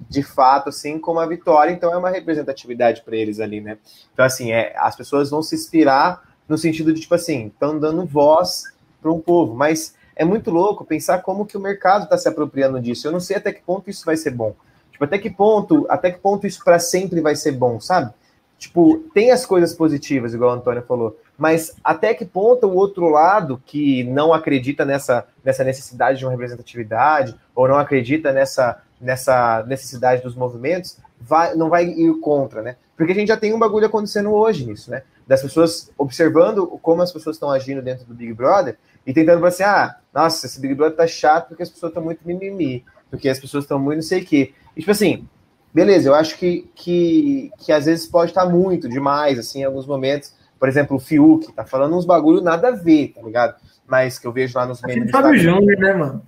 de 0.08 0.24
fato, 0.24 0.70
assim, 0.70 0.98
como 0.98 1.20
a 1.20 1.26
vitória, 1.26 1.70
então 1.70 1.92
é 1.92 1.96
uma 1.96 2.10
representatividade 2.10 3.02
para 3.02 3.16
eles 3.16 3.38
ali, 3.38 3.60
né? 3.60 3.78
Então, 4.12 4.24
assim, 4.24 4.50
é, 4.50 4.74
as 4.76 4.96
pessoas 4.96 5.30
vão 5.30 5.40
se 5.40 5.54
inspirar 5.54 6.34
no 6.48 6.58
sentido 6.58 6.92
de, 6.92 7.00
tipo 7.00 7.14
assim, 7.14 7.46
estão 7.46 7.78
dando 7.78 8.04
voz 8.04 8.64
para 9.00 9.12
um 9.12 9.20
povo, 9.20 9.54
mas 9.54 9.94
é 10.16 10.24
muito 10.24 10.50
louco 10.50 10.84
pensar 10.84 11.22
como 11.22 11.46
que 11.46 11.56
o 11.56 11.60
mercado 11.60 12.04
está 12.04 12.18
se 12.18 12.28
apropriando 12.28 12.80
disso. 12.80 13.06
Eu 13.06 13.12
não 13.12 13.20
sei 13.20 13.36
até 13.36 13.52
que 13.52 13.62
ponto 13.62 13.88
isso 13.88 14.04
vai 14.04 14.16
ser 14.16 14.32
bom. 14.32 14.54
Tipo, 14.90 15.04
até 15.04 15.16
que 15.16 15.30
ponto, 15.30 15.86
até 15.88 16.10
que 16.10 16.18
ponto 16.18 16.44
isso 16.44 16.62
para 16.64 16.80
sempre 16.80 17.20
vai 17.20 17.36
ser 17.36 17.52
bom, 17.52 17.78
sabe? 17.78 18.12
Tipo, 18.58 18.98
tem 19.12 19.30
as 19.30 19.44
coisas 19.44 19.74
positivas, 19.74 20.32
igual 20.32 20.50
o 20.50 20.54
Antônio 20.54 20.82
falou, 20.82 21.18
mas 21.36 21.76
até 21.82 22.14
que 22.14 22.24
ponto 22.24 22.66
o 22.66 22.74
outro 22.74 23.08
lado 23.08 23.60
que 23.66 24.04
não 24.04 24.32
acredita 24.32 24.84
nessa, 24.84 25.26
nessa 25.44 25.64
necessidade 25.64 26.18
de 26.18 26.24
uma 26.24 26.30
representatividade 26.30 27.34
ou 27.54 27.68
não 27.68 27.78
acredita 27.78 28.32
nessa, 28.32 28.80
nessa 29.00 29.64
necessidade 29.66 30.22
dos 30.22 30.34
movimentos, 30.34 30.98
vai, 31.20 31.54
não 31.54 31.68
vai 31.68 31.84
ir 31.84 32.20
contra, 32.20 32.62
né? 32.62 32.76
Porque 32.96 33.12
a 33.12 33.14
gente 33.14 33.28
já 33.28 33.36
tem 33.36 33.52
um 33.52 33.58
bagulho 33.58 33.86
acontecendo 33.86 34.32
hoje 34.32 34.64
nisso, 34.64 34.90
né? 34.90 35.02
Das 35.26 35.42
pessoas 35.42 35.90
observando 35.98 36.66
como 36.80 37.02
as 37.02 37.12
pessoas 37.12 37.36
estão 37.36 37.50
agindo 37.50 37.82
dentro 37.82 38.04
do 38.04 38.14
Big 38.14 38.32
Brother 38.32 38.78
e 39.06 39.12
tentando 39.12 39.38
falar 39.38 39.48
assim, 39.48 39.62
ah, 39.64 39.96
nossa, 40.12 40.46
esse 40.46 40.60
Big 40.60 40.74
Brother 40.74 40.96
tá 40.96 41.06
chato 41.06 41.48
porque 41.48 41.62
as 41.62 41.70
pessoas 41.70 41.90
estão 41.90 42.04
muito 42.04 42.20
mimimi, 42.24 42.84
porque 43.10 43.28
as 43.28 43.40
pessoas 43.40 43.64
estão 43.64 43.78
muito 43.78 43.96
não 43.96 44.02
sei 44.02 44.22
o 44.22 44.24
quê. 44.24 44.54
E, 44.76 44.80
tipo 44.80 44.92
assim, 44.92 45.28
beleza, 45.74 46.08
eu 46.08 46.14
acho 46.14 46.38
que, 46.38 46.70
que, 46.74 47.50
que 47.58 47.72
às 47.72 47.86
vezes 47.86 48.06
pode 48.06 48.30
estar 48.30 48.46
muito 48.46 48.88
demais, 48.88 49.38
assim, 49.38 49.60
em 49.60 49.64
alguns 49.64 49.86
momentos. 49.86 50.32
Por 50.58 50.68
exemplo, 50.68 50.96
o 50.96 51.00
Fiuk 51.00 51.52
tá 51.52 51.64
falando 51.64 51.96
uns 51.96 52.06
bagulho 52.06 52.40
nada 52.40 52.68
a 52.68 52.70
ver, 52.70 53.12
tá 53.14 53.20
ligado? 53.20 53.56
Mas 53.86 54.18
que 54.18 54.26
eu 54.26 54.32
vejo 54.32 54.56
lá 54.56 54.64
nos 54.64 54.80
memes. 54.80 55.10
Fábio 55.10 55.36
Júnior, 55.36 55.78
né, 55.78 55.92
mano? 55.92 56.22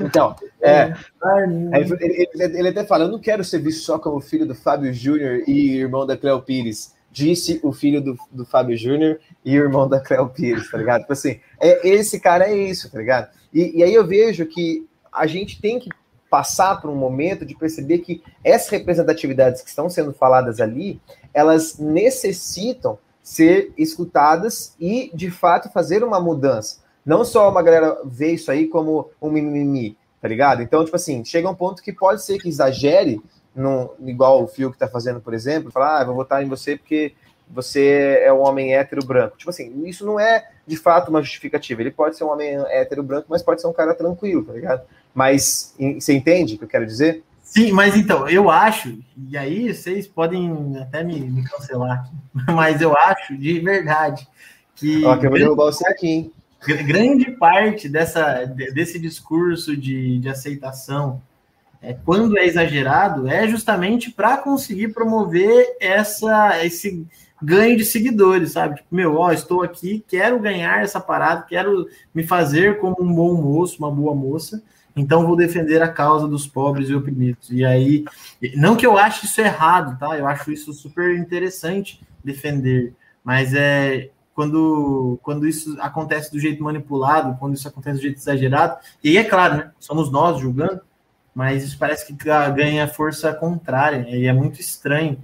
Então, 0.00 0.34
é, 0.62 0.94
ele, 1.74 2.28
ele, 2.34 2.58
ele, 2.58 2.68
até 2.68 2.84
fala: 2.84 3.04
Eu 3.04 3.10
não 3.10 3.18
quero 3.18 3.42
ser 3.42 3.58
visto 3.58 3.82
só 3.84 3.98
como 3.98 4.20
filho 4.20 4.46
do 4.46 4.54
Fábio 4.54 4.92
Júnior 4.94 5.42
e 5.46 5.76
irmão 5.76 6.06
da 6.06 6.16
Cleo 6.16 6.40
Pires 6.40 6.94
disse 7.16 7.58
o 7.62 7.72
filho 7.72 8.02
do, 8.02 8.18
do 8.30 8.44
Fábio 8.44 8.76
Júnior 8.76 9.18
e 9.42 9.58
o 9.58 9.64
irmão 9.64 9.88
da 9.88 9.98
Cléo 9.98 10.28
Pires, 10.28 10.70
tá 10.70 10.76
ligado? 10.76 11.00
Tipo 11.00 11.14
assim, 11.14 11.40
é, 11.58 11.88
esse 11.88 12.20
cara 12.20 12.46
é 12.46 12.54
isso, 12.54 12.92
tá 12.92 12.98
ligado? 12.98 13.30
E, 13.54 13.78
e 13.78 13.82
aí 13.82 13.94
eu 13.94 14.06
vejo 14.06 14.44
que 14.44 14.86
a 15.10 15.26
gente 15.26 15.58
tem 15.58 15.78
que 15.78 15.88
passar 16.30 16.80
por 16.80 16.90
um 16.90 16.96
momento 16.96 17.44
de 17.44 17.54
perceber 17.54 17.98
que 17.98 18.22
essas 18.42 18.68
representatividades 18.68 19.62
que 19.62 19.68
estão 19.68 19.88
sendo 19.88 20.12
faladas 20.12 20.60
ali, 20.60 21.00
elas 21.32 21.78
necessitam 21.78 22.98
ser 23.22 23.72
escutadas 23.76 24.74
e, 24.78 25.10
de 25.14 25.30
fato, 25.30 25.70
fazer 25.72 26.04
uma 26.04 26.20
mudança. 26.20 26.78
Não 27.04 27.24
só 27.24 27.50
uma 27.50 27.62
galera 27.62 27.98
ver 28.04 28.32
isso 28.32 28.50
aí 28.50 28.66
como 28.66 29.10
um 29.20 29.30
mimimi, 29.30 29.96
tá 30.20 30.28
ligado? 30.28 30.62
Então, 30.62 30.84
tipo 30.84 30.96
assim, 30.96 31.24
chega 31.24 31.48
um 31.48 31.54
ponto 31.54 31.82
que 31.82 31.92
pode 31.92 32.24
ser 32.24 32.38
que 32.38 32.48
exagere 32.48 33.20
no, 33.54 33.94
igual 34.00 34.42
o 34.42 34.46
Fio 34.46 34.70
que 34.70 34.78
tá 34.78 34.86
fazendo, 34.86 35.20
por 35.20 35.32
exemplo, 35.32 35.72
falar, 35.72 36.00
ah, 36.00 36.04
vou 36.04 36.14
votar 36.14 36.42
em 36.42 36.48
você 36.48 36.76
porque 36.76 37.14
você 37.48 38.20
é 38.22 38.32
um 38.32 38.40
homem 38.40 38.74
hétero 38.74 39.04
branco. 39.04 39.36
Tipo 39.36 39.50
assim, 39.50 39.86
isso 39.86 40.04
não 40.04 40.18
é 40.18 40.48
de 40.66 40.76
fato 40.76 41.08
uma 41.08 41.22
justificativa. 41.22 41.80
Ele 41.80 41.90
pode 41.90 42.16
ser 42.16 42.24
um 42.24 42.30
homem 42.30 42.56
hétero 42.68 43.02
branco, 43.02 43.26
mas 43.28 43.42
pode 43.42 43.60
ser 43.60 43.66
um 43.66 43.72
cara 43.72 43.94
tranquilo, 43.94 44.44
tá 44.44 44.52
ligado? 44.52 44.82
Mas 45.14 45.74
você 45.98 46.12
entende 46.12 46.54
o 46.54 46.58
que 46.58 46.64
eu 46.64 46.68
quero 46.68 46.86
dizer? 46.86 47.22
Sim, 47.42 47.72
mas 47.72 47.96
então, 47.96 48.28
eu 48.28 48.50
acho, 48.50 48.98
e 49.30 49.38
aí 49.38 49.72
vocês 49.72 50.06
podem 50.06 50.76
até 50.80 51.04
me, 51.04 51.20
me 51.20 51.44
cancelar 51.44 52.00
aqui, 52.00 52.12
mas 52.52 52.82
eu 52.82 52.96
acho 52.96 53.36
de 53.36 53.60
verdade 53.60 54.28
que. 54.74 55.04
Ó, 55.04 55.16
que 55.16 55.26
eu 55.26 55.30
vou 55.30 55.38
derrubar 55.38 55.66
você 55.66 55.86
aqui, 55.88 56.08
hein? 56.08 56.32
Grande 56.66 57.30
parte 57.30 57.88
dessa, 57.88 58.44
desse 58.44 58.98
discurso 58.98 59.76
de, 59.76 60.18
de 60.18 60.28
aceitação 60.28 61.22
é, 61.80 61.94
quando 62.04 62.36
é 62.36 62.44
exagerado, 62.44 63.28
é 63.28 63.46
justamente 63.46 64.10
para 64.10 64.38
conseguir 64.38 64.88
promover 64.88 65.76
essa, 65.80 66.64
esse 66.64 67.06
ganho 67.42 67.76
de 67.76 67.84
seguidores, 67.84 68.52
sabe? 68.52 68.76
Tipo, 68.76 68.94
meu, 68.94 69.16
ó, 69.16 69.32
estou 69.32 69.62
aqui, 69.62 70.04
quero 70.08 70.38
ganhar 70.38 70.82
essa 70.82 71.00
parada, 71.00 71.42
quero 71.42 71.88
me 72.14 72.22
fazer 72.22 72.78
como 72.78 72.96
um 73.00 73.14
bom 73.14 73.34
moço, 73.34 73.78
uma 73.78 73.90
boa 73.90 74.14
moça, 74.14 74.62
então 74.94 75.26
vou 75.26 75.36
defender 75.36 75.82
a 75.82 75.92
causa 75.92 76.26
dos 76.26 76.46
pobres 76.46 76.88
e 76.88 76.94
oprimidos. 76.94 77.50
E 77.50 77.64
aí, 77.64 78.04
não 78.56 78.76
que 78.76 78.86
eu 78.86 78.96
ache 78.96 79.26
isso 79.26 79.40
errado, 79.40 79.98
tá? 79.98 80.16
Eu 80.16 80.26
acho 80.26 80.50
isso 80.50 80.72
super 80.72 81.14
interessante 81.16 82.00
defender, 82.24 82.94
mas 83.22 83.52
é 83.54 84.10
quando, 84.34 85.18
quando 85.22 85.46
isso 85.48 85.76
acontece 85.80 86.30
do 86.30 86.38
jeito 86.38 86.62
manipulado, 86.62 87.36
quando 87.38 87.54
isso 87.54 87.66
acontece 87.66 87.98
do 87.98 88.02
jeito 88.02 88.18
exagerado, 88.18 88.78
e 89.02 89.10
aí 89.10 89.16
é 89.16 89.24
claro, 89.24 89.56
né? 89.56 89.70
Somos 89.78 90.10
nós 90.10 90.40
julgando, 90.40 90.80
mas 91.34 91.64
isso 91.64 91.78
parece 91.78 92.06
que 92.06 92.14
ganha 92.54 92.88
força 92.88 93.32
contrária, 93.32 94.06
e 94.08 94.26
é 94.26 94.32
muito 94.32 94.60
estranho. 94.60 95.18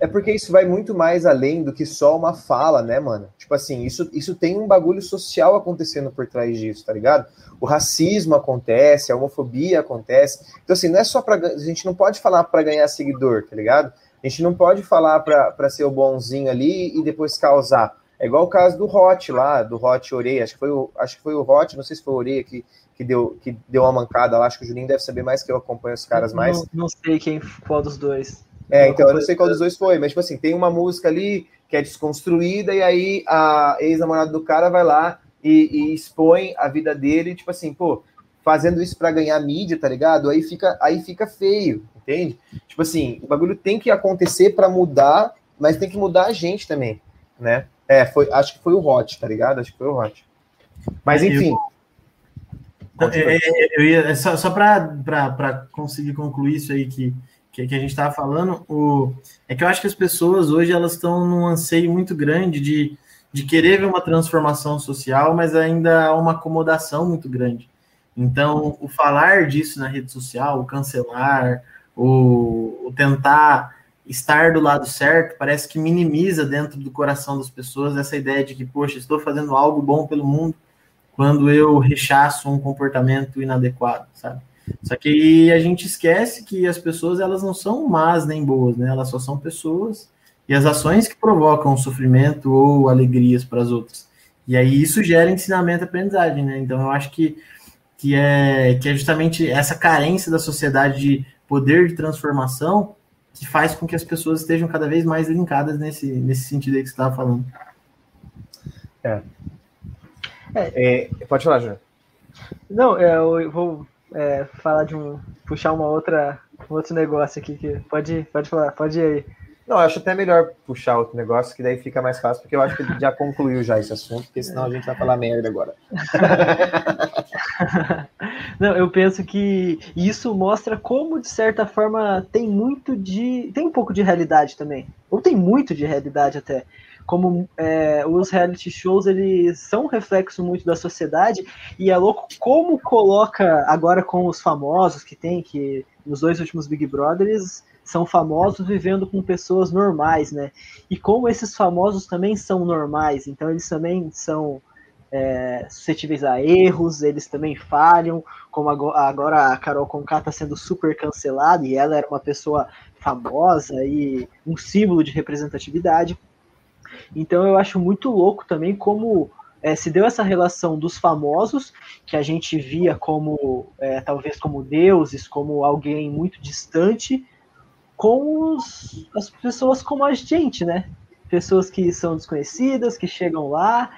É 0.00 0.06
porque 0.06 0.32
isso 0.32 0.50
vai 0.50 0.64
muito 0.64 0.94
mais 0.94 1.24
além 1.26 1.62
do 1.62 1.72
que 1.72 1.86
só 1.86 2.16
uma 2.16 2.34
fala, 2.34 2.82
né, 2.82 2.98
mano? 2.98 3.28
Tipo 3.36 3.54
assim, 3.54 3.84
isso, 3.84 4.08
isso 4.12 4.34
tem 4.34 4.58
um 4.58 4.66
bagulho 4.66 5.00
social 5.00 5.54
acontecendo 5.54 6.10
por 6.10 6.26
trás 6.26 6.58
disso, 6.58 6.84
tá 6.84 6.92
ligado? 6.92 7.26
O 7.60 7.66
racismo 7.66 8.34
acontece, 8.34 9.12
a 9.12 9.16
homofobia 9.16 9.80
acontece. 9.80 10.44
Então, 10.64 10.74
assim, 10.74 10.88
não 10.88 10.98
é 10.98 11.04
só 11.04 11.22
pra. 11.22 11.36
A 11.36 11.58
gente 11.58 11.86
não 11.86 11.94
pode 11.94 12.20
falar 12.20 12.44
para 12.44 12.62
ganhar 12.62 12.88
seguidor, 12.88 13.44
tá 13.48 13.54
ligado? 13.54 13.92
A 14.22 14.28
gente 14.28 14.42
não 14.42 14.54
pode 14.54 14.82
falar 14.82 15.20
para 15.20 15.70
ser 15.70 15.84
o 15.84 15.90
bonzinho 15.90 16.50
ali 16.50 16.98
e 16.98 17.02
depois 17.02 17.38
causar. 17.38 17.96
É 18.18 18.26
igual 18.26 18.44
o 18.44 18.48
caso 18.48 18.78
do 18.78 18.86
Hot 18.86 19.32
lá, 19.32 19.62
do 19.62 19.84
Hot 19.84 20.14
Oreia. 20.14 20.44
Acho 20.44 20.54
que 20.54 20.60
foi 20.60 20.70
o, 20.70 20.90
acho 20.96 21.16
que 21.16 21.22
foi 21.22 21.34
o 21.34 21.42
Hot, 21.42 21.76
não 21.76 21.82
sei 21.82 21.96
se 21.96 22.02
foi 22.02 22.14
o 22.14 22.16
Oreia 22.16 22.44
que 22.44 22.64
que 22.94 23.04
deu, 23.04 23.36
que 23.40 23.56
deu 23.68 23.82
uma 23.82 23.92
mancada 23.92 24.38
lá. 24.38 24.46
Acho 24.46 24.58
que 24.58 24.64
o 24.64 24.68
Juninho 24.68 24.86
deve 24.86 25.02
saber 25.02 25.22
mais 25.22 25.42
que 25.42 25.50
eu 25.50 25.56
acompanho 25.56 25.94
os 25.94 26.04
caras 26.04 26.32
mais. 26.32 26.58
Não, 26.58 26.66
não 26.72 26.88
sei 26.88 27.18
quem, 27.18 27.40
qual 27.66 27.82
dos 27.82 27.98
dois. 27.98 28.44
É, 28.72 28.88
então 28.88 29.06
eu 29.06 29.12
não 29.12 29.20
sei 29.20 29.36
qual 29.36 29.50
dos 29.50 29.58
dois 29.58 29.76
foi, 29.76 29.98
mas 29.98 30.12
tipo 30.12 30.20
assim, 30.20 30.38
tem 30.38 30.54
uma 30.54 30.70
música 30.70 31.06
ali 31.06 31.46
que 31.68 31.76
é 31.76 31.82
desconstruída, 31.82 32.74
e 32.74 32.82
aí 32.82 33.22
a 33.28 33.76
ex-namorada 33.80 34.32
do 34.32 34.42
cara 34.42 34.70
vai 34.70 34.82
lá 34.82 35.20
e, 35.44 35.68
e, 35.70 35.94
expõe 35.94 36.54
a 36.56 36.68
vida 36.68 36.94
dele, 36.94 37.34
tipo 37.34 37.50
assim, 37.50 37.74
pô, 37.74 38.02
fazendo 38.42 38.82
isso 38.82 38.96
para 38.96 39.10
ganhar 39.10 39.38
mídia, 39.40 39.78
tá 39.78 39.86
ligado? 39.86 40.30
Aí 40.30 40.42
fica, 40.42 40.78
aí 40.80 41.02
fica 41.02 41.26
feio, 41.26 41.84
entende? 41.96 42.38
Tipo 42.66 42.80
assim, 42.80 43.20
o 43.22 43.26
bagulho 43.26 43.54
tem 43.54 43.78
que 43.78 43.90
acontecer 43.90 44.54
para 44.56 44.70
mudar, 44.70 45.34
mas 45.58 45.76
tem 45.76 45.90
que 45.90 45.98
mudar 45.98 46.24
a 46.24 46.32
gente 46.32 46.66
também, 46.66 46.98
né? 47.38 47.66
É, 47.86 48.06
foi, 48.06 48.32
acho 48.32 48.54
que 48.54 48.60
foi 48.60 48.72
o 48.72 48.86
Hot, 48.86 49.20
tá 49.20 49.28
ligado? 49.28 49.58
Acho 49.58 49.72
que 49.72 49.78
foi 49.78 49.88
o 49.88 49.98
Hot. 49.98 50.24
Mas 51.04 51.22
enfim. 51.22 51.54
Eu 52.98 53.08
é, 53.10 53.36
é, 53.36 53.78
eu 53.78 53.84
ia, 53.84 54.16
só 54.16 54.34
só 54.34 54.50
para 54.50 55.66
conseguir 55.72 56.14
concluir 56.14 56.56
isso 56.56 56.72
aí 56.72 56.86
que, 56.86 57.14
que, 57.52 57.66
que 57.66 57.74
a 57.74 57.78
gente 57.78 57.90
estava 57.90 58.12
falando, 58.14 58.64
o, 58.66 59.14
é 59.46 59.54
que 59.54 59.62
eu 59.62 59.68
acho 59.68 59.80
que 59.80 59.86
as 59.86 59.94
pessoas 59.94 60.50
hoje 60.50 60.72
elas 60.72 60.92
estão 60.92 61.26
num 61.26 61.46
anseio 61.46 61.92
muito 61.92 62.14
grande 62.14 62.58
de, 62.58 62.96
de 63.30 63.44
querer 63.44 63.80
ver 63.80 63.86
uma 63.86 64.00
transformação 64.00 64.78
social, 64.78 65.34
mas 65.34 65.54
ainda 65.54 66.06
há 66.06 66.16
uma 66.16 66.32
acomodação 66.32 67.06
muito 67.06 67.28
grande. 67.28 67.68
Então, 68.16 68.76
o 68.80 68.88
falar 68.88 69.46
disso 69.46 69.78
na 69.78 69.86
rede 69.86 70.10
social, 70.10 70.60
o 70.60 70.64
cancelar, 70.64 71.62
o, 71.94 72.86
o 72.86 72.92
tentar 72.96 73.76
estar 74.06 74.52
do 74.52 74.60
lado 74.60 74.86
certo, 74.86 75.36
parece 75.38 75.68
que 75.68 75.78
minimiza 75.78 76.44
dentro 76.44 76.78
do 76.78 76.90
coração 76.90 77.38
das 77.38 77.50
pessoas 77.50 77.96
essa 77.96 78.16
ideia 78.16 78.42
de 78.42 78.54
que, 78.54 78.64
poxa, 78.64 78.98
estou 78.98 79.20
fazendo 79.20 79.54
algo 79.54 79.80
bom 79.80 80.06
pelo 80.06 80.26
mundo 80.26 80.54
quando 81.14 81.50
eu 81.50 81.78
rechaço 81.78 82.50
um 82.50 82.58
comportamento 82.58 83.40
inadequado, 83.40 84.06
sabe? 84.14 84.40
Só 84.82 84.96
que 84.96 85.50
a 85.52 85.58
gente 85.58 85.86
esquece 85.86 86.44
que 86.44 86.66
as 86.66 86.78
pessoas 86.78 87.20
elas 87.20 87.42
não 87.42 87.54
são 87.54 87.88
más 87.88 88.26
nem 88.26 88.44
boas, 88.44 88.76
né? 88.76 88.88
Elas 88.88 89.08
só 89.08 89.18
são 89.18 89.38
pessoas 89.38 90.10
e 90.48 90.54
as 90.54 90.66
ações 90.66 91.08
que 91.08 91.16
provocam 91.16 91.76
sofrimento 91.76 92.52
ou 92.52 92.88
alegrias 92.88 93.44
para 93.44 93.62
as 93.62 93.70
outras. 93.70 94.08
E 94.46 94.56
aí 94.56 94.82
isso 94.82 95.02
gera 95.02 95.30
ensinamento 95.30 95.84
e 95.84 95.86
aprendizagem, 95.86 96.44
né? 96.44 96.58
Então 96.58 96.80
eu 96.80 96.90
acho 96.90 97.10
que, 97.10 97.36
que, 97.96 98.14
é, 98.14 98.74
que 98.74 98.88
é 98.88 98.92
justamente 98.92 99.48
essa 99.48 99.74
carência 99.74 100.30
da 100.30 100.38
sociedade 100.38 101.00
de 101.00 101.26
poder 101.46 101.88
de 101.88 101.94
transformação 101.94 102.94
que 103.34 103.46
faz 103.46 103.74
com 103.74 103.86
que 103.86 103.96
as 103.96 104.04
pessoas 104.04 104.40
estejam 104.40 104.68
cada 104.68 104.88
vez 104.88 105.04
mais 105.04 105.28
linkadas 105.28 105.78
nesse, 105.78 106.06
nesse 106.06 106.44
sentido 106.44 106.76
aí 106.76 106.82
que 106.82 106.88
você 106.88 106.94
estava 106.94 107.14
falando. 107.14 107.44
É. 109.02 109.22
é. 110.54 111.08
é 111.20 111.24
pode 111.26 111.44
falar, 111.44 111.60
Júnior. 111.60 111.78
Não, 112.68 112.96
é, 112.98 113.16
eu 113.16 113.50
vou 113.50 113.86
é, 114.14 114.46
falar 114.54 114.84
de 114.84 114.96
um. 114.96 115.18
puxar 115.46 115.72
uma 115.72 115.86
outra, 115.86 116.38
um 116.70 116.74
outro 116.74 116.94
negócio 116.94 117.40
aqui 117.40 117.56
que 117.56 117.78
pode, 117.88 118.26
pode 118.32 118.48
falar, 118.48 118.72
pode 118.72 118.98
ir 118.98 119.02
aí. 119.02 119.24
Não, 119.66 119.76
eu 119.76 119.84
acho 119.84 120.00
até 120.00 120.14
melhor 120.14 120.50
puxar 120.66 120.98
outro 120.98 121.16
negócio, 121.16 121.54
que 121.54 121.62
daí 121.62 121.78
fica 121.78 122.02
mais 122.02 122.18
fácil, 122.18 122.42
porque 122.42 122.56
eu 122.56 122.60
acho 122.60 122.76
que 122.76 122.82
ele 122.82 122.98
já 122.98 123.12
concluiu 123.12 123.62
já 123.62 123.78
esse 123.78 123.92
assunto, 123.92 124.24
porque 124.24 124.42
senão 124.42 124.64
a 124.64 124.70
gente 124.70 124.84
vai 124.84 124.96
falar 124.96 125.16
merda 125.16 125.48
agora. 125.48 125.74
Não, 128.58 128.76
eu 128.76 128.90
penso 128.90 129.24
que 129.24 129.78
isso 129.96 130.34
mostra 130.34 130.76
como, 130.76 131.20
de 131.20 131.28
certa 131.28 131.64
forma, 131.64 132.26
tem 132.32 132.48
muito 132.48 132.96
de. 132.96 133.52
tem 133.54 133.66
um 133.66 133.72
pouco 133.72 133.94
de 133.94 134.02
realidade 134.02 134.56
também. 134.56 134.88
Ou 135.10 135.20
tem 135.20 135.36
muito 135.36 135.74
de 135.74 135.86
realidade 135.86 136.38
até 136.38 136.64
como 137.06 137.48
é, 137.56 138.04
os 138.06 138.30
reality 138.30 138.70
shows 138.70 139.06
eles 139.06 139.58
são 139.58 139.84
um 139.84 139.88
reflexo 139.88 140.44
muito 140.44 140.64
da 140.64 140.76
sociedade 140.76 141.44
e 141.78 141.90
é 141.90 141.96
louco 141.96 142.26
como 142.38 142.78
coloca 142.78 143.64
agora 143.66 144.02
com 144.02 144.26
os 144.26 144.40
famosos 144.40 145.04
que 145.04 145.16
tem 145.16 145.42
que 145.42 145.84
nos 146.04 146.20
dois 146.20 146.40
últimos 146.40 146.66
Big 146.66 146.86
Brothers 146.86 147.62
são 147.84 148.06
famosos 148.06 148.66
vivendo 148.66 149.06
com 149.06 149.22
pessoas 149.22 149.72
normais, 149.72 150.30
né? 150.30 150.52
E 150.88 150.96
como 150.96 151.28
esses 151.28 151.56
famosos 151.56 152.06
também 152.06 152.36
são 152.36 152.64
normais, 152.64 153.26
então 153.26 153.50
eles 153.50 153.68
também 153.68 154.10
são 154.12 154.62
é, 155.12 155.66
suscetíveis 155.68 156.24
a 156.24 156.40
erros, 156.40 157.02
eles 157.02 157.26
também 157.26 157.54
falham, 157.54 158.24
como 158.50 158.70
agora 158.70 159.52
a 159.52 159.56
Carol 159.58 159.86
Conká 159.86 160.18
está 160.18 160.32
sendo 160.32 160.56
super 160.56 160.96
cancelada 160.96 161.66
e 161.66 161.74
ela 161.76 161.96
era 161.96 162.08
uma 162.08 162.18
pessoa 162.18 162.66
famosa 162.98 163.84
e 163.84 164.26
um 164.46 164.56
símbolo 164.56 165.04
de 165.04 165.10
representatividade. 165.10 166.16
Então 167.14 167.46
eu 167.46 167.56
acho 167.56 167.78
muito 167.78 168.10
louco 168.10 168.44
também 168.46 168.74
como 168.74 169.30
é, 169.62 169.76
se 169.76 169.90
deu 169.90 170.04
essa 170.04 170.22
relação 170.22 170.78
dos 170.78 170.98
famosos, 170.98 171.72
que 172.04 172.16
a 172.16 172.22
gente 172.22 172.58
via 172.58 172.94
como 172.94 173.72
é, 173.78 174.00
talvez 174.00 174.38
como 174.38 174.62
deuses, 174.62 175.28
como 175.28 175.64
alguém 175.64 176.10
muito 176.10 176.40
distante, 176.40 177.24
com 177.96 178.54
os, 178.54 179.08
as 179.14 179.30
pessoas 179.30 179.82
como 179.82 180.04
a 180.04 180.12
gente, 180.12 180.64
né? 180.64 180.90
Pessoas 181.28 181.70
que 181.70 181.92
são 181.92 182.16
desconhecidas, 182.16 182.98
que 182.98 183.06
chegam 183.06 183.48
lá 183.48 183.90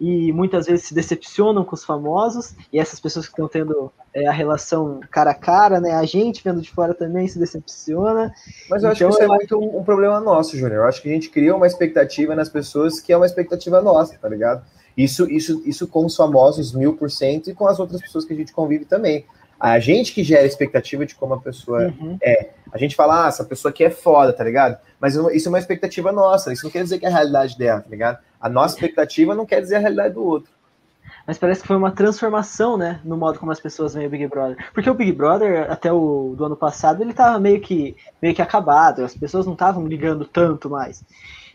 e 0.00 0.32
muitas 0.32 0.66
vezes 0.66 0.86
se 0.86 0.94
decepcionam 0.94 1.64
com 1.64 1.74
os 1.74 1.84
famosos, 1.84 2.54
e 2.72 2.78
essas 2.78 3.00
pessoas 3.00 3.26
que 3.26 3.32
estão 3.32 3.48
tendo 3.48 3.92
é, 4.14 4.26
a 4.26 4.32
relação 4.32 5.00
cara 5.10 5.32
a 5.32 5.34
cara, 5.34 5.80
né? 5.80 5.92
A 5.92 6.04
gente 6.04 6.42
vendo 6.42 6.60
de 6.60 6.70
fora 6.70 6.94
também 6.94 7.26
se 7.26 7.38
decepciona. 7.38 8.32
Mas 8.70 8.82
eu 8.82 8.90
então, 8.90 8.90
acho 8.90 8.98
que 8.98 9.04
então, 9.04 9.10
isso 9.10 9.22
é 9.22 9.26
muito 9.26 9.58
um, 9.58 9.78
um 9.78 9.84
problema 9.84 10.20
nosso, 10.20 10.56
Júnior. 10.56 10.82
Eu 10.82 10.84
acho 10.84 11.02
que 11.02 11.08
a 11.08 11.12
gente 11.12 11.30
cria 11.30 11.54
uma 11.54 11.66
expectativa 11.66 12.34
nas 12.34 12.48
pessoas 12.48 13.00
que 13.00 13.12
é 13.12 13.16
uma 13.16 13.26
expectativa 13.26 13.80
nossa, 13.80 14.16
tá 14.18 14.28
ligado? 14.28 14.64
Isso, 14.96 15.30
isso, 15.30 15.62
isso 15.64 15.86
com 15.86 16.04
os 16.06 16.16
famosos 16.16 16.72
mil 16.72 16.96
por 16.96 17.10
cento 17.10 17.50
e 17.50 17.54
com 17.54 17.68
as 17.68 17.78
outras 17.78 18.00
pessoas 18.00 18.24
que 18.24 18.32
a 18.32 18.36
gente 18.36 18.52
convive 18.52 18.84
também. 18.84 19.24
A 19.58 19.78
gente 19.78 20.12
que 20.12 20.22
gera 20.22 20.46
expectativa 20.46 21.04
de 21.04 21.14
como 21.14 21.34
a 21.34 21.40
pessoa 21.40 21.92
uhum. 21.98 22.16
é. 22.22 22.50
A 22.72 22.78
gente 22.78 22.94
fala, 22.94 23.24
ah, 23.24 23.28
essa 23.28 23.44
pessoa 23.44 23.70
aqui 23.70 23.82
é 23.82 23.90
foda, 23.90 24.32
tá 24.32 24.44
ligado? 24.44 24.78
Mas 25.00 25.14
isso 25.14 25.48
é 25.48 25.50
uma 25.50 25.58
expectativa 25.58 26.12
nossa, 26.12 26.52
isso 26.52 26.64
não 26.64 26.70
quer 26.70 26.82
dizer 26.82 26.98
que 26.98 27.06
é 27.06 27.08
a 27.08 27.12
realidade 27.12 27.56
dela, 27.56 27.80
tá 27.80 27.88
ligado? 27.88 28.18
A 28.40 28.48
nossa 28.48 28.74
expectativa 28.74 29.34
não 29.34 29.46
quer 29.46 29.60
dizer 29.60 29.76
a 29.76 29.80
realidade 29.80 30.14
do 30.14 30.22
outro. 30.22 30.52
Mas 31.26 31.38
parece 31.38 31.60
que 31.60 31.66
foi 31.66 31.76
uma 31.76 31.90
transformação, 31.90 32.78
né, 32.78 33.00
no 33.04 33.16
modo 33.16 33.38
como 33.38 33.52
as 33.52 33.60
pessoas 33.60 33.94
veem 33.94 34.06
o 34.06 34.10
Big 34.10 34.26
Brother. 34.28 34.56
Porque 34.72 34.88
o 34.88 34.94
Big 34.94 35.12
Brother, 35.12 35.70
até 35.70 35.92
o 35.92 36.34
do 36.36 36.44
ano 36.44 36.56
passado, 36.56 37.02
ele 37.02 37.12
tava 37.12 37.38
meio 37.38 37.60
que, 37.60 37.96
meio 38.20 38.34
que 38.34 38.40
acabado, 38.40 39.04
as 39.04 39.14
pessoas 39.14 39.44
não 39.44 39.52
estavam 39.52 39.86
ligando 39.86 40.24
tanto 40.24 40.70
mais. 40.70 41.04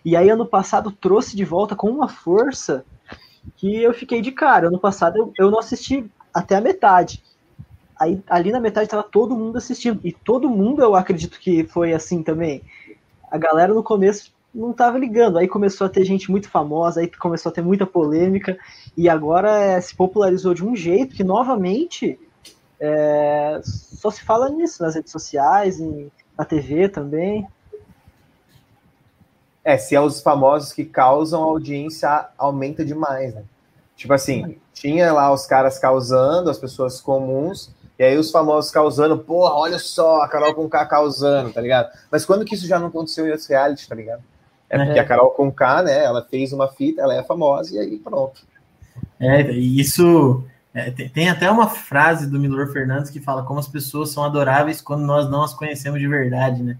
E 0.05 0.15
aí, 0.15 0.29
ano 0.29 0.45
passado, 0.45 0.91
trouxe 0.91 1.35
de 1.35 1.45
volta 1.45 1.75
com 1.75 1.89
uma 1.89 2.07
força 2.07 2.85
que 3.55 3.81
eu 3.81 3.93
fiquei 3.93 4.21
de 4.21 4.31
cara. 4.31 4.67
Ano 4.67 4.79
passado, 4.79 5.17
eu, 5.17 5.33
eu 5.37 5.51
não 5.51 5.59
assisti 5.59 6.05
até 6.33 6.55
a 6.55 6.61
metade. 6.61 7.23
Aí, 8.03 8.21
ali 8.27 8.51
na 8.51 8.59
metade, 8.59 8.89
tava 8.89 9.03
todo 9.03 9.35
mundo 9.35 9.57
assistindo. 9.57 9.99
E 10.03 10.11
todo 10.11 10.49
mundo, 10.49 10.81
eu 10.81 10.93
acredito 10.93 11.39
que 11.39 11.63
foi 11.63 11.93
assim 11.93 12.21
também. 12.21 12.61
A 13.31 13.37
galera 13.37 13.73
no 13.73 13.81
começo 13.81 14.33
não 14.53 14.71
estava 14.71 14.97
ligando. 14.97 15.37
Aí 15.37 15.47
começou 15.47 15.87
a 15.87 15.89
ter 15.89 16.03
gente 16.03 16.29
muito 16.29 16.49
famosa, 16.49 16.99
aí 16.99 17.09
começou 17.09 17.49
a 17.49 17.53
ter 17.53 17.61
muita 17.61 17.85
polêmica, 17.85 18.57
e 18.95 19.07
agora 19.07 19.57
é, 19.57 19.79
se 19.79 19.95
popularizou 19.95 20.53
de 20.53 20.65
um 20.65 20.75
jeito 20.75 21.15
que, 21.15 21.23
novamente, 21.23 22.19
é, 22.79 23.61
só 23.63 24.11
se 24.11 24.21
fala 24.21 24.49
nisso 24.49 24.83
nas 24.83 24.95
redes 24.95 25.11
sociais, 25.11 25.79
em, 25.79 26.11
na 26.37 26.43
TV 26.43 26.89
também. 26.89 27.47
É, 29.63 29.77
se 29.77 29.95
é 29.95 30.01
os 30.01 30.21
famosos 30.21 30.73
que 30.73 30.83
causam 30.83 31.41
audiência, 31.41 32.27
aumenta 32.37 32.83
demais, 32.83 33.33
né? 33.33 33.43
Tipo 33.95 34.13
assim, 34.13 34.57
tinha 34.73 35.13
lá 35.13 35.31
os 35.31 35.45
caras 35.45 35.79
causando, 35.79 36.49
as 36.49 36.57
pessoas 36.57 36.99
comuns, 36.99 37.73
e 37.97 38.03
aí 38.03 38.17
os 38.17 38.31
famosos 38.31 38.71
causando, 38.71 39.17
porra, 39.19 39.53
olha 39.53 39.77
só, 39.77 40.21
a 40.21 40.27
Carol 40.27 40.53
com 40.53 40.67
K 40.67 40.85
causando, 40.85 41.53
tá 41.53 41.61
ligado? 41.61 41.91
Mas 42.11 42.25
quando 42.25 42.43
que 42.43 42.55
isso 42.55 42.67
já 42.67 42.79
não 42.79 42.87
aconteceu 42.87 43.25
em 43.27 43.29
outros 43.29 43.47
reality, 43.47 43.87
tá 43.87 43.95
ligado? 43.95 44.23
É 44.69 44.83
porque 44.83 44.99
a 44.99 45.05
Carol 45.05 45.29
com 45.31 45.51
K, 45.51 45.83
né? 45.83 46.03
Ela 46.03 46.23
fez 46.23 46.51
uma 46.51 46.67
fita, 46.67 47.01
ela 47.01 47.13
é 47.13 47.23
famosa 47.23 47.75
e 47.75 47.79
aí 47.79 47.99
pronto. 47.99 48.41
É, 49.19 49.51
e 49.51 49.79
isso 49.79 50.43
é, 50.73 50.89
tem, 50.89 51.07
tem, 51.07 51.29
até 51.29 51.49
uma 51.51 51.69
frase 51.69 52.27
do 52.27 52.39
Milor 52.39 52.73
Fernandes 52.73 53.11
que 53.11 53.19
fala 53.19 53.43
como 53.43 53.59
as 53.59 53.67
pessoas 53.67 54.09
são 54.09 54.23
adoráveis 54.23 54.81
quando 54.81 55.05
nós 55.05 55.29
não 55.29 55.43
as 55.43 55.53
conhecemos 55.53 55.99
de 55.99 56.07
verdade, 56.07 56.63
né? 56.63 56.77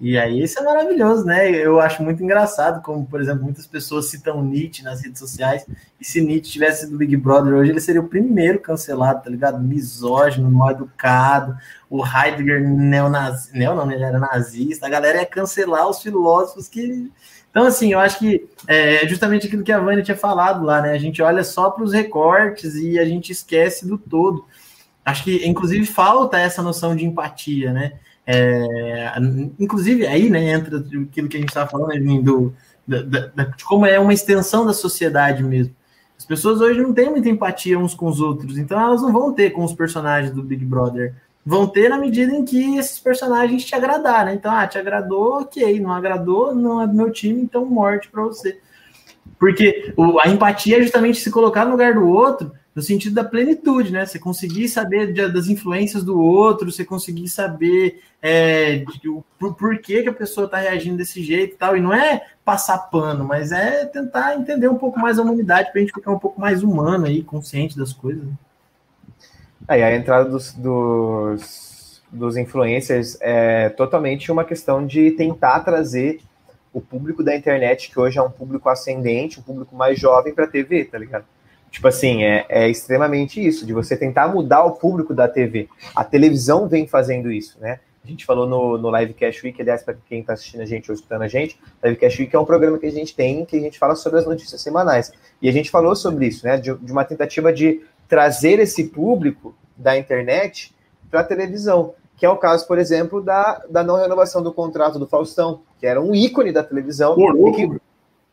E 0.00 0.18
aí 0.18 0.42
isso 0.42 0.58
é 0.58 0.62
maravilhoso, 0.62 1.24
né? 1.24 1.50
Eu 1.50 1.80
acho 1.80 2.02
muito 2.02 2.22
engraçado 2.22 2.82
como, 2.82 3.06
por 3.06 3.20
exemplo, 3.20 3.44
muitas 3.44 3.66
pessoas 3.66 4.06
citam 4.06 4.42
Nietzsche 4.42 4.82
nas 4.82 5.00
redes 5.02 5.18
sociais, 5.20 5.64
e 6.00 6.04
se 6.04 6.20
Nietzsche 6.20 6.52
tivesse 6.52 6.90
do 6.90 6.98
Big 6.98 7.16
Brother 7.16 7.54
hoje, 7.54 7.70
ele 7.70 7.80
seria 7.80 8.00
o 8.00 8.08
primeiro 8.08 8.58
cancelado, 8.58 9.22
tá 9.22 9.30
ligado? 9.30 9.58
Misógino, 9.60 10.50
mal 10.50 10.72
educado, 10.72 11.56
o 11.88 12.04
Heidegger 12.04 12.68
neonazi, 12.68 13.56
neo 13.56 13.74
não, 13.74 13.90
ele 13.90 14.02
era 14.02 14.18
nazista, 14.18 14.86
a 14.86 14.90
galera 14.90 15.18
ia 15.18 15.26
cancelar 15.26 15.88
os 15.88 16.02
filósofos 16.02 16.68
que... 16.68 17.10
Então, 17.50 17.64
assim, 17.64 17.92
eu 17.92 18.00
acho 18.00 18.18
que 18.18 18.48
é 18.66 19.06
justamente 19.06 19.46
aquilo 19.46 19.62
que 19.62 19.70
a 19.70 19.78
Vânia 19.78 20.02
tinha 20.02 20.16
falado 20.16 20.64
lá, 20.64 20.82
né? 20.82 20.90
A 20.90 20.98
gente 20.98 21.22
olha 21.22 21.44
só 21.44 21.70
para 21.70 21.84
os 21.84 21.92
recortes 21.92 22.74
e 22.74 22.98
a 22.98 23.04
gente 23.04 23.30
esquece 23.30 23.86
do 23.86 23.96
todo. 23.96 24.44
Acho 25.04 25.22
que, 25.22 25.46
inclusive, 25.46 25.86
falta 25.86 26.36
essa 26.36 26.60
noção 26.62 26.96
de 26.96 27.04
empatia, 27.04 27.72
né? 27.72 27.92
É, 28.26 29.12
inclusive, 29.58 30.06
aí 30.06 30.30
né, 30.30 30.52
entra 30.52 30.78
aquilo 30.78 31.28
que 31.28 31.36
a 31.36 31.40
gente 31.40 31.48
estava 31.48 31.68
falando, 31.68 31.92
né, 32.00 32.22
do, 32.22 32.54
da, 32.86 33.02
da, 33.02 33.44
de 33.44 33.64
como 33.64 33.84
é 33.84 33.98
uma 33.98 34.14
extensão 34.14 34.64
da 34.64 34.72
sociedade 34.72 35.42
mesmo. 35.42 35.74
As 36.16 36.24
pessoas 36.24 36.60
hoje 36.60 36.80
não 36.80 36.92
têm 36.92 37.10
muita 37.10 37.28
empatia 37.28 37.78
uns 37.78 37.94
com 37.94 38.06
os 38.06 38.20
outros, 38.20 38.56
então 38.56 38.80
elas 38.80 39.02
não 39.02 39.12
vão 39.12 39.32
ter 39.32 39.50
com 39.50 39.64
os 39.64 39.74
personagens 39.74 40.32
do 40.32 40.42
Big 40.42 40.64
Brother. 40.64 41.14
Vão 41.44 41.66
ter 41.66 41.90
na 41.90 41.98
medida 41.98 42.34
em 42.34 42.44
que 42.44 42.78
esses 42.78 42.98
personagens 42.98 43.64
te 43.64 43.74
agradaram. 43.74 44.26
Né? 44.26 44.34
Então, 44.34 44.50
ah, 44.50 44.66
te 44.66 44.78
agradou, 44.78 45.42
ok. 45.42 45.78
Não 45.78 45.92
agradou, 45.92 46.54
não 46.54 46.80
é 46.80 46.86
do 46.86 46.94
meu 46.94 47.10
time, 47.10 47.42
então 47.42 47.66
morte 47.66 48.08
para 48.08 48.22
você. 48.22 48.58
Porque 49.38 49.92
o, 49.94 50.18
a 50.20 50.28
empatia 50.28 50.78
é 50.78 50.82
justamente 50.82 51.20
se 51.20 51.30
colocar 51.30 51.66
no 51.66 51.72
lugar 51.72 51.92
do 51.92 52.08
outro 52.08 52.50
no 52.74 52.82
sentido 52.82 53.14
da 53.14 53.22
plenitude, 53.22 53.92
né? 53.92 54.04
Você 54.04 54.18
conseguir 54.18 54.68
saber 54.68 55.12
de, 55.12 55.28
das 55.28 55.46
influências 55.46 56.02
do 56.02 56.20
outro, 56.20 56.72
você 56.72 56.84
conseguir 56.84 57.28
saber 57.28 58.02
é, 58.20 58.78
de, 59.00 59.08
o 59.08 59.24
por, 59.38 59.78
que, 59.78 60.02
que 60.02 60.08
a 60.08 60.12
pessoa 60.12 60.46
está 60.46 60.58
reagindo 60.58 60.96
desse 60.96 61.22
jeito 61.22 61.54
e 61.54 61.56
tal. 61.56 61.76
E 61.76 61.80
não 61.80 61.94
é 61.94 62.26
passar 62.44 62.78
pano, 62.78 63.24
mas 63.24 63.52
é 63.52 63.84
tentar 63.86 64.36
entender 64.36 64.68
um 64.68 64.76
pouco 64.76 64.98
mais 64.98 65.18
a 65.18 65.22
humanidade 65.22 65.70
para 65.70 65.80
a 65.80 65.84
gente 65.84 65.94
ficar 65.94 66.10
um 66.10 66.18
pouco 66.18 66.40
mais 66.40 66.62
humano 66.62 67.06
aí, 67.06 67.22
consciente 67.22 67.78
das 67.78 67.92
coisas. 67.92 68.24
Aí 69.68 69.82
a 69.82 69.96
entrada 69.96 70.28
dos, 70.28 70.52
dos, 70.52 72.02
dos 72.10 72.36
influencers 72.36 73.16
é 73.20 73.68
totalmente 73.70 74.32
uma 74.32 74.44
questão 74.44 74.84
de 74.84 75.12
tentar 75.12 75.60
trazer 75.60 76.20
o 76.72 76.80
público 76.80 77.22
da 77.22 77.36
internet, 77.36 77.88
que 77.88 78.00
hoje 78.00 78.18
é 78.18 78.22
um 78.22 78.30
público 78.30 78.68
ascendente, 78.68 79.38
um 79.38 79.42
público 79.44 79.76
mais 79.76 79.98
jovem, 79.98 80.34
para 80.34 80.44
a 80.44 80.48
TV, 80.48 80.84
tá 80.84 80.98
ligado? 80.98 81.24
Tipo 81.74 81.88
assim, 81.88 82.22
é, 82.22 82.46
é 82.48 82.68
extremamente 82.70 83.44
isso, 83.44 83.66
de 83.66 83.72
você 83.72 83.96
tentar 83.96 84.28
mudar 84.28 84.62
o 84.62 84.76
público 84.76 85.12
da 85.12 85.26
TV. 85.26 85.68
A 85.92 86.04
televisão 86.04 86.68
vem 86.68 86.86
fazendo 86.86 87.32
isso, 87.32 87.58
né? 87.60 87.80
A 88.04 88.06
gente 88.06 88.24
falou 88.24 88.46
no, 88.46 88.78
no 88.78 88.96
Livecast 88.96 89.44
Week, 89.44 89.60
aliás, 89.60 89.82
para 89.82 89.96
quem 90.06 90.20
está 90.20 90.34
assistindo 90.34 90.60
a 90.60 90.66
gente 90.66 90.88
ou 90.88 90.94
escutando 90.94 91.22
a 91.22 91.28
gente, 91.28 91.58
Livecast 91.82 92.22
Week 92.22 92.36
é 92.36 92.38
um 92.38 92.44
programa 92.44 92.78
que 92.78 92.86
a 92.86 92.92
gente 92.92 93.12
tem, 93.16 93.44
que 93.44 93.56
a 93.56 93.60
gente 93.60 93.76
fala 93.76 93.96
sobre 93.96 94.20
as 94.20 94.24
notícias 94.24 94.60
semanais. 94.60 95.10
E 95.42 95.48
a 95.48 95.52
gente 95.52 95.68
falou 95.68 95.96
sobre 95.96 96.28
isso, 96.28 96.46
né? 96.46 96.58
De, 96.58 96.72
de 96.72 96.92
uma 96.92 97.04
tentativa 97.04 97.52
de 97.52 97.80
trazer 98.06 98.60
esse 98.60 98.84
público 98.84 99.52
da 99.76 99.98
internet 99.98 100.72
para 101.10 101.22
a 101.22 101.24
televisão, 101.24 101.94
que 102.16 102.24
é 102.24 102.30
o 102.30 102.36
caso, 102.36 102.68
por 102.68 102.78
exemplo, 102.78 103.20
da, 103.20 103.64
da 103.68 103.82
não 103.82 103.96
renovação 103.96 104.44
do 104.44 104.52
contrato 104.52 104.96
do 104.96 105.08
Faustão, 105.08 105.62
que 105.80 105.88
era 105.88 106.00
um 106.00 106.14
ícone 106.14 106.52
da 106.52 106.62
televisão. 106.62 107.16
e, 107.18 107.52
que, 107.52 107.80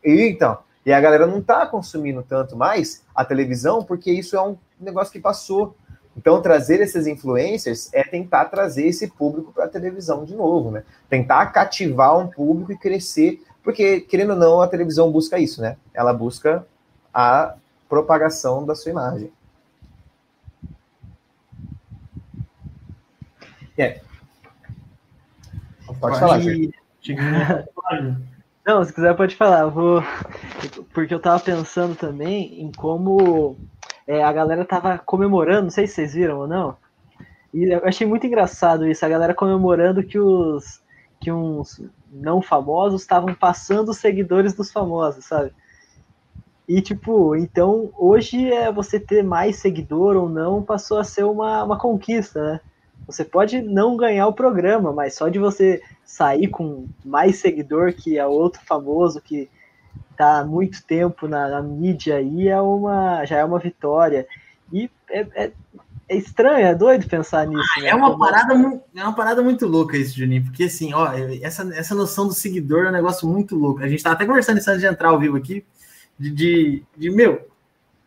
e 0.04 0.28
então, 0.28 0.58
e 0.84 0.92
a 0.92 1.00
galera 1.00 1.26
não 1.26 1.38
está 1.38 1.66
consumindo 1.66 2.22
tanto 2.22 2.56
mais 2.56 3.04
a 3.14 3.24
televisão, 3.24 3.84
porque 3.84 4.10
isso 4.10 4.36
é 4.36 4.42
um 4.42 4.56
negócio 4.80 5.12
que 5.12 5.20
passou. 5.20 5.76
Então, 6.16 6.42
trazer 6.42 6.80
esses 6.80 7.06
influencers 7.06 7.88
é 7.92 8.02
tentar 8.02 8.46
trazer 8.46 8.86
esse 8.86 9.08
público 9.08 9.52
para 9.52 9.64
a 9.64 9.68
televisão 9.68 10.24
de 10.24 10.34
novo, 10.34 10.70
né? 10.70 10.84
Tentar 11.08 11.46
cativar 11.46 12.18
um 12.18 12.28
público 12.28 12.72
e 12.72 12.76
crescer, 12.76 13.42
porque, 13.62 14.00
querendo 14.00 14.30
ou 14.30 14.38
não, 14.38 14.60
a 14.60 14.68
televisão 14.68 15.10
busca 15.10 15.38
isso, 15.38 15.62
né? 15.62 15.76
Ela 15.94 16.12
busca 16.12 16.66
a 17.14 17.54
propagação 17.88 18.66
da 18.66 18.74
sua 18.74 18.90
imagem. 18.90 19.32
É. 23.78 24.00
Pode 26.00 26.18
falar, 26.18 26.40
gente. 26.40 26.74
Não, 28.64 28.84
se 28.84 28.92
quiser 28.92 29.16
pode 29.16 29.34
falar. 29.34 29.62
Eu 29.62 29.70
vou 29.70 30.02
porque 30.94 31.12
eu 31.12 31.20
tava 31.20 31.40
pensando 31.40 31.96
também 31.96 32.60
em 32.62 32.70
como 32.72 33.56
é, 34.06 34.22
a 34.22 34.32
galera 34.32 34.64
tava 34.64 34.98
comemorando, 34.98 35.64
não 35.64 35.70
sei 35.70 35.86
se 35.86 35.94
vocês 35.94 36.14
viram 36.14 36.38
ou 36.38 36.46
não. 36.46 36.76
E 37.52 37.64
eu 37.72 37.84
achei 37.84 38.06
muito 38.06 38.26
engraçado 38.26 38.86
isso, 38.86 39.04
a 39.04 39.08
galera 39.08 39.34
comemorando 39.34 40.02
que 40.02 40.18
os 40.18 40.80
que 41.20 41.30
uns 41.30 41.80
não 42.10 42.42
famosos 42.42 43.02
estavam 43.02 43.32
passando 43.32 43.90
os 43.90 43.98
seguidores 43.98 44.54
dos 44.54 44.72
famosos, 44.72 45.24
sabe? 45.24 45.52
E 46.68 46.80
tipo, 46.80 47.36
então 47.36 47.92
hoje 47.96 48.52
é 48.52 48.72
você 48.72 48.98
ter 48.98 49.22
mais 49.22 49.56
seguidor 49.56 50.16
ou 50.16 50.28
não 50.28 50.62
passou 50.62 50.98
a 50.98 51.04
ser 51.04 51.24
uma, 51.24 51.62
uma 51.62 51.78
conquista, 51.78 52.42
né? 52.42 52.60
Você 53.06 53.24
pode 53.24 53.60
não 53.60 53.96
ganhar 53.96 54.26
o 54.26 54.32
programa, 54.32 54.92
mas 54.92 55.14
só 55.14 55.28
de 55.28 55.38
você 55.38 55.82
sair 56.04 56.48
com 56.48 56.86
mais 57.04 57.36
seguidor 57.36 57.92
que 57.92 58.18
a 58.18 58.26
outro 58.26 58.60
famoso 58.64 59.20
que 59.20 59.48
tá 60.16 60.40
há 60.40 60.44
muito 60.44 60.84
tempo 60.84 61.26
na, 61.26 61.48
na, 61.48 61.62
mídia 61.62 62.16
aí 62.16 62.48
é 62.48 62.60
uma, 62.60 63.24
já 63.24 63.38
é 63.38 63.44
uma 63.44 63.58
vitória. 63.58 64.26
E 64.72 64.90
é, 65.10 65.26
é, 65.34 65.52
é 66.08 66.16
estranho, 66.16 66.66
é 66.66 66.74
doido 66.74 67.08
pensar 67.08 67.46
nisso. 67.46 67.80
né? 67.80 67.88
É, 67.88 67.94
uma 67.94 68.18
parada, 68.18 68.54
é 68.94 69.02
uma 69.02 69.14
parada 69.14 69.42
muito 69.42 69.66
louca 69.66 69.96
isso, 69.96 70.16
Juninho, 70.16 70.44
porque 70.44 70.64
assim, 70.64 70.92
ó, 70.92 71.12
essa, 71.42 71.62
essa 71.74 71.94
noção 71.94 72.26
do 72.26 72.34
seguidor 72.34 72.86
é 72.86 72.88
um 72.88 72.92
negócio 72.92 73.26
muito 73.26 73.56
louco. 73.56 73.82
A 73.82 73.88
gente 73.88 74.02
tava 74.02 74.14
até 74.14 74.26
conversando 74.26 74.58
isso 74.58 74.70
antes 74.70 74.82
de 74.82 74.86
entrar 74.86 75.08
ao 75.08 75.18
vivo 75.18 75.36
aqui, 75.36 75.64
de, 76.18 76.30
de, 76.30 76.82
de 76.96 77.10
meu, 77.10 77.48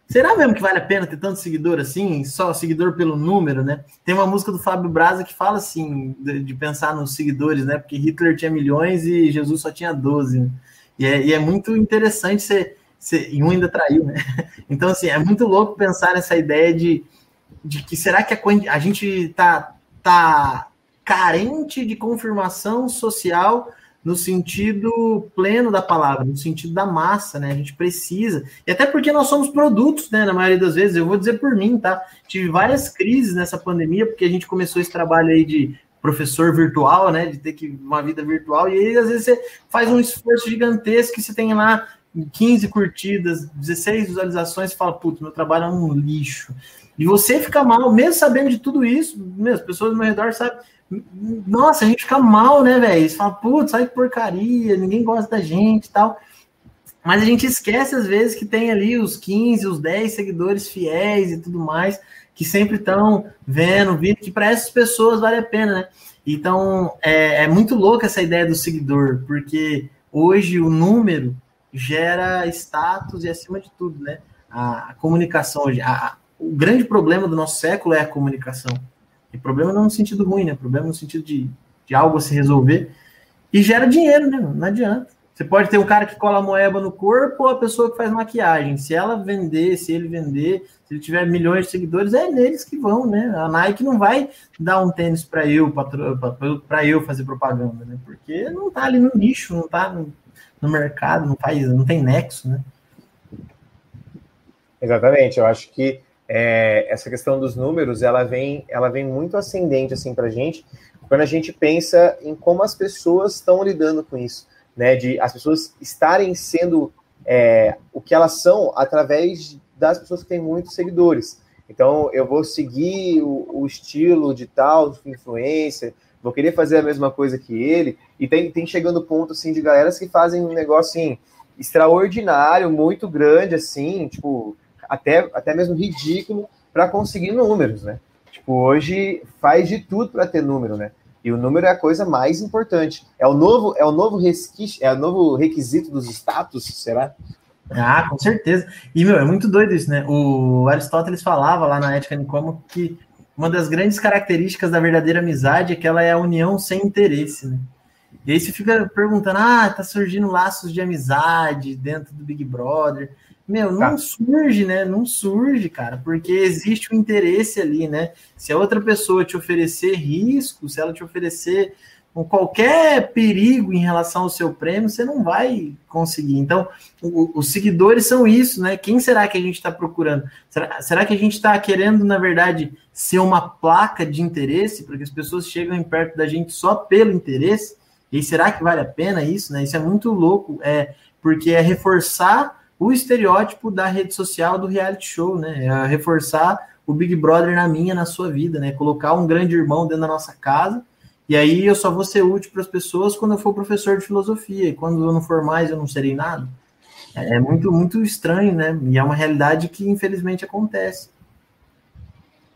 Será 0.07 0.37
mesmo 0.37 0.53
que 0.53 0.61
vale 0.61 0.77
a 0.77 0.85
pena 0.85 1.07
ter 1.07 1.17
tanto 1.17 1.39
seguidor 1.39 1.79
assim? 1.79 2.23
Só 2.23 2.53
seguidor 2.53 2.93
pelo 2.93 3.15
número, 3.15 3.63
né? 3.63 3.83
Tem 4.03 4.13
uma 4.13 4.27
música 4.27 4.51
do 4.51 4.59
Fábio 4.59 4.89
Braza 4.89 5.23
que 5.23 5.33
fala 5.33 5.57
assim, 5.57 6.15
de, 6.19 6.43
de 6.43 6.53
pensar 6.53 6.95
nos 6.95 7.15
seguidores, 7.15 7.65
né? 7.65 7.77
Porque 7.77 7.97
Hitler 7.97 8.35
tinha 8.35 8.51
milhões 8.51 9.05
e 9.05 9.31
Jesus 9.31 9.61
só 9.61 9.71
tinha 9.71 9.91
12. 9.91 10.41
Né? 10.41 10.49
E, 10.99 11.05
é, 11.05 11.25
e 11.25 11.33
é 11.33 11.39
muito 11.39 11.75
interessante 11.75 12.43
ser. 12.43 12.77
E 13.31 13.41
um 13.41 13.49
ainda 13.49 13.67
traiu, 13.67 14.05
né? 14.05 14.15
Então, 14.69 14.89
assim, 14.89 15.07
é 15.07 15.17
muito 15.17 15.45
louco 15.45 15.75
pensar 15.75 16.13
nessa 16.13 16.35
ideia 16.35 16.73
de, 16.73 17.03
de 17.63 17.83
que 17.83 17.95
será 17.95 18.23
que 18.23 18.33
a, 18.33 18.39
a 18.73 18.79
gente 18.79 19.29
tá, 19.29 19.75
tá 20.01 20.67
carente 21.03 21.85
de 21.85 21.95
confirmação 21.95 22.89
social 22.89 23.71
no 24.05 24.15
sentido 24.15 25.31
pleno 25.35 25.71
da 25.71 25.81
palavra, 25.81 26.23
no 26.23 26.37
sentido 26.37 26.75
da 26.75 26.85
massa, 26.85 27.39
né? 27.39 27.51
A 27.51 27.55
gente 27.55 27.73
precisa. 27.73 28.43
E 28.67 28.71
até 28.71 28.85
porque 28.85 29.11
nós 29.11 29.27
somos 29.27 29.49
produtos, 29.49 30.11
né? 30.11 30.23
Na 30.23 30.33
maioria 30.33 30.59
das 30.59 30.75
vezes, 30.75 30.95
eu 30.95 31.07
vou 31.07 31.17
dizer 31.17 31.39
por 31.39 31.55
mim, 31.55 31.79
tá? 31.79 31.99
Tive 32.27 32.49
várias 32.49 32.87
crises 32.87 33.33
nessa 33.33 33.57
pandemia, 33.57 34.05
porque 34.05 34.23
a 34.23 34.29
gente 34.29 34.45
começou 34.45 34.79
esse 34.79 34.91
trabalho 34.91 35.29
aí 35.29 35.43
de 35.43 35.75
professor 35.99 36.55
virtual, 36.55 37.11
né? 37.11 37.25
De 37.25 37.39
ter 37.39 37.53
que 37.53 37.67
uma 37.67 38.03
vida 38.03 38.23
virtual, 38.23 38.69
e 38.69 38.77
aí 38.77 38.95
às 38.95 39.07
vezes 39.07 39.25
você 39.25 39.41
faz 39.69 39.89
um 39.89 39.99
esforço 39.99 40.47
gigantesco 40.47 41.15
que 41.15 41.21
você 41.23 41.33
tem 41.33 41.51
lá 41.55 41.87
15 42.31 42.67
curtidas, 42.67 43.49
16 43.55 44.09
visualizações, 44.09 44.71
e 44.71 44.77
fala, 44.77 44.93
putz, 44.93 45.19
meu 45.19 45.31
trabalho 45.31 45.65
é 45.65 45.69
um 45.69 45.91
lixo. 45.93 46.53
E 46.97 47.05
você 47.05 47.39
fica 47.39 47.63
mal, 47.63 47.91
mesmo 47.91 48.13
sabendo 48.13 48.49
de 48.49 48.59
tudo 48.59 48.85
isso, 48.85 49.19
mesmo, 49.19 49.59
as 49.59 49.61
pessoas 49.61 49.91
ao 49.91 49.97
meu 49.97 50.07
redor 50.07 50.33
sabem 50.33 50.59
nossa, 51.47 51.83
a 51.83 51.87
gente 51.87 52.03
fica 52.03 52.19
mal, 52.19 52.63
né, 52.63 52.79
velho? 52.79 53.09
Você 53.09 53.15
fala, 53.15 53.33
putz, 53.33 53.71
sai 53.71 53.87
que 53.87 53.95
porcaria, 53.95 54.77
ninguém 54.77 55.03
gosta 55.03 55.29
da 55.29 55.41
gente 55.41 55.85
e 55.85 55.89
tal. 55.89 56.19
Mas 57.03 57.21
a 57.21 57.25
gente 57.25 57.45
esquece, 57.45 57.95
às 57.95 58.05
vezes, 58.05 58.35
que 58.35 58.45
tem 58.45 58.71
ali 58.71 58.97
os 58.97 59.17
15, 59.17 59.67
os 59.67 59.79
10 59.79 60.11
seguidores 60.11 60.69
fiéis 60.69 61.31
e 61.31 61.39
tudo 61.39 61.59
mais, 61.59 61.99
que 62.33 62.45
sempre 62.45 62.77
estão 62.77 63.25
vendo, 63.45 63.97
vindo, 63.97 64.17
que 64.17 64.31
para 64.31 64.51
essas 64.51 64.69
pessoas 64.69 65.19
vale 65.19 65.37
a 65.37 65.43
pena, 65.43 65.73
né? 65.73 65.87
Então, 66.25 66.97
é, 67.01 67.43
é 67.43 67.47
muito 67.47 67.75
louca 67.75 68.07
essa 68.07 68.21
ideia 68.21 68.45
do 68.45 68.55
seguidor, 68.55 69.23
porque 69.27 69.89
hoje 70.11 70.59
o 70.59 70.69
número 70.69 71.35
gera 71.71 72.47
status 72.47 73.23
e, 73.23 73.29
acima 73.29 73.59
de 73.59 73.71
tudo, 73.77 74.03
né? 74.03 74.19
A, 74.49 74.91
a 74.91 74.93
comunicação 74.95 75.63
hoje. 75.65 75.81
A, 75.81 76.17
o 76.45 76.55
grande 76.55 76.83
problema 76.83 77.27
do 77.27 77.35
nosso 77.35 77.59
século 77.59 77.95
é 77.95 78.01
a 78.01 78.07
comunicação. 78.07 78.71
E 79.33 79.37
problema 79.37 79.73
não 79.73 79.85
no 79.85 79.89
sentido 79.89 80.23
ruim, 80.23 80.45
né? 80.45 80.55
Problema 80.55 80.87
no 80.87 80.93
sentido 80.93 81.23
de, 81.23 81.49
de 81.85 81.95
algo 81.95 82.17
a 82.17 82.21
se 82.21 82.33
resolver. 82.33 82.91
E 83.51 83.61
gera 83.63 83.85
dinheiro, 83.85 84.29
né? 84.29 84.39
Não 84.39 84.67
adianta. 84.67 85.07
Você 85.33 85.43
pode 85.43 85.69
ter 85.69 85.77
um 85.77 85.85
cara 85.85 86.05
que 86.05 86.15
cola 86.15 86.41
moeba 86.41 86.79
no 86.79 86.91
corpo 86.91 87.43
ou 87.43 87.49
a 87.49 87.59
pessoa 87.59 87.91
que 87.91 87.97
faz 87.97 88.09
maquiagem. 88.09 88.77
Se 88.77 88.93
ela 88.93 89.21
vender, 89.21 89.75
se 89.75 89.91
ele 89.91 90.07
vender, 90.07 90.65
se 90.85 90.93
ele 90.93 91.01
tiver 91.01 91.25
milhões 91.25 91.65
de 91.65 91.71
seguidores, 91.71 92.13
é 92.13 92.29
neles 92.29 92.63
que 92.63 92.77
vão, 92.77 93.05
né? 93.05 93.33
A 93.35 93.49
Nike 93.49 93.83
não 93.83 93.99
vai 93.99 94.29
dar 94.57 94.81
um 94.81 94.91
tênis 94.91 95.25
para 95.25 95.45
eu, 95.45 95.73
para 96.65 96.85
eu 96.85 97.01
fazer 97.01 97.25
propaganda, 97.25 97.83
né? 97.83 97.97
Porque 98.05 98.49
não 98.49 98.71
tá 98.71 98.83
ali 98.83 98.97
no 98.97 99.11
nicho, 99.13 99.53
não 99.53 99.67
tá 99.67 99.91
no, 99.91 100.13
no 100.61 100.69
mercado, 100.69 101.25
não 101.25 101.35
faz, 101.35 101.67
não 101.67 101.83
tem 101.83 102.01
nexo, 102.01 102.47
né? 102.47 102.61
Exatamente, 104.81 105.39
eu 105.39 105.45
acho 105.45 105.69
que 105.73 106.04
é, 106.28 106.88
essa 106.91 107.09
questão 107.09 107.39
dos 107.39 107.55
números, 107.55 108.01
ela 108.01 108.23
vem, 108.23 108.65
ela 108.67 108.89
vem 108.89 109.05
muito 109.05 109.38
ascendente 109.38 109.93
assim 109.93 110.13
para 110.13 110.30
gente, 110.30 110.65
quando 111.07 111.21
a 111.21 111.26
gente 111.26 111.53
pensa 111.53 112.17
em 112.21 112.36
como 112.36 112.63
as 112.63 112.73
pessoas 112.73 113.36
estão 113.36 113.63
lidando 113.63 114.03
com 114.03 114.17
isso, 114.17 114.47
né? 114.76 114.95
De 114.95 115.19
as 115.19 115.34
pessoas 115.34 115.76
estarem 115.80 116.34
sendo 116.34 116.91
é, 117.26 117.78
o 117.93 118.01
que 118.01 118.13
elas 118.13 118.41
são 118.41 118.71
através 118.76 119.57
das 119.78 119.99
pessoas 119.99 120.23
que 120.23 120.30
têm 120.30 120.39
muitos 120.39 120.73
seguidores. 120.73 121.41
Então, 121.69 122.09
eu 122.13 122.26
vou 122.26 122.43
seguir 122.43 123.21
o, 123.21 123.47
o 123.51 123.65
estilo 123.65 124.34
de 124.34 124.45
tal 124.45 124.97
influencer, 125.05 125.93
vou 126.21 126.34
querer 126.34 126.53
fazer 126.53 126.78
a 126.78 126.84
mesma 126.84 127.11
coisa 127.11 127.38
que 127.38 127.53
ele, 127.53 127.97
e 128.19 128.28
tem, 128.28 128.51
tem 128.51 128.65
chegando 128.65 129.03
ponto 129.03 129.34
assim 129.34 129.53
de 129.53 129.61
galera 129.61 129.91
que 129.91 130.07
fazem 130.07 130.43
um 130.43 130.53
negócio 130.53 130.99
assim, 130.99 131.17
extraordinário, 131.57 132.69
muito 132.69 133.07
grande, 133.07 133.55
assim, 133.55 134.07
tipo, 134.07 134.55
até, 134.89 135.29
até 135.33 135.53
mesmo 135.53 135.75
ridículo 135.75 136.49
para 136.73 136.88
conseguir 136.88 137.31
números, 137.31 137.83
né? 137.83 137.99
Tipo, 138.31 138.53
hoje 138.53 139.23
faz 139.41 139.67
de 139.67 139.79
tudo 139.79 140.11
para 140.11 140.27
ter 140.27 140.41
número, 140.41 140.75
né? 140.75 140.91
E 141.23 141.31
o 141.31 141.38
número 141.38 141.65
é 141.65 141.69
a 141.69 141.75
coisa 141.75 142.05
mais 142.05 142.41
importante. 142.41 143.05
É 143.17 143.25
o 143.25 143.33
novo, 143.33 143.73
é 143.77 143.86
o 143.86 143.91
novo 143.91 144.17
resquício, 144.17 144.86
é 144.86 144.93
o 144.93 144.97
novo 144.97 145.36
requisito 145.36 145.89
dos 145.89 146.05
status, 146.07 146.65
será? 146.65 147.15
Ah, 147.69 148.07
com 148.09 148.19
certeza. 148.19 148.67
E, 148.93 149.03
meu, 149.03 149.17
é 149.17 149.25
muito 149.25 149.47
doido 149.47 149.73
isso, 149.73 149.89
né? 149.89 150.05
O 150.07 150.67
Aristóteles 150.69 151.23
falava 151.23 151.65
lá 151.65 151.79
na 151.79 151.95
Ética 151.95 152.15
Nicomo 152.15 152.63
que 152.67 152.99
uma 153.36 153.49
das 153.49 153.67
grandes 153.67 153.99
características 153.99 154.69
da 154.69 154.79
verdadeira 154.79 155.19
amizade 155.19 155.73
é 155.73 155.75
que 155.75 155.88
ela 155.88 156.03
é 156.03 156.11
a 156.11 156.17
união 156.17 156.59
sem 156.59 156.86
interesse, 156.86 157.47
né? 157.47 157.59
E 158.25 158.31
aí 158.31 158.39
você 158.39 158.51
fica 158.51 158.89
perguntando, 158.93 159.39
ah, 159.39 159.69
tá 159.69 159.83
surgindo 159.83 160.27
laços 160.27 160.73
de 160.73 160.81
amizade 160.81 161.75
dentro 161.75 162.13
do 162.13 162.23
Big 162.23 162.43
Brother. 162.43 163.11
Meu, 163.47 163.71
não 163.71 163.79
tá. 163.79 163.97
surge, 163.97 164.65
né? 164.65 164.83
Não 164.83 165.05
surge, 165.05 165.69
cara, 165.69 166.01
porque 166.03 166.31
existe 166.31 166.91
o 166.91 166.95
um 166.95 166.99
interesse 166.99 167.61
ali, 167.61 167.87
né? 167.87 168.11
Se 168.35 168.51
a 168.51 168.57
outra 168.57 168.81
pessoa 168.81 169.23
te 169.23 169.37
oferecer 169.37 169.93
risco, 169.95 170.67
se 170.67 170.81
ela 170.81 170.91
te 170.91 171.03
oferecer 171.03 171.75
qualquer 172.23 173.11
perigo 173.11 173.73
em 173.73 173.79
relação 173.79 174.23
ao 174.23 174.29
seu 174.29 174.53
prêmio, 174.53 174.89
você 174.89 175.03
não 175.03 175.21
vai 175.21 175.73
conseguir. 175.87 176.37
Então, 176.37 176.67
o, 177.01 177.37
os 177.37 177.51
seguidores 177.51 178.05
são 178.05 178.25
isso, 178.25 178.61
né? 178.61 178.77
Quem 178.77 178.99
será 178.99 179.27
que 179.27 179.37
a 179.37 179.41
gente 179.41 179.55
está 179.55 179.71
procurando? 179.71 180.23
Será, 180.49 180.81
será 180.81 181.05
que 181.05 181.13
a 181.13 181.17
gente 181.17 181.33
está 181.33 181.59
querendo, 181.59 182.05
na 182.05 182.17
verdade, 182.17 182.71
ser 182.93 183.19
uma 183.19 183.41
placa 183.41 184.05
de 184.05 184.21
interesse, 184.21 184.85
porque 184.85 185.03
as 185.03 185.09
pessoas 185.09 185.49
chegam 185.49 185.75
em 185.75 185.83
perto 185.83 186.15
da 186.15 186.25
gente 186.25 186.53
só 186.53 186.73
pelo 186.73 187.11
interesse? 187.11 187.75
E 188.11 188.23
será 188.23 188.49
que 188.51 188.63
vale 188.63 188.79
a 188.79 188.85
pena 188.85 189.21
isso, 189.21 189.51
né? 189.51 189.63
Isso 189.63 189.75
é 189.75 189.79
muito 189.79 190.11
louco, 190.11 190.57
é 190.63 190.95
porque 191.21 191.51
é 191.51 191.59
reforçar 191.59 192.64
o 192.80 192.91
estereótipo 192.91 193.71
da 193.71 193.88
rede 193.88 194.13
social 194.13 194.57
do 194.57 194.67
reality 194.67 195.07
show, 195.07 195.38
né? 195.38 195.65
É 195.65 195.86
reforçar 195.86 196.76
o 196.86 196.93
Big 196.93 197.15
Brother 197.15 197.55
na 197.55 197.67
minha, 197.67 197.95
na 197.95 198.05
sua 198.05 198.32
vida, 198.32 198.59
né? 198.59 198.71
Colocar 198.71 199.13
um 199.13 199.26
grande 199.26 199.55
irmão 199.55 199.88
dentro 199.88 200.01
da 200.01 200.07
nossa 200.07 200.34
casa 200.34 200.84
e 201.28 201.36
aí 201.36 201.65
eu 201.65 201.76
só 201.76 201.89
vou 201.89 202.03
ser 202.03 202.21
útil 202.21 202.51
para 202.51 202.61
as 202.61 202.67
pessoas 202.67 203.15
quando 203.15 203.34
eu 203.34 203.38
for 203.38 203.53
professor 203.53 203.97
de 203.97 204.05
filosofia. 204.05 204.69
E 204.69 204.73
quando 204.73 205.03
eu 205.03 205.11
não 205.11 205.21
for 205.21 205.43
mais, 205.43 205.69
eu 205.69 205.78
não 205.78 205.88
serei 205.88 206.15
nada. 206.15 206.47
É, 207.15 207.36
é 207.36 207.39
muito, 207.39 207.71
muito 207.71 208.03
estranho, 208.03 208.53
né? 208.53 208.78
E 208.84 208.97
é 208.97 209.03
uma 209.03 209.15
realidade 209.15 209.67
que 209.67 209.89
infelizmente 209.89 210.45
acontece. 210.45 211.09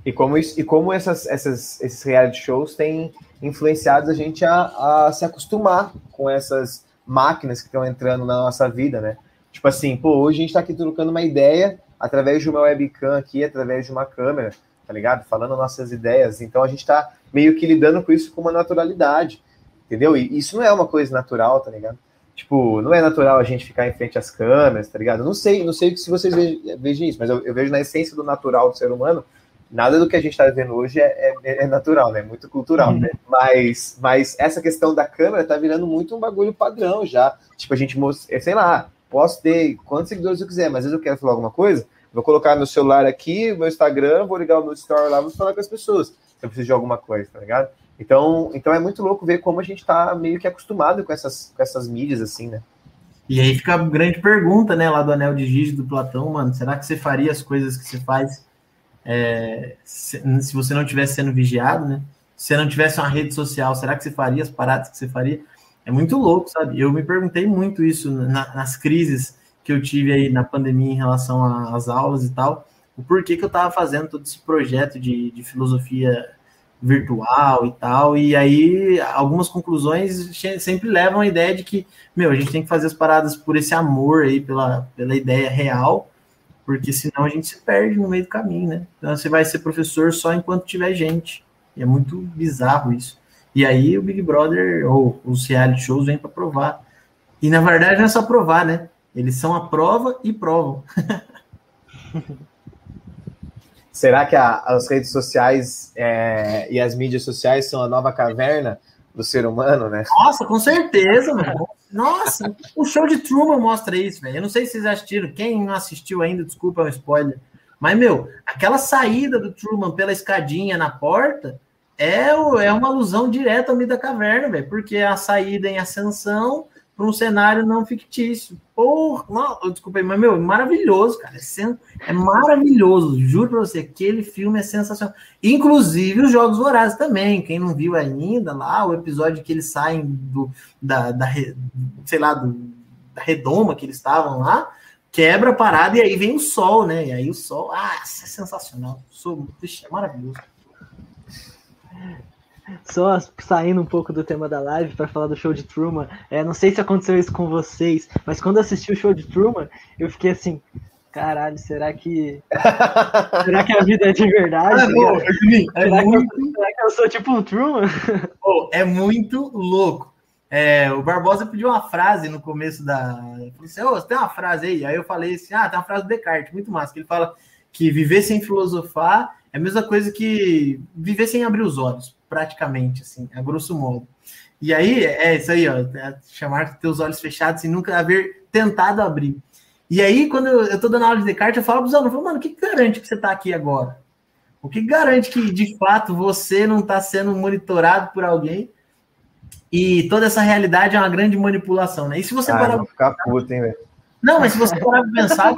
E 0.06 0.14
como, 0.14 0.38
isso, 0.38 0.60
e 0.60 0.64
como 0.64 0.94
essas, 0.94 1.26
essas, 1.26 1.82
esses 1.82 2.02
reality 2.04 2.42
shows 2.42 2.76
têm 2.76 3.12
influenciado 3.42 4.10
a 4.10 4.14
gente 4.14 4.46
a, 4.46 5.08
a 5.08 5.12
se 5.12 5.26
acostumar 5.26 5.92
com 6.12 6.30
essas 6.30 6.86
máquinas 7.06 7.62
que 7.62 7.68
estão 7.68 7.84
entrando 7.84 8.26
na 8.26 8.36
nossa 8.36 8.70
vida, 8.70 9.02
né? 9.02 9.18
Tipo 9.52 9.68
assim, 9.68 9.96
pô, 9.98 10.18
hoje 10.18 10.38
a 10.38 10.42
gente 10.42 10.50
está 10.50 10.60
aqui 10.60 10.74
trocando 10.74 11.12
uma 11.12 11.22
ideia 11.22 11.80
através 12.00 12.42
de 12.42 12.50
uma 12.50 12.62
webcam 12.62 13.18
aqui, 13.18 13.44
através 13.44 13.86
de 13.86 13.92
uma 13.92 14.06
câmera 14.06 14.54
tá 14.90 14.94
ligado? 14.94 15.24
Falando 15.26 15.56
nossas 15.56 15.92
ideias. 15.92 16.42
Então 16.42 16.64
a 16.64 16.68
gente 16.68 16.84
tá 16.84 17.14
meio 17.32 17.56
que 17.56 17.68
lidando 17.68 18.02
com 18.02 18.12
isso 18.12 18.32
com 18.32 18.42
uma 18.42 18.52
naturalidade, 18.52 19.40
entendeu? 19.86 20.18
E 20.18 20.36
isso 20.36 20.58
não 20.58 20.64
é 20.64 20.74
uma 20.74 20.88
coisa 20.88 21.14
natural, 21.14 21.60
tá 21.60 21.70
ligado? 21.70 21.96
Tipo, 22.36 22.82
não 22.82 22.92
é 22.92 23.00
natural 23.00 23.38
a 23.38 23.44
gente 23.44 23.68
ficar 23.68 23.88
em 23.88 23.94
frente 23.94 24.18
às 24.18 24.32
câmeras, 24.32 24.88
tá 24.88 24.98
ligado? 24.98 25.24
Não 25.24 25.36
sei, 25.36 25.64
não 25.64 25.74
sei 25.74 25.96
se 25.96 26.10
vocês 26.10 26.34
vejam 26.80 27.08
isso, 27.08 27.20
mas 27.20 27.30
eu, 27.30 27.46
eu 27.46 27.54
vejo 27.54 27.72
na 27.72 27.82
essência 27.82 28.16
do 28.16 28.24
natural 28.24 28.72
do 28.72 28.78
ser 28.80 28.92
humano, 28.92 29.24
nada 29.70 30.00
do 30.00 30.10
que 30.10 30.16
a 30.16 30.22
gente 30.22 30.32
está 30.32 30.50
vendo 30.50 30.74
hoje 30.74 31.00
é, 31.00 31.36
é, 31.44 31.66
é, 31.66 31.68
natural, 31.68 32.12
né? 32.12 32.24
Muito 32.24 32.50
cultural, 32.50 32.94
uhum. 32.94 33.02
né? 33.02 33.12
Mas, 33.28 33.96
mas 34.02 34.36
essa 34.40 34.60
questão 34.60 34.96
da 34.96 35.06
câmera 35.06 35.44
tá 35.44 35.56
virando 35.56 35.86
muito 35.86 36.16
um 36.16 36.20
bagulho 36.20 36.52
padrão 36.52 37.06
já. 37.06 37.38
Tipo, 37.56 37.76
a 37.76 37.78
gente 37.78 38.00
mostra, 38.00 38.42
sei 38.42 38.56
lá, 38.56 38.90
posso 39.10 39.42
ter 39.42 39.76
quantos 39.86 40.10
seguidores 40.10 40.42
eu 40.42 40.48
quiser, 40.48 40.70
mas 40.70 40.80
às 40.80 40.92
vezes 40.92 40.98
eu 40.98 41.04
quero 41.04 41.18
falar 41.18 41.34
alguma 41.34 41.52
coisa, 41.52 41.86
Vou 42.14 42.24
colocar 42.24 42.56
meu 42.56 42.66
celular 42.66 43.06
aqui, 43.06 43.54
meu 43.54 43.68
Instagram, 43.68 44.26
vou 44.26 44.38
ligar 44.38 44.60
o 44.60 44.64
meu 44.64 44.74
story 44.74 45.10
lá, 45.12 45.22
vou 45.22 45.30
falar 45.30 45.54
com 45.54 45.60
as 45.60 45.68
pessoas 45.68 46.08
se 46.08 46.46
eu 46.46 46.50
preciso 46.50 46.68
de 46.68 46.72
alguma 46.72 46.98
coisa, 46.98 47.30
tá 47.32 47.40
ligado? 47.40 47.70
Então, 48.00 48.50
então 48.54 48.74
é 48.74 48.80
muito 48.80 49.04
louco 49.04 49.26
ver 49.26 49.40
como 49.40 49.60
a 49.60 49.64
gente 49.64 49.86
tá 49.86 50.16
meio 50.16 50.40
que 50.40 50.48
acostumado 50.48 51.04
com 51.04 51.12
essas, 51.12 51.54
com 51.56 51.62
essas 51.62 51.88
mídias, 51.88 52.22
assim, 52.22 52.48
né? 52.48 52.64
E 53.28 53.40
aí 53.42 53.54
fica 53.56 53.74
a 53.74 53.78
grande 53.78 54.20
pergunta, 54.22 54.76
né, 54.76 54.90
lá 54.90 55.04
do 55.04 55.12
Anel 55.12 55.36
de 55.36 55.46
Giz 55.46 55.74
do 55.74 55.84
Platão, 55.84 56.30
mano, 56.30 56.54
será 56.54 56.78
que 56.78 56.86
você 56.86 56.96
faria 56.96 57.32
as 57.32 57.44
coisas 57.44 57.78
que 57.78 57.84
você 57.84 58.00
faz 58.00 58.44
é, 59.06 59.76
se, 59.84 60.42
se, 60.42 60.54
você 60.54 60.74
não 60.74 60.82
estivesse 60.82 61.16
sendo 61.16 61.32
vigiado, 61.32 61.86
né? 61.86 62.02
Se 62.36 62.48
você 62.48 62.58
não 62.58 62.68
tivesse 62.68 63.00
uma 63.00 63.10
rede 63.10 63.34
social, 63.34 63.76
será 63.76 63.96
que 63.96 64.04
você 64.04 64.12
faria 64.12 64.42
as 64.42 64.50
paradas 64.50 64.90
que 64.90 64.98
você 64.98 65.08
faria? 65.08 65.42
É 65.90 65.92
muito 65.92 66.20
louco, 66.20 66.48
sabe? 66.48 66.80
Eu 66.80 66.94
me 66.94 67.02
perguntei 67.02 67.48
muito 67.48 67.84
isso 67.84 68.12
na, 68.12 68.54
nas 68.54 68.78
crises 68.78 69.36
que 69.64 69.74
eu 69.74 69.82
tive 69.82 70.14
aí 70.14 70.30
na 70.30 70.44
pandemia 70.44 70.92
em 70.92 70.96
relação 70.96 71.44
às 71.74 71.90
aulas 71.90 72.24
e 72.26 72.32
tal, 72.32 72.68
o 72.96 73.02
porquê 73.02 73.36
que 73.36 73.44
eu 73.44 73.48
estava 73.48 73.72
fazendo 73.72 74.08
todo 74.08 74.24
esse 74.24 74.38
projeto 74.38 75.00
de, 75.00 75.32
de 75.32 75.44
filosofia 75.44 76.30
virtual 76.80 77.66
e 77.66 77.72
tal, 77.72 78.16
e 78.16 78.36
aí 78.36 79.02
algumas 79.02 79.50
conclusões 79.50 80.38
sempre 80.60 80.88
levam 80.88 81.22
a 81.22 81.28
ideia 81.28 81.56
de 81.56 81.64
que, 81.64 81.88
meu, 82.16 82.30
a 82.30 82.36
gente 82.36 82.52
tem 82.52 82.62
que 82.62 82.70
fazer 82.70 82.86
as 82.86 82.94
paradas 82.94 83.36
por 83.36 83.58
esse 83.58 83.74
amor 83.74 84.26
aí, 84.26 84.40
pela, 84.40 84.88
pela 84.96 85.16
ideia 85.16 85.50
real, 85.50 86.12
porque 86.68 86.94
senão 86.94 87.26
a 87.26 87.30
gente 87.30 87.48
se 87.48 87.62
perde 87.62 87.98
no 87.98 88.08
meio 88.08 88.26
do 88.26 88.30
caminho, 88.30 88.70
né? 88.70 88.88
Então 89.00 89.18
você 89.18 89.28
vai 89.28 89.44
ser 89.44 89.58
professor 89.58 90.14
só 90.14 90.36
enquanto 90.36 90.68
tiver 90.68 90.94
gente, 90.94 91.44
e 91.76 91.82
é 91.82 91.86
muito 91.86 92.16
bizarro 92.18 92.94
isso. 92.94 93.20
E 93.54 93.66
aí 93.66 93.98
o 93.98 94.02
Big 94.02 94.22
Brother 94.22 94.90
ou 94.90 95.20
os 95.26 95.48
reality 95.48 95.82
shows 95.82 96.06
vêm 96.06 96.18
para 96.18 96.30
provar. 96.30 96.82
E 97.42 97.50
na 97.50 97.62
verdade 97.62 97.98
não 97.98 98.06
é 98.06 98.10
só 98.10 98.22
provar, 98.22 98.66
né? 98.66 98.90
Eles 99.16 99.36
são 99.36 99.56
a 99.56 99.68
prova 99.68 100.20
e 100.24 100.32
provam. 100.32 100.84
Será 103.92 104.26
que 104.26 104.36
a, 104.36 104.60
as 104.60 104.90
redes 104.90 105.12
sociais 105.12 105.92
é, 105.96 106.72
e 106.72 106.80
as 106.80 106.96
mídias 106.96 107.24
sociais 107.24 107.70
são 107.70 107.82
a 107.82 107.88
nova 107.88 108.14
caverna 108.14 108.80
do 109.14 109.24
ser 109.24 109.46
humano, 109.46 109.90
né? 109.90 110.04
Nossa, 110.24 110.46
com 110.46 110.58
certeza, 110.60 111.34
mano. 111.34 111.68
Nossa, 111.92 112.56
o 112.76 112.86
show 112.86 113.08
de 113.08 113.18
Truman 113.18 113.60
mostra 113.60 113.98
isso, 113.98 114.22
velho. 114.22 114.38
Eu 114.38 114.42
não 114.44 114.50
sei 114.50 114.66
se 114.66 114.74
vocês 114.74 114.86
assistiram. 114.86 115.32
Quem 115.32 115.66
não 115.66 115.74
assistiu 115.74 116.22
ainda, 116.22 116.46
desculpa, 116.46 116.82
é 116.82 116.86
um 116.86 116.90
spoiler. 116.90 117.40
Mas, 117.80 117.98
meu, 117.98 118.30
aquela 118.46 118.78
saída 118.78 119.40
do 119.40 119.52
Truman 119.52 119.92
pela 119.92 120.12
escadinha 120.12 120.78
na 120.78 120.90
porta 120.90 121.60
é, 122.00 122.30
é 122.30 122.72
uma 122.72 122.88
alusão 122.88 123.30
direta 123.30 123.74
ao 123.74 123.78
mito 123.78 123.90
da 123.90 123.98
caverna, 123.98 124.50
velho. 124.50 124.70
Porque 124.70 124.96
é 124.96 125.06
a 125.06 125.18
saída 125.18 125.68
em 125.68 125.78
ascensão 125.78 126.68
para 126.96 127.06
um 127.06 127.12
cenário 127.12 127.66
não 127.66 127.86
fictício. 127.86 128.60
Porra, 128.74 129.26
não, 129.30 129.70
desculpa 129.70 130.02
mas 130.02 130.20
meu, 130.20 130.40
maravilhoso, 130.40 131.20
cara. 131.20 131.36
É, 131.36 132.10
é 132.10 132.14
maravilhoso, 132.14 133.20
juro 133.20 133.50
para 133.50 133.60
você, 133.60 133.80
aquele 133.80 134.24
filme 134.24 134.60
é 134.60 134.64
sensacional. 134.64 135.14
Inclusive 135.44 136.22
os 136.22 136.32
Jogos 136.32 136.58
Vorazes 136.58 136.98
também. 136.98 137.42
Quem 137.42 137.60
não 137.60 137.76
viu 137.76 137.96
ainda 137.96 138.54
lá, 138.54 138.86
o 138.86 138.94
episódio 138.94 139.44
que 139.44 139.52
eles 139.52 139.72
saem 139.72 140.06
do, 140.06 140.50
da, 140.82 141.12
da 141.12 141.28
sei 142.06 142.20
lá, 142.20 142.34
do, 142.34 142.54
da 143.14 143.22
redoma 143.22 143.76
que 143.76 143.86
eles 143.86 143.98
estavam 143.98 144.40
lá, 144.40 144.70
quebra 145.12 145.50
a 145.50 145.56
parada 145.56 145.98
e 145.98 146.02
aí 146.02 146.16
vem 146.16 146.36
o 146.36 146.40
sol, 146.40 146.86
né? 146.86 147.08
E 147.08 147.12
aí 147.12 147.30
o 147.30 147.34
sol, 147.34 147.72
ah, 147.74 147.96
é 148.02 148.06
sensacional. 148.06 149.02
Sou, 149.10 149.48
é 149.62 149.90
maravilhoso. 149.90 150.40
Só 152.84 153.20
saindo 153.40 153.82
um 153.82 153.86
pouco 153.86 154.12
do 154.12 154.24
tema 154.24 154.48
da 154.50 154.60
live 154.60 154.96
para 154.96 155.08
falar 155.08 155.28
do 155.28 155.36
show 155.36 155.54
de 155.54 155.64
Truman. 155.64 156.08
É, 156.30 156.44
não 156.44 156.54
sei 156.54 156.74
se 156.74 156.82
aconteceu 156.82 157.18
isso 157.18 157.32
com 157.32 157.48
vocês, 157.48 158.10
mas 158.26 158.42
quando 158.42 158.60
assisti 158.60 158.92
o 158.92 158.96
show 158.96 159.14
de 159.14 159.28
Truman, 159.28 159.70
eu 159.98 160.10
fiquei 160.10 160.32
assim, 160.32 160.62
caralho, 161.12 161.58
será 161.58 161.94
que. 161.94 162.42
será 163.46 163.64
que 163.64 163.78
a 163.78 163.84
vida 163.84 164.10
é 164.10 164.14
de 164.14 164.28
verdade? 164.28 164.82
Ah, 164.82 165.80
é 165.80 165.84
será, 165.84 166.04
muito... 166.04 166.36
que 166.36 166.42
eu, 166.42 166.52
será, 166.52 166.68
que 166.74 166.82
eu, 166.82 166.90
sou 166.92 167.10
tipo 167.10 167.32
um 167.32 167.44
Truman? 167.44 167.88
Oh, 168.44 168.70
é 168.72 168.84
muito 168.84 169.52
louco. 169.56 170.12
É, 170.50 170.92
o 170.92 171.04
Barbosa 171.04 171.46
pediu 171.46 171.68
uma 171.68 171.88
frase 171.88 172.30
no 172.30 172.42
começo 172.42 172.84
da. 172.84 173.20
Ele 173.40 173.52
falou 173.52 173.66
assim: 173.66 173.82
oh, 173.84 173.90
você 173.92 174.08
tem 174.08 174.18
uma 174.18 174.30
frase 174.30 174.66
aí? 174.66 174.86
Aí 174.86 174.96
eu 174.96 175.04
falei 175.04 175.36
assim: 175.36 175.54
ah, 175.54 175.70
tem 175.70 175.78
uma 175.78 175.86
frase 175.86 176.04
do 176.04 176.08
Descartes, 176.08 176.52
muito 176.52 176.72
massa, 176.72 176.92
que 176.92 177.00
ele 177.00 177.08
fala 177.08 177.36
que 177.72 177.92
viver 177.92 178.24
sem 178.24 178.42
filosofar 178.42 179.38
é 179.54 179.58
a 179.58 179.62
mesma 179.62 179.84
coisa 179.84 180.12
que 180.12 180.82
viver 180.96 181.28
sem 181.28 181.44
abrir 181.44 181.62
os 181.62 181.78
olhos 181.78 182.19
praticamente, 182.30 183.02
assim, 183.02 183.28
a 183.34 183.42
grosso 183.42 183.78
modo. 183.78 184.08
E 184.62 184.74
aí, 184.74 185.06
é 185.06 185.36
isso 185.36 185.52
aí, 185.52 185.68
ó, 185.68 185.78
é 185.78 186.18
chamar 186.28 186.78
teus 186.80 187.00
olhos 187.00 187.20
fechados 187.20 187.64
e 187.64 187.68
nunca 187.68 187.98
haver 187.98 188.46
tentado 188.52 189.02
abrir. 189.02 189.38
E 189.90 190.02
aí, 190.02 190.30
quando 190.30 190.48
eu, 190.48 190.64
eu 190.66 190.80
tô 190.80 190.88
dando 190.88 191.06
aula 191.06 191.18
de 191.18 191.26
Descartes, 191.26 191.58
eu 191.58 191.64
falo 191.64 191.80
para 191.80 191.88
os 191.88 191.94
alunos, 191.96 192.14
falo, 192.14 192.26
mano, 192.26 192.38
o 192.38 192.42
que 192.42 192.56
garante 192.56 193.00
que 193.00 193.08
você 193.08 193.16
está 193.16 193.32
aqui 193.32 193.54
agora? 193.54 194.00
O 194.62 194.70
que 194.70 194.82
garante 194.82 195.32
que, 195.32 195.52
de 195.52 195.78
fato, 195.78 196.14
você 196.14 196.68
não 196.68 196.80
está 196.80 197.02
sendo 197.02 197.34
monitorado 197.36 198.12
por 198.14 198.24
alguém 198.24 198.70
e 199.72 200.08
toda 200.10 200.26
essa 200.26 200.42
realidade 200.42 200.96
é 200.96 201.00
uma 201.00 201.10
grande 201.10 201.38
manipulação, 201.38 202.08
né? 202.08 202.20
E 202.20 202.24
se 202.24 202.34
você 202.34 202.52
parar... 202.52 202.84
ficar 202.86 203.16
puto, 203.24 203.52
hein, 203.54 203.62
velho? 203.62 203.78
Não, 204.22 204.40
mas 204.40 204.52
se 204.52 204.58
você 204.58 204.78
parar 204.78 205.02
para 205.04 205.12
pensar, 205.12 205.56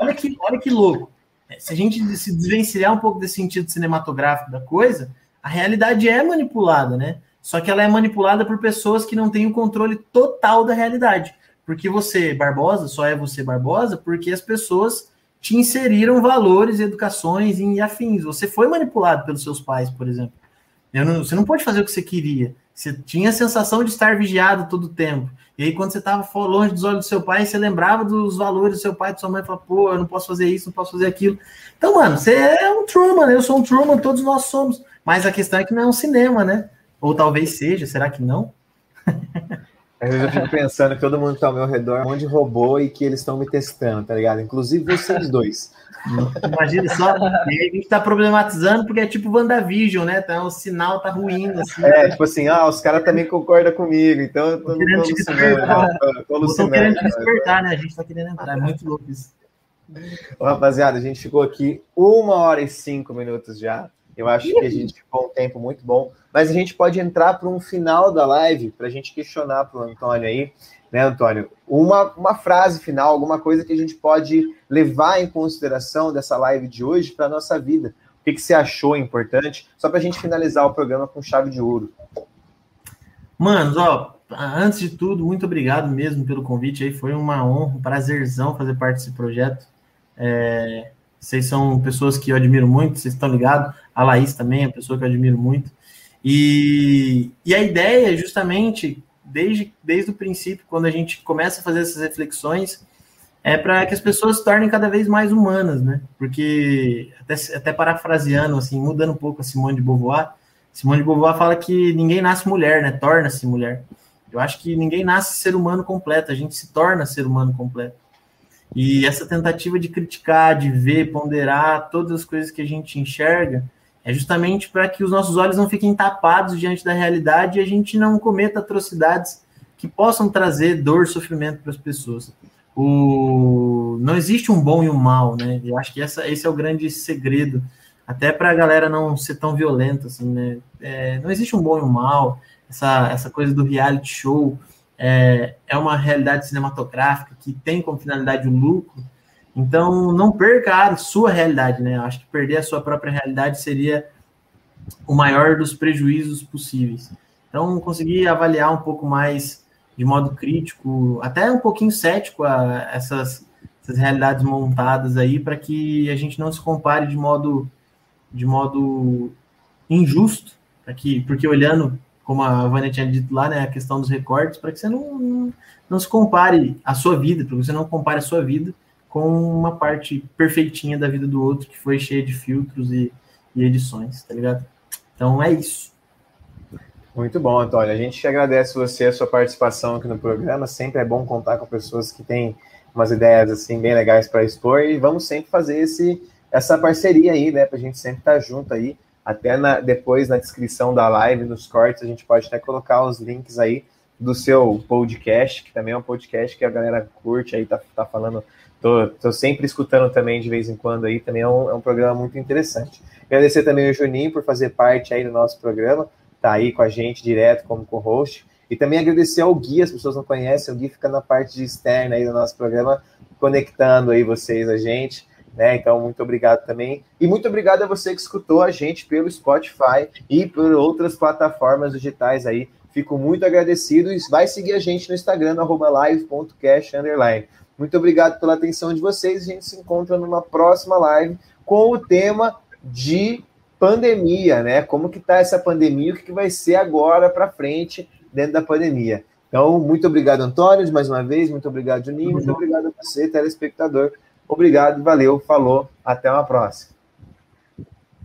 olha 0.00 0.14
que, 0.14 0.36
olha 0.40 0.58
que 0.58 0.68
louco. 0.68 1.12
Se 1.60 1.72
a 1.72 1.76
gente 1.76 2.04
se 2.16 2.34
desvencilhar 2.34 2.92
um 2.92 2.98
pouco 2.98 3.20
desse 3.20 3.34
sentido 3.34 3.70
cinematográfico 3.70 4.50
da 4.50 4.60
coisa, 4.60 5.14
a 5.44 5.48
realidade 5.50 6.08
é 6.08 6.22
manipulada, 6.22 6.96
né? 6.96 7.18
Só 7.42 7.60
que 7.60 7.70
ela 7.70 7.82
é 7.82 7.86
manipulada 7.86 8.46
por 8.46 8.56
pessoas 8.56 9.04
que 9.04 9.14
não 9.14 9.28
têm 9.28 9.44
o 9.44 9.52
controle 9.52 9.96
total 9.96 10.64
da 10.64 10.72
realidade. 10.72 11.34
Porque 11.66 11.86
você, 11.90 12.32
Barbosa, 12.32 12.88
só 12.88 13.04
é 13.04 13.14
você, 13.14 13.42
Barbosa, 13.42 13.98
porque 13.98 14.32
as 14.32 14.40
pessoas 14.40 15.10
te 15.42 15.54
inseriram 15.54 16.22
valores, 16.22 16.80
educações 16.80 17.60
e 17.60 17.78
afins. 17.78 18.24
Você 18.24 18.48
foi 18.48 18.68
manipulado 18.68 19.26
pelos 19.26 19.42
seus 19.42 19.60
pais, 19.60 19.90
por 19.90 20.08
exemplo. 20.08 20.32
Não, 20.90 21.22
você 21.22 21.34
não 21.34 21.44
pode 21.44 21.62
fazer 21.62 21.82
o 21.82 21.84
que 21.84 21.92
você 21.92 22.00
queria. 22.00 22.56
Você 22.74 22.94
tinha 22.94 23.28
a 23.28 23.32
sensação 23.32 23.84
de 23.84 23.90
estar 23.90 24.16
vigiado 24.16 24.66
todo 24.70 24.84
o 24.84 24.88
tempo. 24.88 25.28
E 25.58 25.64
aí, 25.64 25.74
quando 25.74 25.92
você 25.92 25.98
estava 25.98 26.26
longe 26.38 26.72
dos 26.72 26.84
olhos 26.84 27.04
do 27.04 27.08
seu 27.08 27.20
pai, 27.20 27.44
você 27.44 27.58
lembrava 27.58 28.02
dos 28.02 28.38
valores 28.38 28.78
do 28.78 28.80
seu 28.80 28.94
pai 28.94 29.12
da 29.12 29.18
sua 29.18 29.28
mãe 29.28 29.42
e 29.42 29.44
falava, 29.44 29.64
pô, 29.68 29.92
eu 29.92 29.98
não 29.98 30.06
posso 30.06 30.26
fazer 30.26 30.48
isso, 30.48 30.70
não 30.70 30.72
posso 30.72 30.92
fazer 30.92 31.06
aquilo. 31.06 31.38
Então, 31.76 31.94
mano, 31.96 32.16
você 32.16 32.32
é 32.32 32.70
um 32.72 32.86
Truman, 32.86 33.30
eu 33.30 33.42
sou 33.42 33.58
um 33.58 33.62
Truman, 33.62 33.98
todos 33.98 34.22
nós 34.22 34.46
somos. 34.46 34.82
Mas 35.04 35.26
a 35.26 35.32
questão 35.32 35.58
é 35.60 35.64
que 35.64 35.74
não 35.74 35.82
é 35.82 35.86
um 35.86 35.92
cinema, 35.92 36.44
né? 36.44 36.70
Ou 37.00 37.14
talvez 37.14 37.58
seja, 37.58 37.86
será 37.86 38.08
que 38.08 38.22
não? 38.22 38.52
Às 40.00 40.10
vezes 40.10 40.24
eu 40.24 40.30
fico 40.30 40.50
pensando 40.50 40.94
que 40.94 41.00
todo 41.00 41.18
mundo 41.18 41.34
que 41.34 41.40
tá 41.40 41.46
ao 41.46 41.52
meu 41.52 41.66
redor 41.66 41.98
é 41.98 42.02
um 42.02 42.10
monte 42.10 42.20
de 42.20 42.26
robô 42.26 42.78
e 42.78 42.90
que 42.90 43.04
eles 43.04 43.20
estão 43.20 43.38
me 43.38 43.46
testando, 43.46 44.06
tá 44.06 44.14
ligado? 44.14 44.40
Inclusive 44.40 44.84
vocês 44.84 45.30
dois. 45.30 45.72
Imagina 46.42 46.94
só, 46.94 47.14
a 47.14 47.50
gente 47.50 47.78
está 47.78 47.98
problematizando 47.98 48.84
porque 48.84 49.00
é 49.00 49.06
tipo 49.06 49.30
WandaVision, 49.30 50.04
né? 50.04 50.18
Então 50.18 50.46
o 50.46 50.50
sinal 50.50 51.00
tá 51.00 51.10
ruim. 51.10 51.48
Assim, 51.50 51.82
é, 51.82 52.10
tipo 52.10 52.24
assim, 52.24 52.48
ah, 52.48 52.68
os 52.68 52.80
caras 52.80 53.02
também 53.02 53.24
concordam 53.24 53.72
comigo, 53.72 54.20
então 54.20 54.48
eu 54.48 54.62
tô, 54.62 54.76
querendo 54.76 55.02
te 55.02 55.14
despertar. 55.14 55.98
Tô, 56.28 56.68
querendo 56.70 56.94
te 56.94 57.04
despertar, 57.04 57.62
né? 57.62 57.70
A 57.70 57.76
gente 57.76 57.96
tá 57.96 58.04
querendo 58.04 58.28
entrar, 58.28 58.58
é 58.58 58.60
muito 58.60 58.86
louco 58.86 59.04
isso. 59.08 59.32
rapaziada, 60.40 60.98
a 60.98 61.00
gente 61.00 61.20
ficou 61.20 61.40
aqui 61.40 61.82
uma 61.96 62.34
hora 62.34 62.60
e 62.60 62.68
cinco 62.68 63.14
minutos 63.14 63.58
já. 63.58 63.90
Eu 64.16 64.28
acho 64.28 64.48
que 64.48 64.64
a 64.64 64.70
gente 64.70 64.94
ficou 64.94 65.26
um 65.26 65.28
tempo 65.28 65.58
muito 65.58 65.84
bom, 65.84 66.12
mas 66.32 66.50
a 66.50 66.52
gente 66.52 66.74
pode 66.74 67.00
entrar 67.00 67.34
para 67.34 67.48
um 67.48 67.60
final 67.60 68.12
da 68.12 68.24
live 68.24 68.70
para 68.70 68.86
a 68.86 68.90
gente 68.90 69.14
questionar 69.14 69.64
para 69.64 69.80
o 69.80 69.82
Antônio 69.84 70.28
aí 70.28 70.52
né, 70.94 71.02
Antônio? 71.02 71.50
Uma, 71.66 72.12
uma 72.12 72.36
frase 72.36 72.78
final, 72.78 73.10
alguma 73.10 73.40
coisa 73.40 73.64
que 73.64 73.72
a 73.72 73.76
gente 73.76 73.96
pode 73.96 74.44
levar 74.70 75.20
em 75.20 75.26
consideração 75.26 76.12
dessa 76.12 76.36
live 76.36 76.68
de 76.68 76.84
hoje 76.84 77.10
para 77.10 77.26
a 77.26 77.28
nossa 77.28 77.58
vida. 77.58 77.92
O 78.20 78.24
que, 78.24 78.32
que 78.32 78.40
você 78.40 78.54
achou 78.54 78.96
importante? 78.96 79.68
Só 79.76 79.88
para 79.88 79.98
a 79.98 80.00
gente 80.00 80.20
finalizar 80.20 80.64
o 80.64 80.72
programa 80.72 81.08
com 81.08 81.20
chave 81.20 81.50
de 81.50 81.60
ouro. 81.60 81.92
Manos, 83.36 83.76
ó, 83.76 84.14
antes 84.30 84.78
de 84.78 84.90
tudo, 84.90 85.26
muito 85.26 85.46
obrigado 85.46 85.90
mesmo 85.90 86.24
pelo 86.24 86.44
convite 86.44 86.84
aí. 86.84 86.92
Foi 86.92 87.12
uma 87.12 87.44
honra, 87.44 87.74
um 87.74 87.82
prazerzão 87.82 88.56
fazer 88.56 88.76
parte 88.76 88.98
desse 88.98 89.10
projeto. 89.10 89.66
É, 90.16 90.92
vocês 91.18 91.46
são 91.46 91.80
pessoas 91.80 92.16
que 92.16 92.30
eu 92.30 92.36
admiro 92.36 92.68
muito, 92.68 93.00
vocês 93.00 93.14
estão 93.14 93.28
ligados. 93.28 93.74
A 93.94 94.02
Laís 94.02 94.34
também 94.34 94.64
é 94.64 94.66
uma 94.66 94.72
pessoa 94.72 94.98
que 94.98 95.04
eu 95.04 95.08
admiro 95.08 95.38
muito. 95.38 95.70
E, 96.24 97.30
e 97.44 97.54
a 97.54 97.62
ideia 97.62 98.12
é 98.12 98.16
justamente 98.16 99.02
desde, 99.24 99.72
desde 99.82 100.10
o 100.10 100.14
princípio, 100.14 100.64
quando 100.68 100.86
a 100.86 100.90
gente 100.90 101.22
começa 101.22 101.60
a 101.60 101.64
fazer 101.64 101.80
essas 101.80 102.02
reflexões, 102.02 102.84
é 103.42 103.58
para 103.58 103.84
que 103.84 103.92
as 103.92 104.00
pessoas 104.00 104.38
se 104.38 104.44
tornem 104.44 104.70
cada 104.70 104.88
vez 104.88 105.06
mais 105.06 105.30
humanas, 105.30 105.82
né? 105.82 106.00
Porque, 106.18 107.12
até, 107.20 107.34
até 107.54 107.72
parafraseando, 107.72 108.56
assim, 108.56 108.80
mudando 108.80 109.12
um 109.12 109.16
pouco 109.16 109.42
a 109.42 109.44
Simone 109.44 109.76
de 109.76 109.82
Beauvoir, 109.82 110.30
Simone 110.72 110.98
de 110.98 111.04
Beauvoir 111.04 111.36
fala 111.36 111.54
que 111.54 111.92
ninguém 111.92 112.22
nasce 112.22 112.48
mulher, 112.48 112.82
né? 112.82 112.90
Torna-se 112.90 113.46
mulher. 113.46 113.84
Eu 114.32 114.40
acho 114.40 114.60
que 114.60 114.74
ninguém 114.74 115.04
nasce 115.04 115.36
ser 115.36 115.54
humano 115.54 115.84
completo, 115.84 116.32
a 116.32 116.34
gente 116.34 116.54
se 116.56 116.72
torna 116.72 117.06
ser 117.06 117.26
humano 117.26 117.54
completo. 117.54 117.96
E 118.74 119.06
essa 119.06 119.24
tentativa 119.26 119.78
de 119.78 119.88
criticar, 119.88 120.58
de 120.58 120.70
ver, 120.70 121.12
ponderar 121.12 121.90
todas 121.90 122.10
as 122.10 122.24
coisas 122.24 122.50
que 122.50 122.60
a 122.60 122.66
gente 122.66 122.98
enxerga, 122.98 123.62
é 124.04 124.12
justamente 124.12 124.68
para 124.68 124.88
que 124.88 125.02
os 125.02 125.10
nossos 125.10 125.36
olhos 125.36 125.56
não 125.56 125.68
fiquem 125.68 125.94
tapados 125.94 126.58
diante 126.60 126.84
da 126.84 126.92
realidade 126.92 127.58
e 127.58 127.62
a 127.62 127.66
gente 127.66 127.98
não 127.98 128.18
cometa 128.18 128.58
atrocidades 128.58 129.42
que 129.78 129.88
possam 129.88 130.28
trazer 130.28 130.82
dor, 130.82 131.06
sofrimento 131.06 131.62
para 131.62 131.70
as 131.70 131.76
pessoas. 131.76 132.32
O... 132.76 133.96
Não 134.00 134.16
existe 134.16 134.52
um 134.52 134.60
bom 134.60 134.84
e 134.84 134.90
um 134.90 134.94
mal, 134.94 135.36
né? 135.36 135.60
Eu 135.64 135.78
acho 135.78 135.92
que 135.92 136.02
essa, 136.02 136.28
esse 136.28 136.46
é 136.46 136.50
o 136.50 136.54
grande 136.54 136.90
segredo, 136.90 137.62
até 138.06 138.30
para 138.30 138.50
a 138.50 138.54
galera 138.54 138.88
não 138.88 139.16
ser 139.16 139.36
tão 139.36 139.56
violenta, 139.56 140.08
assim, 140.08 140.28
né? 140.28 140.58
É, 140.80 141.18
não 141.20 141.30
existe 141.30 141.56
um 141.56 141.62
bom 141.62 141.78
e 141.78 141.82
um 141.82 141.88
mal, 141.88 142.40
essa, 142.68 143.08
essa 143.10 143.30
coisa 143.30 143.54
do 143.54 143.64
reality 143.64 144.12
show 144.12 144.58
é, 144.98 145.54
é 145.66 145.78
uma 145.78 145.96
realidade 145.96 146.46
cinematográfica 146.46 147.36
que 147.40 147.52
tem 147.52 147.80
como 147.80 147.98
finalidade 147.98 148.48
o 148.48 148.50
lucro, 148.50 149.02
então, 149.56 150.12
não 150.12 150.32
perca 150.32 150.88
a 150.88 150.96
sua 150.96 151.30
realidade, 151.30 151.80
né? 151.80 151.96
Acho 151.98 152.20
que 152.20 152.26
perder 152.26 152.56
a 152.56 152.62
sua 152.62 152.80
própria 152.80 153.12
realidade 153.12 153.60
seria 153.60 154.08
o 155.06 155.14
maior 155.14 155.56
dos 155.56 155.72
prejuízos 155.72 156.42
possíveis. 156.42 157.12
Então, 157.48 157.78
conseguir 157.80 158.26
avaliar 158.26 158.72
um 158.72 158.78
pouco 158.78 159.06
mais 159.06 159.64
de 159.96 160.04
modo 160.04 160.30
crítico, 160.30 161.20
até 161.22 161.50
um 161.52 161.60
pouquinho 161.60 161.92
cético 161.92 162.42
a 162.42 162.88
essas, 162.92 163.46
essas 163.80 163.96
realidades 163.96 164.42
montadas 164.42 165.16
aí, 165.16 165.38
para 165.38 165.56
que 165.56 166.10
a 166.10 166.16
gente 166.16 166.40
não 166.40 166.50
se 166.50 166.60
compare 166.60 167.06
de 167.06 167.16
modo, 167.16 167.70
de 168.32 168.44
modo 168.44 169.32
injusto, 169.88 170.52
que, 170.96 171.20
porque 171.20 171.46
olhando, 171.46 171.96
como 172.24 172.42
a 172.42 172.66
Vânia 172.66 172.90
tinha 172.90 173.06
dito 173.06 173.32
lá, 173.32 173.48
né, 173.48 173.60
a 173.60 173.68
questão 173.68 174.00
dos 174.00 174.10
recortes, 174.10 174.58
para 174.58 174.72
que 174.72 174.80
você 174.80 174.88
não, 174.88 175.16
não, 175.16 175.52
não 175.88 176.00
se 176.00 176.08
compare 176.08 176.76
a 176.84 176.92
sua 176.92 177.16
vida, 177.16 177.44
para 177.44 177.56
que 177.56 177.64
você 177.64 177.72
não 177.72 177.84
compare 177.84 178.18
a 178.18 178.22
sua 178.22 178.42
vida 178.44 178.74
com 179.14 179.30
uma 179.30 179.76
parte 179.76 180.24
perfeitinha 180.36 180.98
da 180.98 181.06
vida 181.06 181.24
do 181.24 181.40
outro 181.40 181.68
que 181.68 181.78
foi 181.78 182.00
cheia 182.00 182.20
de 182.20 182.32
filtros 182.34 182.90
e, 182.90 183.12
e 183.54 183.62
edições, 183.62 184.24
tá 184.24 184.34
ligado? 184.34 184.66
Então 185.14 185.40
é 185.40 185.52
isso. 185.52 185.92
Muito 187.14 187.38
bom, 187.38 187.60
Antônio. 187.60 187.92
A 187.92 187.96
gente 187.96 188.26
agradece 188.26 188.74
você 188.74 189.04
a 189.04 189.12
sua 189.12 189.28
participação 189.28 189.94
aqui 189.94 190.08
no 190.08 190.18
programa. 190.18 190.66
Sempre 190.66 191.00
é 191.00 191.04
bom 191.04 191.24
contar 191.24 191.58
com 191.58 191.66
pessoas 191.66 192.10
que 192.10 192.24
têm 192.24 192.56
umas 192.92 193.12
ideias 193.12 193.52
assim 193.52 193.80
bem 193.80 193.94
legais 193.94 194.26
para 194.26 194.42
expor 194.42 194.80
e 194.80 194.98
vamos 194.98 195.28
sempre 195.28 195.48
fazer 195.48 195.78
esse 195.78 196.20
essa 196.50 196.76
parceria 196.76 197.34
aí, 197.34 197.52
né, 197.52 197.66
para 197.66 197.78
a 197.78 197.80
gente 197.80 197.96
sempre 197.96 198.18
estar 198.18 198.34
tá 198.34 198.40
junto 198.40 198.74
aí. 198.74 198.96
Até 199.24 199.56
na, 199.56 199.78
depois 199.78 200.28
na 200.28 200.38
descrição 200.38 200.92
da 200.92 201.08
live, 201.08 201.44
nos 201.44 201.68
cortes, 201.68 202.02
a 202.02 202.06
gente 202.06 202.24
pode 202.24 202.48
até 202.48 202.58
colocar 202.58 203.04
os 203.04 203.20
links 203.20 203.60
aí 203.60 203.84
do 204.18 204.34
seu 204.34 204.84
podcast, 204.88 205.62
que 205.62 205.72
também 205.72 205.94
é 205.94 205.96
um 205.96 206.02
podcast 206.02 206.56
que 206.58 206.64
a 206.64 206.70
galera 206.70 207.08
curte 207.22 207.54
aí, 207.54 207.64
tá, 207.64 207.80
tá 207.94 208.04
falando 208.04 208.42
Tô, 208.84 209.08
tô, 209.08 209.32
sempre 209.32 209.64
escutando 209.64 210.12
também 210.12 210.42
de 210.42 210.50
vez 210.50 210.68
em 210.68 210.76
quando 210.76 211.06
aí, 211.06 211.18
também 211.18 211.40
é 211.40 211.48
um, 211.48 211.70
é 211.70 211.74
um, 211.74 211.80
programa 211.80 212.14
muito 212.14 212.36
interessante. 212.38 213.02
Agradecer 213.24 213.62
também 213.62 213.88
o 213.88 213.94
Juninho 213.94 214.30
por 214.30 214.44
fazer 214.44 214.74
parte 214.74 215.14
aí 215.14 215.24
do 215.24 215.32
nosso 215.32 215.58
programa, 215.58 216.06
tá 216.38 216.52
aí 216.52 216.70
com 216.70 216.82
a 216.82 216.88
gente 216.90 217.22
direto 217.22 217.66
como 217.66 217.86
co-host. 217.86 218.44
E 218.68 218.76
também 218.76 218.98
agradecer 218.98 219.40
ao 219.40 219.54
Gui, 219.54 219.80
as 219.80 219.90
pessoas 219.90 220.16
não 220.16 220.22
conhecem, 220.22 220.74
o 220.74 220.76
Gui 220.76 220.90
fica 220.90 221.08
na 221.08 221.22
parte 221.22 221.64
externa 221.64 222.16
aí 222.16 222.26
do 222.26 222.34
nosso 222.34 222.58
programa, 222.58 223.02
conectando 223.40 224.10
aí 224.10 224.22
vocês, 224.22 224.68
a 224.68 224.76
gente, 224.76 225.26
né? 225.56 225.76
Então, 225.76 225.98
muito 225.98 226.22
obrigado 226.22 226.66
também. 226.66 227.02
E 227.18 227.26
muito 227.26 227.48
obrigado 227.48 227.84
a 227.84 227.86
você 227.86 228.14
que 228.14 228.20
escutou 228.20 228.60
a 228.60 228.70
gente 228.70 229.06
pelo 229.06 229.30
Spotify 229.30 230.10
e 230.28 230.44
por 230.44 230.72
outras 230.72 231.16
plataformas 231.16 231.94
digitais 231.94 232.44
aí. 232.44 232.68
Fico 232.92 233.16
muito 233.16 233.46
agradecido 233.46 234.12
e 234.12 234.18
vai 234.30 234.46
seguir 234.46 234.74
a 234.74 234.78
gente 234.78 235.08
no 235.08 235.14
Instagram, 235.14 235.56
live.cash. 235.56 236.92
Muito 237.78 237.96
obrigado 237.96 238.38
pela 238.38 238.54
atenção 238.54 238.92
de 238.92 239.00
vocês. 239.00 239.42
A 239.42 239.52
gente 239.52 239.64
se 239.64 239.76
encontra 239.76 240.16
numa 240.16 240.40
próxima 240.40 240.96
live 240.96 241.38
com 241.64 241.90
o 241.90 241.98
tema 241.98 242.56
de 242.82 243.42
pandemia, 243.78 244.62
né? 244.62 244.82
Como 244.82 245.08
que 245.08 245.18
tá 245.18 245.38
essa 245.38 245.58
pandemia, 245.58 246.12
o 246.12 246.16
que, 246.16 246.22
que 246.22 246.32
vai 246.32 246.50
ser 246.50 246.76
agora 246.76 247.28
para 247.28 247.50
frente 247.50 248.08
dentro 248.32 248.52
da 248.52 248.62
pandemia. 248.62 249.24
Então, 249.48 249.78
muito 249.78 250.06
obrigado, 250.06 250.40
Antônio, 250.40 250.90
mais 250.92 251.08
uma 251.08 251.22
vez. 251.22 251.50
Muito 251.50 251.68
obrigado, 251.68 252.06
Juninho. 252.06 252.32
Muito 252.32 252.50
obrigado 252.50 252.88
a 252.88 252.92
você, 253.02 253.28
telespectador. 253.28 254.12
Obrigado, 254.48 255.02
valeu, 255.02 255.38
falou. 255.38 255.88
Até 256.04 256.30
uma 256.30 256.44
próxima. 256.44 256.93